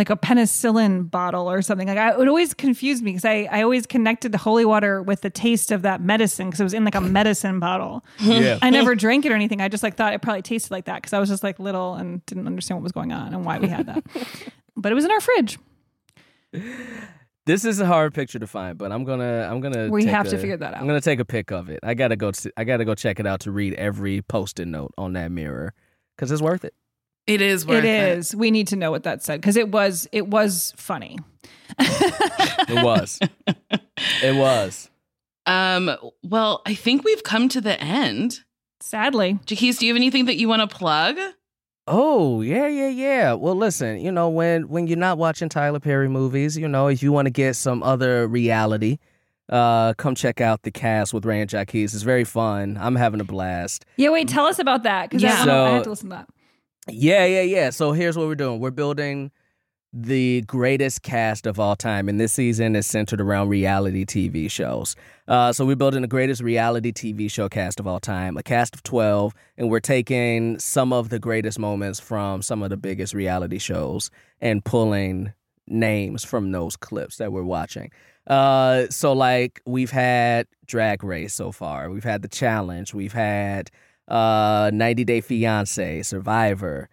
like 0.00 0.08
a 0.08 0.16
penicillin 0.16 1.10
bottle 1.10 1.50
or 1.50 1.60
something. 1.60 1.86
Like 1.86 1.98
I, 1.98 2.18
it 2.18 2.26
always 2.26 2.54
confuse 2.54 3.02
me 3.02 3.10
because 3.10 3.26
I, 3.26 3.46
I 3.50 3.62
always 3.62 3.84
connected 3.84 4.32
the 4.32 4.38
holy 4.38 4.64
water 4.64 5.02
with 5.02 5.20
the 5.20 5.28
taste 5.28 5.70
of 5.70 5.82
that 5.82 6.00
medicine 6.00 6.46
because 6.46 6.58
it 6.58 6.64
was 6.64 6.72
in 6.72 6.86
like 6.86 6.94
a 6.94 7.02
medicine 7.02 7.60
bottle. 7.60 8.02
Yeah. 8.18 8.58
I 8.62 8.70
never 8.70 8.94
drank 8.94 9.26
it 9.26 9.32
or 9.32 9.34
anything. 9.34 9.60
I 9.60 9.68
just 9.68 9.82
like 9.82 9.96
thought 9.96 10.14
it 10.14 10.22
probably 10.22 10.40
tasted 10.40 10.70
like 10.70 10.86
that 10.86 11.02
because 11.02 11.12
I 11.12 11.18
was 11.18 11.28
just 11.28 11.42
like 11.42 11.58
little 11.58 11.96
and 11.96 12.24
didn't 12.24 12.46
understand 12.46 12.78
what 12.78 12.82
was 12.82 12.92
going 12.92 13.12
on 13.12 13.34
and 13.34 13.44
why 13.44 13.58
we 13.58 13.68
had 13.68 13.86
that. 13.86 14.02
but 14.76 14.90
it 14.90 14.94
was 14.94 15.04
in 15.04 15.10
our 15.10 15.20
fridge. 15.20 15.58
This 17.44 17.66
is 17.66 17.78
a 17.78 17.86
hard 17.86 18.14
picture 18.14 18.38
to 18.38 18.46
find, 18.46 18.78
but 18.78 18.92
I'm 18.92 19.04
gonna 19.04 19.46
I'm 19.50 19.60
gonna 19.60 19.90
We 19.90 20.04
take 20.04 20.12
have 20.12 20.28
to 20.30 20.38
figure 20.38 20.56
that 20.56 20.74
out. 20.74 20.80
I'm 20.80 20.86
gonna 20.86 21.02
take 21.02 21.20
a 21.20 21.26
pic 21.26 21.50
of 21.50 21.68
it. 21.68 21.80
I 21.82 21.92
gotta 21.92 22.16
go. 22.16 22.30
To, 22.30 22.52
I 22.56 22.64
gotta 22.64 22.86
go 22.86 22.94
check 22.94 23.20
it 23.20 23.26
out 23.26 23.40
to 23.40 23.50
read 23.50 23.74
every 23.74 24.22
post-it 24.22 24.66
note 24.66 24.94
on 24.96 25.12
that 25.12 25.30
mirror 25.30 25.74
because 26.16 26.30
it's 26.30 26.40
worth 26.40 26.64
it. 26.64 26.74
It 27.26 27.40
is 27.40 27.66
worth 27.66 27.84
It 27.84 27.84
it. 27.84 28.18
is. 28.18 28.34
We 28.34 28.50
need 28.50 28.66
to 28.68 28.76
know 28.76 28.90
what 28.90 29.04
that 29.04 29.22
said 29.22 29.40
because 29.40 29.56
it 29.56 29.68
was 29.70 30.08
it 30.12 30.26
was 30.28 30.72
funny. 30.76 31.18
It 31.78 32.84
was. 32.84 33.18
it 34.22 34.34
was. 34.36 34.90
Um. 35.46 35.90
Well, 36.22 36.62
I 36.66 36.74
think 36.74 37.04
we've 37.04 37.22
come 37.22 37.48
to 37.50 37.60
the 37.60 37.80
end. 37.80 38.40
Sadly, 38.80 39.38
Jacquis, 39.46 39.78
do 39.78 39.86
you 39.86 39.92
have 39.92 39.96
anything 39.96 40.24
that 40.26 40.36
you 40.36 40.48
want 40.48 40.68
to 40.68 40.76
plug? 40.76 41.16
Oh 41.86 42.40
yeah, 42.40 42.66
yeah, 42.68 42.88
yeah. 42.88 43.32
Well, 43.34 43.54
listen, 43.54 44.00
you 44.00 44.12
know 44.12 44.28
when 44.28 44.68
when 44.68 44.86
you're 44.86 44.98
not 44.98 45.18
watching 45.18 45.48
Tyler 45.48 45.80
Perry 45.80 46.08
movies, 46.08 46.56
you 46.56 46.68
know 46.68 46.86
if 46.88 47.02
you 47.02 47.12
want 47.12 47.26
to 47.26 47.30
get 47.30 47.56
some 47.56 47.82
other 47.82 48.26
reality, 48.28 48.98
uh, 49.48 49.94
come 49.94 50.14
check 50.14 50.40
out 50.40 50.62
the 50.62 50.70
cast 50.70 51.12
with 51.12 51.24
Rae 51.24 51.40
and 51.40 51.50
Jacquis. 51.50 51.84
It's 51.94 52.02
very 52.02 52.24
fun. 52.24 52.78
I'm 52.80 52.96
having 52.96 53.20
a 53.20 53.24
blast. 53.24 53.84
Yeah, 53.96 54.10
wait, 54.10 54.28
tell 54.28 54.46
us 54.46 54.58
about 54.58 54.82
that 54.84 55.10
because 55.10 55.22
Yeah. 55.22 55.34
I, 55.42 55.46
wanna- 55.46 55.52
I 55.62 55.70
have 55.74 55.82
to 55.84 55.90
listen 55.90 56.10
to 56.10 56.16
that. 56.16 56.28
Yeah, 56.88 57.24
yeah, 57.24 57.42
yeah. 57.42 57.70
So 57.70 57.92
here's 57.92 58.16
what 58.16 58.26
we're 58.26 58.34
doing. 58.34 58.60
We're 58.60 58.70
building 58.70 59.30
the 59.92 60.42
greatest 60.42 61.02
cast 61.02 61.46
of 61.46 61.58
all 61.58 61.74
time, 61.74 62.08
and 62.08 62.20
this 62.20 62.32
season 62.32 62.76
is 62.76 62.86
centered 62.86 63.20
around 63.20 63.48
reality 63.48 64.04
TV 64.04 64.50
shows. 64.50 64.94
Uh, 65.26 65.52
so 65.52 65.66
we're 65.66 65.76
building 65.76 66.02
the 66.02 66.08
greatest 66.08 66.42
reality 66.42 66.92
TV 66.92 67.30
show 67.30 67.48
cast 67.48 67.80
of 67.80 67.86
all 67.86 67.98
time, 67.98 68.36
a 68.36 68.42
cast 68.42 68.74
of 68.74 68.82
12, 68.84 69.34
and 69.58 69.68
we're 69.68 69.80
taking 69.80 70.58
some 70.58 70.92
of 70.92 71.08
the 71.08 71.18
greatest 71.18 71.58
moments 71.58 71.98
from 71.98 72.40
some 72.40 72.62
of 72.62 72.70
the 72.70 72.76
biggest 72.76 73.14
reality 73.14 73.58
shows 73.58 74.10
and 74.40 74.64
pulling 74.64 75.32
names 75.66 76.24
from 76.24 76.52
those 76.52 76.76
clips 76.76 77.16
that 77.16 77.32
we're 77.32 77.42
watching. 77.42 77.90
Uh, 78.26 78.86
so 78.90 79.12
like 79.12 79.60
we've 79.66 79.90
had 79.90 80.46
Drag 80.66 81.02
Race 81.02 81.34
so 81.34 81.50
far, 81.50 81.90
we've 81.90 82.04
had 82.04 82.22
the 82.22 82.28
challenge, 82.28 82.94
we've 82.94 83.12
had 83.12 83.70
uh 84.10 84.70
90 84.72 85.04
Day 85.04 85.20
Fiance, 85.20 86.02
Survivor, 86.02 86.88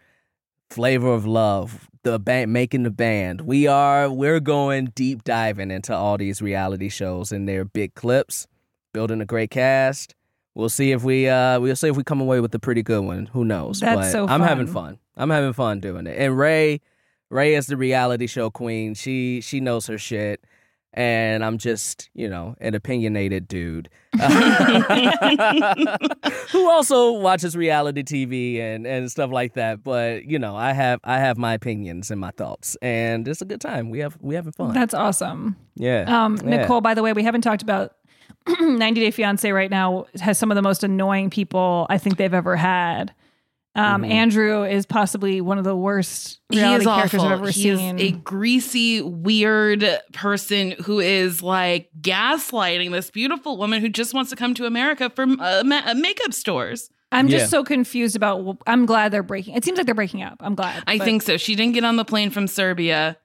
Flavor 0.69 1.13
of 1.13 1.25
Love, 1.25 1.89
the 2.03 2.19
band 2.19 2.53
making 2.53 2.83
the 2.83 2.91
band. 2.91 3.41
We 3.41 3.67
are 3.67 4.09
we're 4.09 4.39
going 4.39 4.91
deep 4.95 5.23
diving 5.23 5.71
into 5.71 5.93
all 5.95 6.17
these 6.17 6.41
reality 6.41 6.89
shows 6.89 7.31
and 7.31 7.47
their 7.47 7.65
big 7.65 7.95
clips, 7.95 8.47
building 8.93 9.21
a 9.21 9.25
great 9.25 9.51
cast. 9.51 10.15
We'll 10.55 10.69
see 10.69 10.91
if 10.91 11.03
we 11.03 11.27
uh 11.27 11.59
we'll 11.59 11.75
see 11.75 11.89
if 11.89 11.97
we 11.97 12.03
come 12.03 12.21
away 12.21 12.39
with 12.39 12.53
a 12.55 12.59
pretty 12.59 12.83
good 12.83 13.03
one. 13.03 13.27
Who 13.27 13.45
knows? 13.45 13.79
That's 13.79 14.07
but 14.07 14.11
so 14.11 14.27
I'm 14.27 14.41
having 14.41 14.67
fun. 14.67 14.73
fun. 14.73 14.99
I'm 15.15 15.29
having 15.29 15.53
fun 15.53 15.79
doing 15.79 16.07
it. 16.07 16.17
And 16.17 16.37
Rae 16.37 16.81
Rae 17.29 17.55
is 17.55 17.67
the 17.67 17.77
reality 17.77 18.27
show 18.27 18.49
queen. 18.49 18.93
She 18.93 19.41
she 19.41 19.59
knows 19.59 19.87
her 19.87 19.97
shit. 19.97 20.43
And 20.97 21.45
I'm 21.45 21.59
just, 21.59 22.09
you 22.15 22.27
know, 22.27 22.55
an 22.59 22.73
opinionated 22.73 23.47
dude 23.47 23.87
who 26.51 26.69
also 26.69 27.11
watches 27.11 27.55
reality 27.55 28.01
TV 28.01 28.59
and, 28.59 28.87
and 28.87 29.11
stuff 29.11 29.29
like 29.29 29.53
that. 29.53 29.83
But 29.83 30.25
you 30.25 30.39
know, 30.39 30.55
I 30.55 30.73
have 30.73 30.99
I 31.03 31.19
have 31.19 31.37
my 31.37 31.53
opinions 31.53 32.09
and 32.09 32.19
my 32.19 32.31
thoughts, 32.31 32.75
and 32.81 33.27
it's 33.27 33.43
a 33.43 33.45
good 33.45 33.61
time. 33.61 33.91
We 33.91 33.99
have 33.99 34.17
we 34.21 34.33
having 34.33 34.53
fun. 34.53 34.73
That's 34.73 34.95
awesome. 34.95 35.55
yeah. 35.75 36.05
Um, 36.07 36.37
yeah. 36.37 36.61
Nicole, 36.61 36.81
by 36.81 36.95
the 36.95 37.03
way, 37.03 37.13
we 37.13 37.21
haven't 37.21 37.41
talked 37.41 37.61
about 37.61 37.93
90 38.59 38.99
Day 38.99 39.11
Fiance 39.11 39.51
right 39.51 39.69
now 39.69 40.05
has 40.19 40.39
some 40.39 40.49
of 40.49 40.55
the 40.55 40.63
most 40.63 40.83
annoying 40.83 41.29
people 41.29 41.85
I 41.91 41.99
think 41.99 42.17
they've 42.17 42.33
ever 42.33 42.55
had. 42.55 43.13
Um, 43.77 44.01
Mhm. 44.01 44.09
Andrew 44.11 44.63
is 44.63 44.85
possibly 44.85 45.39
one 45.39 45.57
of 45.57 45.63
the 45.63 45.75
worst 45.75 46.39
He 46.49 46.57
reality 46.57 46.81
is 46.81 46.87
characters 46.87 47.19
awful. 47.21 47.31
I've 47.31 47.39
ever 47.39 47.49
he 47.51 47.61
seen. 47.75 47.99
is 47.99 48.01
a 48.01 48.11
greasy, 48.17 49.01
weird 49.01 49.85
person 50.13 50.71
who 50.83 50.99
is 50.99 51.43
like 51.43 51.89
gaslighting 52.01 52.91
this 52.91 53.11
beautiful 53.11 53.57
woman 53.57 53.81
who 53.81 53.89
just 53.89 54.13
wants 54.13 54.31
to 54.31 54.35
come 54.35 54.53
to 54.55 54.65
America 54.65 55.09
for 55.11 55.23
uh, 55.23 55.63
ma- 55.63 55.83
uh, 55.85 55.93
makeup 55.93 56.33
stores. 56.33 56.89
I'm 57.11 57.29
just 57.29 57.43
Yeah. 57.43 57.47
so 57.49 57.63
confused 57.63 58.15
about. 58.17 58.57
I'm 58.67 58.85
glad 58.85 59.11
they're 59.11 59.23
breaking. 59.23 59.55
It 59.55 59.63
seems 59.63 59.77
like 59.77 59.85
they're 59.85 59.95
breaking 59.95 60.23
up. 60.23 60.37
I'm 60.41 60.55
glad. 60.55 60.83
I 60.87 60.97
but- 60.97 61.05
think 61.05 61.21
so. 61.21 61.37
She 61.37 61.55
didn't 61.55 61.73
get 61.73 61.85
on 61.85 61.95
the 61.95 62.03
plane 62.03 62.31
from 62.31 62.47
Serbia. 62.47 63.17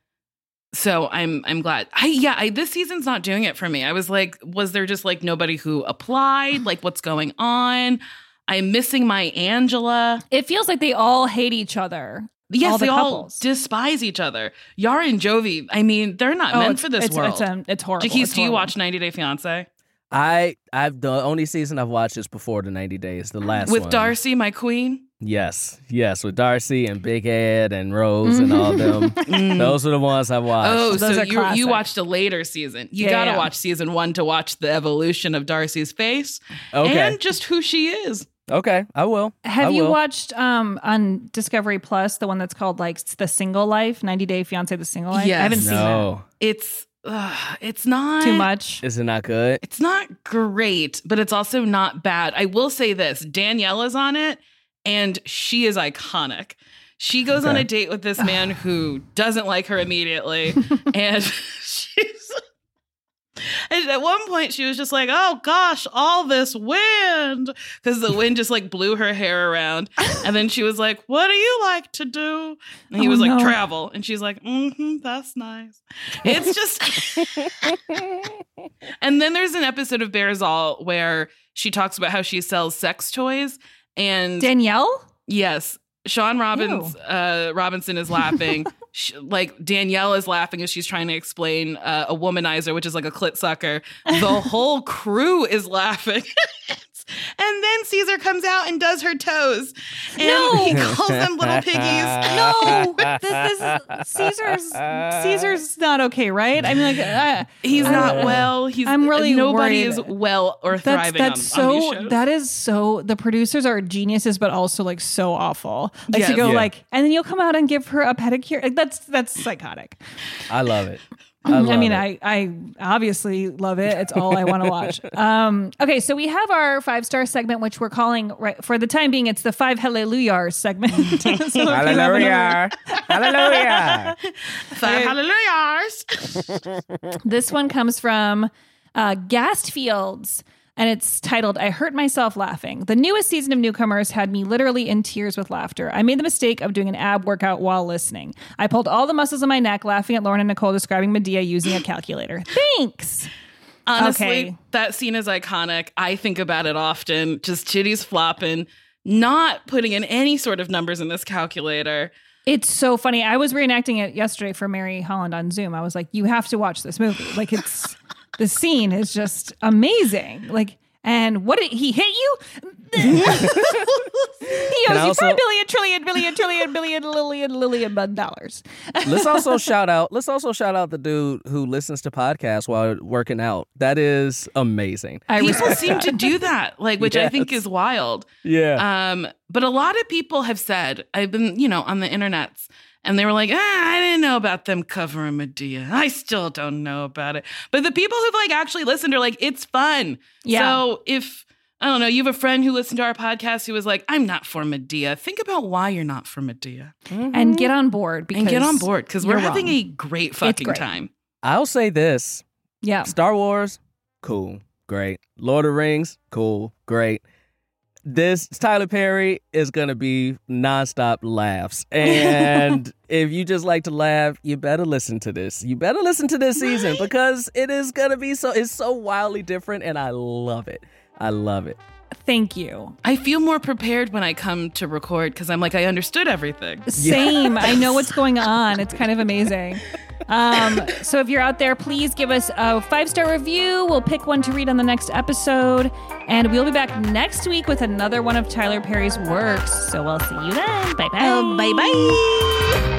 So 0.74 1.08
I'm 1.10 1.42
I'm 1.46 1.60
glad. 1.62 1.88
I 1.92 2.06
yeah, 2.06 2.34
I, 2.36 2.48
this 2.50 2.70
season's 2.70 3.04
not 3.06 3.22
doing 3.22 3.44
it 3.44 3.56
for 3.56 3.68
me. 3.68 3.84
I 3.84 3.92
was 3.92 4.08
like, 4.08 4.38
was 4.42 4.72
there 4.72 4.86
just 4.86 5.04
like 5.04 5.22
nobody 5.22 5.56
who 5.56 5.82
applied? 5.84 6.64
Like 6.64 6.82
what's 6.82 7.00
going 7.00 7.32
on? 7.38 8.00
I'm 8.52 8.72
missing 8.72 9.06
my 9.06 9.22
Angela. 9.34 10.20
It 10.30 10.46
feels 10.46 10.68
like 10.68 10.80
they 10.80 10.92
all 10.92 11.26
hate 11.26 11.52
each 11.52 11.76
other. 11.76 12.28
Yes, 12.50 12.72
all 12.72 12.78
the 12.78 12.84
they 12.84 12.88
couples. 12.90 13.12
all 13.12 13.50
despise 13.50 14.04
each 14.04 14.20
other. 14.20 14.52
Yara 14.76 15.06
and 15.06 15.18
Jovi, 15.20 15.66
I 15.70 15.82
mean, 15.82 16.16
they're 16.18 16.34
not 16.34 16.54
Oh, 16.54 16.58
meant 16.58 16.72
it's- 16.72 16.80
for 16.82 16.88
this 16.90 17.04
it's- 17.06 17.16
world. 17.16 17.30
it's, 17.32 17.40
um, 17.40 17.64
it's 17.66 17.82
horrible. 17.82 18.06
Jacquis, 18.08 18.22
It's 18.24 18.34
do 18.34 18.42
you 18.42 18.52
watch 18.52 18.76
90 18.76 18.98
Day 18.98 19.10
Fiance? 19.10 19.66
I 20.14 20.56
I've 20.70 21.00
the 21.00 21.08
only 21.22 21.46
season 21.46 21.78
I've 21.78 21.88
watched 21.88 22.18
is 22.18 22.26
before 22.28 22.60
the 22.60 22.70
90 22.70 22.98
days, 22.98 23.30
the 23.30 23.40
last 23.40 23.72
With 23.72 23.82
one. 23.84 23.90
Darcy, 23.90 24.34
my 24.34 24.50
queen? 24.50 25.06
Yes, 25.24 25.80
yes, 25.88 26.22
with 26.24 26.34
Darcy 26.34 26.84
and 26.86 27.00
Big 27.00 27.24
Ed 27.26 27.72
and 27.72 27.94
Rose 27.94 28.38
and 28.38 28.52
all 28.52 28.72
them. 28.76 29.10
Mm. 29.12 29.56
Those 29.56 29.86
are 29.86 29.90
the 29.90 29.98
ones 30.00 30.30
I 30.30 30.38
watched. 30.38 30.70
Oh, 30.78 30.96
Those 30.96 31.16
so 31.16 31.22
you, 31.22 31.32
classic. 31.38 31.58
you 31.58 31.68
watched 31.68 31.96
a 31.96 32.02
later 32.02 32.42
season. 32.44 32.88
You 32.90 33.04
Yeah, 33.06 33.10
got 33.12 33.24
to 33.26 33.30
yeah. 33.30 33.36
watch 33.38 33.54
season 33.54 33.92
one 33.94 34.12
to 34.14 34.24
watch 34.24 34.58
the 34.58 34.70
evolution 34.70 35.34
of 35.34 35.46
Darcy's 35.46 35.92
face 35.92 36.40
Okay. 36.74 36.98
and 37.00 37.18
just 37.20 37.44
who 37.44 37.62
she 37.62 37.86
is. 37.88 38.26
Okay, 38.50 38.84
I 38.94 39.04
will. 39.04 39.32
Have 39.44 39.68
I 39.68 39.70
you 39.70 39.84
will. 39.84 39.90
watched 39.90 40.32
um 40.34 40.80
on 40.82 41.28
Discovery 41.32 41.78
Plus 41.78 42.18
the 42.18 42.26
one 42.26 42.38
that's 42.38 42.54
called 42.54 42.80
like 42.80 42.98
the 43.16 43.28
Single 43.28 43.66
Life, 43.66 44.02
90 44.02 44.26
Day 44.26 44.42
Fiance, 44.44 44.74
the 44.74 44.84
Single 44.84 45.12
Life? 45.12 45.26
I 45.26 45.28
haven't 45.28 45.60
seen 45.60 45.74
that. 45.74 46.18
It's 46.40 46.86
uh, 47.04 47.56
it's 47.60 47.84
not 47.86 48.22
Too 48.24 48.34
much. 48.34 48.82
is 48.84 48.96
it 48.98 49.04
not 49.04 49.22
good? 49.24 49.58
It's 49.62 49.80
not 49.80 50.22
great, 50.24 51.02
but 51.04 51.18
it's 51.18 51.32
also 51.32 51.64
not 51.64 52.02
bad. 52.02 52.32
I 52.36 52.46
will 52.46 52.70
say 52.70 52.92
this: 52.92 53.20
Danielle 53.20 53.82
is 53.82 53.94
on 53.94 54.16
it, 54.16 54.38
and 54.84 55.18
she 55.24 55.66
is 55.66 55.76
iconic. 55.76 56.52
She 56.98 57.24
goes 57.24 57.44
on 57.44 57.56
a 57.56 57.64
date 57.64 57.90
with 57.90 58.02
this 58.02 58.22
man 58.22 58.50
who 58.50 59.00
doesn't 59.16 59.46
like 59.46 59.66
her 59.66 59.78
immediately, 59.78 60.54
and 60.94 61.22
she's. 61.62 62.32
And 63.70 63.88
at 63.90 64.02
one 64.02 64.28
point, 64.28 64.52
she 64.52 64.66
was 64.66 64.76
just 64.76 64.92
like, 64.92 65.08
"Oh 65.10 65.40
gosh, 65.42 65.86
all 65.92 66.24
this 66.24 66.54
wind," 66.54 67.54
because 67.82 68.00
the 68.00 68.12
wind 68.12 68.36
just 68.36 68.50
like 68.50 68.70
blew 68.70 68.94
her 68.96 69.14
hair 69.14 69.50
around. 69.50 69.88
And 70.24 70.36
then 70.36 70.48
she 70.50 70.62
was 70.62 70.78
like, 70.78 71.02
"What 71.06 71.28
do 71.28 71.34
you 71.34 71.58
like 71.62 71.90
to 71.92 72.04
do?" 72.04 72.56
And 72.90 73.00
he 73.00 73.06
Oh, 73.08 73.10
was 73.10 73.20
like, 73.20 73.30
no. 73.30 73.38
"Travel." 73.40 73.90
And 73.94 74.04
she's 74.04 74.20
like, 74.20 74.42
"Mm-hmm, 74.42 74.98
that's 75.02 75.34
nice." 75.36 75.80
It's 76.24 76.54
just. 76.54 77.18
and 79.00 79.20
then 79.20 79.32
there's 79.32 79.54
an 79.54 79.64
episode 79.64 80.02
of 80.02 80.12
Bares 80.12 80.42
All 80.42 80.84
where 80.84 81.28
she 81.54 81.70
talks 81.70 81.98
about 81.98 82.10
how 82.10 82.22
she 82.22 82.40
sells 82.40 82.74
sex 82.76 83.10
toys, 83.10 83.58
and 83.96 84.40
Danielle? 84.40 85.04
Yes. 85.26 85.78
Shaun 86.06 86.38
Robbins 86.38 86.96
uh, 86.96 87.52
Robinson 87.54 87.96
is 87.96 88.10
laughing. 88.10 88.66
Sh 88.92 89.12
like 89.22 89.62
Danielle 89.64 90.14
is 90.14 90.26
laughing 90.28 90.62
as 90.62 90.70
she's 90.70 90.86
trying 90.86 91.08
to 91.08 91.14
explain 91.14 91.76
uh, 91.78 92.06
a 92.08 92.14
womanizer, 92.14 92.74
which 92.74 92.86
is 92.86 92.94
like 92.94 93.06
a 93.06 93.10
clit 93.10 93.36
sucker. 93.36 93.82
The 94.04 94.40
whole 94.44 94.82
crew 94.82 95.44
is 95.46 95.66
laughing. 95.66 96.22
and 97.38 97.62
then 97.64 97.84
Caesar 97.84 98.18
comes 98.18 98.44
out 98.44 98.68
and 98.68 98.80
does 98.80 99.02
her 99.02 99.14
toes. 99.14 99.74
And 100.18 100.28
No! 100.28 100.64
he 100.64 100.74
calls 100.74 101.08
them 101.08 101.36
little 101.36 101.60
piggies. 101.62 101.82
No, 102.32 102.94
this, 102.96 103.20
this 103.20 103.60
is 103.60 104.08
Caesar's. 104.08 104.70
Caesar's 105.22 105.78
not 105.78 106.00
okay, 106.00 106.30
right? 106.30 106.64
I 106.64 106.74
mean, 106.74 106.96
like 106.96 106.98
uh, 107.06 107.44
He's 107.62 107.84
I- 107.86 107.90
not 107.92 108.24
well. 108.24 108.66
He's 108.66 108.86
I'm 108.86 109.08
really 109.08 109.34
nobody 109.34 109.82
worried. 109.84 109.88
is 109.88 110.00
well 110.00 110.58
or 110.62 110.72
That's 110.78 110.82
thriving 110.84 111.18
that's 111.22 111.58
on, 111.58 111.64
on 111.64 111.72
these 111.74 111.82
so. 111.84 111.92
shows. 111.94 112.10
that 112.10 112.28
is 112.28 112.50
so. 112.50 113.02
The 113.02 113.16
producers 113.16 113.66
are 113.66 113.80
geniuses, 113.80 114.38
but 114.38 114.50
also 114.50 114.82
like 114.84 115.00
so 115.00 115.32
awful. 115.32 115.92
Like 116.12 116.26
to 116.26 116.34
go 116.34 116.48
Yeah. 116.50 116.56
like, 116.56 116.84
and 116.92 117.04
then 117.04 117.12
you'll 117.12 117.24
come 117.24 117.40
out 117.40 117.54
and 117.56 117.68
give 117.68 117.88
her 117.88 118.02
a 118.02 118.14
pedicure. 118.14 118.62
Like 118.62 118.74
that's 118.76 119.00
that's 119.00 119.38
psychotic. 119.42 119.96
I 120.50 120.62
love 120.62 120.86
it. 120.88 121.00
I, 121.44 121.58
I, 121.58 121.76
mean, 121.76 121.90
it. 121.92 121.96
I 121.96 122.18
I 122.22 122.52
obviously 122.80 123.48
love 123.48 123.78
it. 123.80 123.98
It's 123.98 124.12
all 124.12 124.36
I 124.36 124.44
want 124.44 124.62
to 124.62 124.70
watch. 124.70 125.00
Um, 125.16 125.70
okay, 125.80 126.00
so 126.00 126.14
we 126.16 126.26
have 126.28 126.50
our 126.50 126.80
five 126.80 127.04
star 127.06 127.26
segment, 127.26 127.60
which 127.60 127.80
we're 127.80 127.90
calling 127.90 128.32
right 128.38 128.62
for 128.64 128.78
the 128.78 128.86
time 128.86 129.10
being. 129.10 129.26
It's 129.26 129.42
the 129.42 129.52
five 129.52 129.78
hallelujah 129.78 130.50
segment. 130.50 130.92
So 131.22 131.30
if 131.30 131.54
you 131.54 131.66
have 131.68 131.86
another- 131.86 132.18
Hallelujah. 132.20 132.70
Hallelujah. 133.08 134.16
Five 134.70 135.04
hallelujahs. 135.04 136.04
This 137.24 137.52
one 137.52 137.68
comes 137.68 137.98
from 138.00 138.50
uh, 138.94 139.14
Gast 139.14 139.70
Fields, 139.70 140.44
and 140.76 140.88
it's 140.88 141.20
titled 141.20 141.58
"I 141.58 141.70
Hurt 141.70 141.94
Myself 141.94 142.36
Laughing." 142.36 142.80
The 142.80 142.96
newest 142.96 143.28
season 143.28 143.52
of 143.52 143.58
Newcomers 143.58 144.10
had 144.12 144.30
me 144.30 144.44
literally 144.44 144.88
in 144.88 145.02
tears 145.02 145.36
with 145.36 145.50
laughter. 145.50 145.90
I 145.92 146.02
made 146.02 146.18
the 146.18 146.22
mistake 146.22 146.60
of 146.60 146.72
doing 146.72 146.88
an 146.88 146.94
ab 146.94 147.24
workout 147.24 147.60
while 147.60 147.84
listening. 147.84 148.34
I 148.58 148.66
pulled 148.66 148.88
all 148.88 149.06
the 149.06 149.14
muscles 149.14 149.42
in 149.42 149.48
my 149.48 149.60
neck, 149.60 149.84
laughing 149.84 150.16
at 150.16 150.22
Lauren 150.22 150.40
and 150.40 150.48
Nicole 150.48 150.72
describing 150.72 151.10
Madea 151.12 151.46
using 151.46 151.74
a 151.74 151.80
calculator. 151.80 152.42
Thanks. 152.76 153.28
Honestly, 153.86 154.26
Okay. 154.26 154.56
that 154.70 154.94
scene 154.94 155.16
is 155.16 155.26
iconic. 155.26 155.88
I 155.96 156.14
think 156.16 156.38
about 156.38 156.66
it 156.66 156.76
often. 156.76 157.40
Just 157.42 157.66
titties 157.66 158.04
flopping, 158.04 158.68
not 159.04 159.66
putting 159.66 159.90
in 159.92 160.04
any 160.04 160.36
sort 160.36 160.60
of 160.60 160.70
numbers 160.70 161.00
in 161.00 161.08
this 161.08 161.24
calculator. 161.24 162.12
It's 162.46 162.70
so 162.70 162.96
funny. 162.96 163.22
I 163.24 163.36
was 163.36 163.52
reenacting 163.52 163.98
it 163.98 164.14
yesterday 164.14 164.52
for 164.52 164.68
Mary 164.68 165.00
Holland 165.00 165.34
on 165.34 165.50
Zoom. 165.50 165.74
I 165.74 165.80
was 165.80 165.94
like, 165.96 166.06
"You 166.12 166.24
have 166.24 166.46
to 166.48 166.58
watch 166.58 166.82
this 166.84 166.98
movie. 167.00 167.24
Like, 167.36 167.52
it's 167.52 167.91
the 168.42 168.48
scene 168.48 168.90
is 168.90 169.14
just 169.14 169.52
amazing. 169.62 170.48
Like, 170.48 170.76
and 171.04 171.44
what 171.46 171.60
did 171.60 171.70
he 171.70 171.92
hit 171.92 172.12
you? 172.12 172.36
he 172.92 173.22
owes 173.22 173.46
Can 174.86 174.96
I 174.96 175.02
you 175.02 175.08
also- 175.08 175.20
five 175.26 175.36
billion, 175.36 175.66
trillion, 175.68 176.04
billion, 176.04 176.34
trillion, 176.34 176.72
billion, 176.72 177.02
lillion, 177.04 177.50
lillion 177.52 178.14
dollars. 178.16 178.64
let's 179.06 179.26
also 179.26 179.58
shout 179.58 179.88
out. 179.88 180.10
Let's 180.12 180.28
also 180.28 180.52
shout 180.52 180.74
out 180.74 180.90
the 180.90 180.98
dude 180.98 181.42
who 181.46 181.66
listens 181.66 182.02
to 182.02 182.10
podcasts 182.10 182.66
while 182.66 182.96
working 183.00 183.40
out. 183.40 183.68
That 183.76 183.96
is 183.96 184.48
amazing. 184.56 185.20
I 185.28 185.40
People 185.40 185.70
seem 185.76 185.94
that. 185.94 186.02
to 186.02 186.12
do 186.12 186.38
that, 186.38 186.80
like 186.80 186.98
which 187.00 187.14
I 187.16 187.28
think 187.28 187.52
is 187.52 187.68
wild. 187.68 188.26
Yeah. 188.42 189.12
Um, 189.12 189.28
but 189.48 189.62
a 189.62 189.68
lot 189.70 189.98
of 190.00 190.08
people 190.08 190.42
have 190.42 190.58
said, 190.58 191.04
I've 191.14 191.30
been, 191.30 191.60
you 191.60 191.68
know, 191.68 191.82
on 191.82 192.00
the 192.00 192.08
internets, 192.08 192.66
and 193.04 193.18
they 193.18 193.24
were 193.24 193.32
like, 193.32 193.50
ah, 193.52 193.90
I 193.90 194.00
didn't 194.00 194.20
know 194.20 194.36
about 194.36 194.64
them 194.64 194.82
covering 194.82 195.34
Madea. 195.38 195.90
I 195.90 196.08
still 196.08 196.50
don't 196.50 196.82
know 196.82 197.04
about 197.04 197.36
it. 197.36 197.44
But 197.70 197.82
the 197.82 197.92
people 197.92 198.16
who've 198.18 198.34
like 198.34 198.50
actually 198.50 198.84
listened 198.84 199.14
are 199.14 199.18
like, 199.18 199.36
it's 199.40 199.64
fun. 199.64 200.18
Yeah. 200.44 200.60
So 200.60 201.02
if 201.06 201.44
I 201.80 201.86
don't 201.86 202.00
know, 202.00 202.06
you 202.06 202.22
have 202.24 202.32
a 202.32 202.38
friend 202.38 202.62
who 202.62 202.70
listened 202.70 202.98
to 202.98 203.02
our 203.02 203.12
podcast 203.12 203.66
who 203.66 203.72
was 203.72 203.84
like, 203.84 204.04
I'm 204.08 204.24
not 204.24 204.46
for 204.46 204.62
Madea. 204.62 205.18
Think 205.18 205.40
about 205.40 205.68
why 205.68 205.88
you're 205.88 206.04
not 206.04 206.28
for 206.28 206.40
Madea. 206.40 206.92
and 207.10 207.56
get 207.56 207.72
on 207.72 207.90
board 207.90 208.28
because 208.28 208.42
and 208.42 208.50
get 208.50 208.62
on 208.62 208.78
board 208.78 209.04
because 209.04 209.26
we're 209.26 209.38
having 209.38 209.66
wrong. 209.66 209.74
a 209.74 209.82
great 209.82 210.36
fucking 210.36 210.64
great. 210.64 210.76
time. 210.76 211.10
I'll 211.42 211.66
say 211.66 211.90
this: 211.90 212.44
yeah. 212.82 213.02
Star 213.02 213.34
Wars, 213.34 213.80
cool, 214.22 214.60
great. 214.86 215.18
Lord 215.38 215.64
of 215.64 215.70
the 215.70 215.74
Rings, 215.74 216.18
cool, 216.30 216.72
great. 216.86 217.22
This 218.04 218.48
Tyler 218.48 218.86
Perry 218.86 219.40
is 219.52 219.70
gonna 219.70 219.94
be 219.94 220.36
nonstop 220.48 221.18
laughs, 221.22 221.86
and 221.92 222.92
if 223.08 223.30
you 223.30 223.44
just 223.44 223.64
like 223.64 223.84
to 223.84 223.90
laugh, 223.90 224.38
you 224.42 224.56
better 224.56 224.84
listen 224.84 225.20
to 225.20 225.32
this. 225.32 225.64
You 225.64 225.76
better 225.76 226.00
listen 226.00 226.28
to 226.28 226.38
this 226.38 226.58
season 226.58 226.96
because 226.98 227.50
it 227.54 227.70
is 227.70 227.92
gonna 227.92 228.16
be 228.16 228.34
so. 228.34 228.50
It's 228.50 228.72
so 228.72 228.92
wildly 228.92 229.42
different, 229.42 229.84
and 229.84 229.98
I 229.98 230.10
love 230.10 230.68
it. 230.68 230.82
I 231.18 231.30
love 231.30 231.66
it. 231.66 231.76
Thank 232.14 232.56
you. 232.56 232.96
I 233.04 233.16
feel 233.16 233.40
more 233.40 233.58
prepared 233.58 234.12
when 234.12 234.22
I 234.22 234.34
come 234.34 234.70
to 234.72 234.86
record 234.86 235.32
because 235.32 235.50
I'm 235.50 235.60
like, 235.60 235.74
I 235.74 235.84
understood 235.84 236.28
everything. 236.28 236.82
Same. 236.88 237.58
I 237.58 237.74
know 237.74 237.92
what's 237.92 238.12
going 238.12 238.38
on. 238.38 238.80
It's 238.80 238.94
kind 238.94 239.10
of 239.10 239.18
amazing. 239.18 239.80
Um, 240.28 240.80
so 241.02 241.20
if 241.20 241.28
you're 241.28 241.40
out 241.40 241.58
there, 241.58 241.74
please 241.74 242.14
give 242.14 242.30
us 242.30 242.50
a 242.56 242.80
five 242.80 243.08
star 243.08 243.30
review. 243.30 243.86
We'll 243.86 244.02
pick 244.02 244.26
one 244.26 244.42
to 244.42 244.52
read 244.52 244.68
on 244.68 244.76
the 244.76 244.84
next 244.84 245.10
episode. 245.10 245.90
And 246.28 246.50
we'll 246.50 246.64
be 246.64 246.70
back 246.70 246.96
next 247.00 247.46
week 247.46 247.66
with 247.66 247.82
another 247.82 248.22
one 248.22 248.36
of 248.36 248.48
Tyler 248.48 248.80
Perry's 248.80 249.18
works. 249.18 249.90
So 249.90 250.02
we'll 250.02 250.20
see 250.20 250.34
you 250.34 250.52
then. 250.52 250.96
Bye 250.96 251.08
bye. 251.12 251.54
bye 251.56 251.72
bye. 251.76 252.98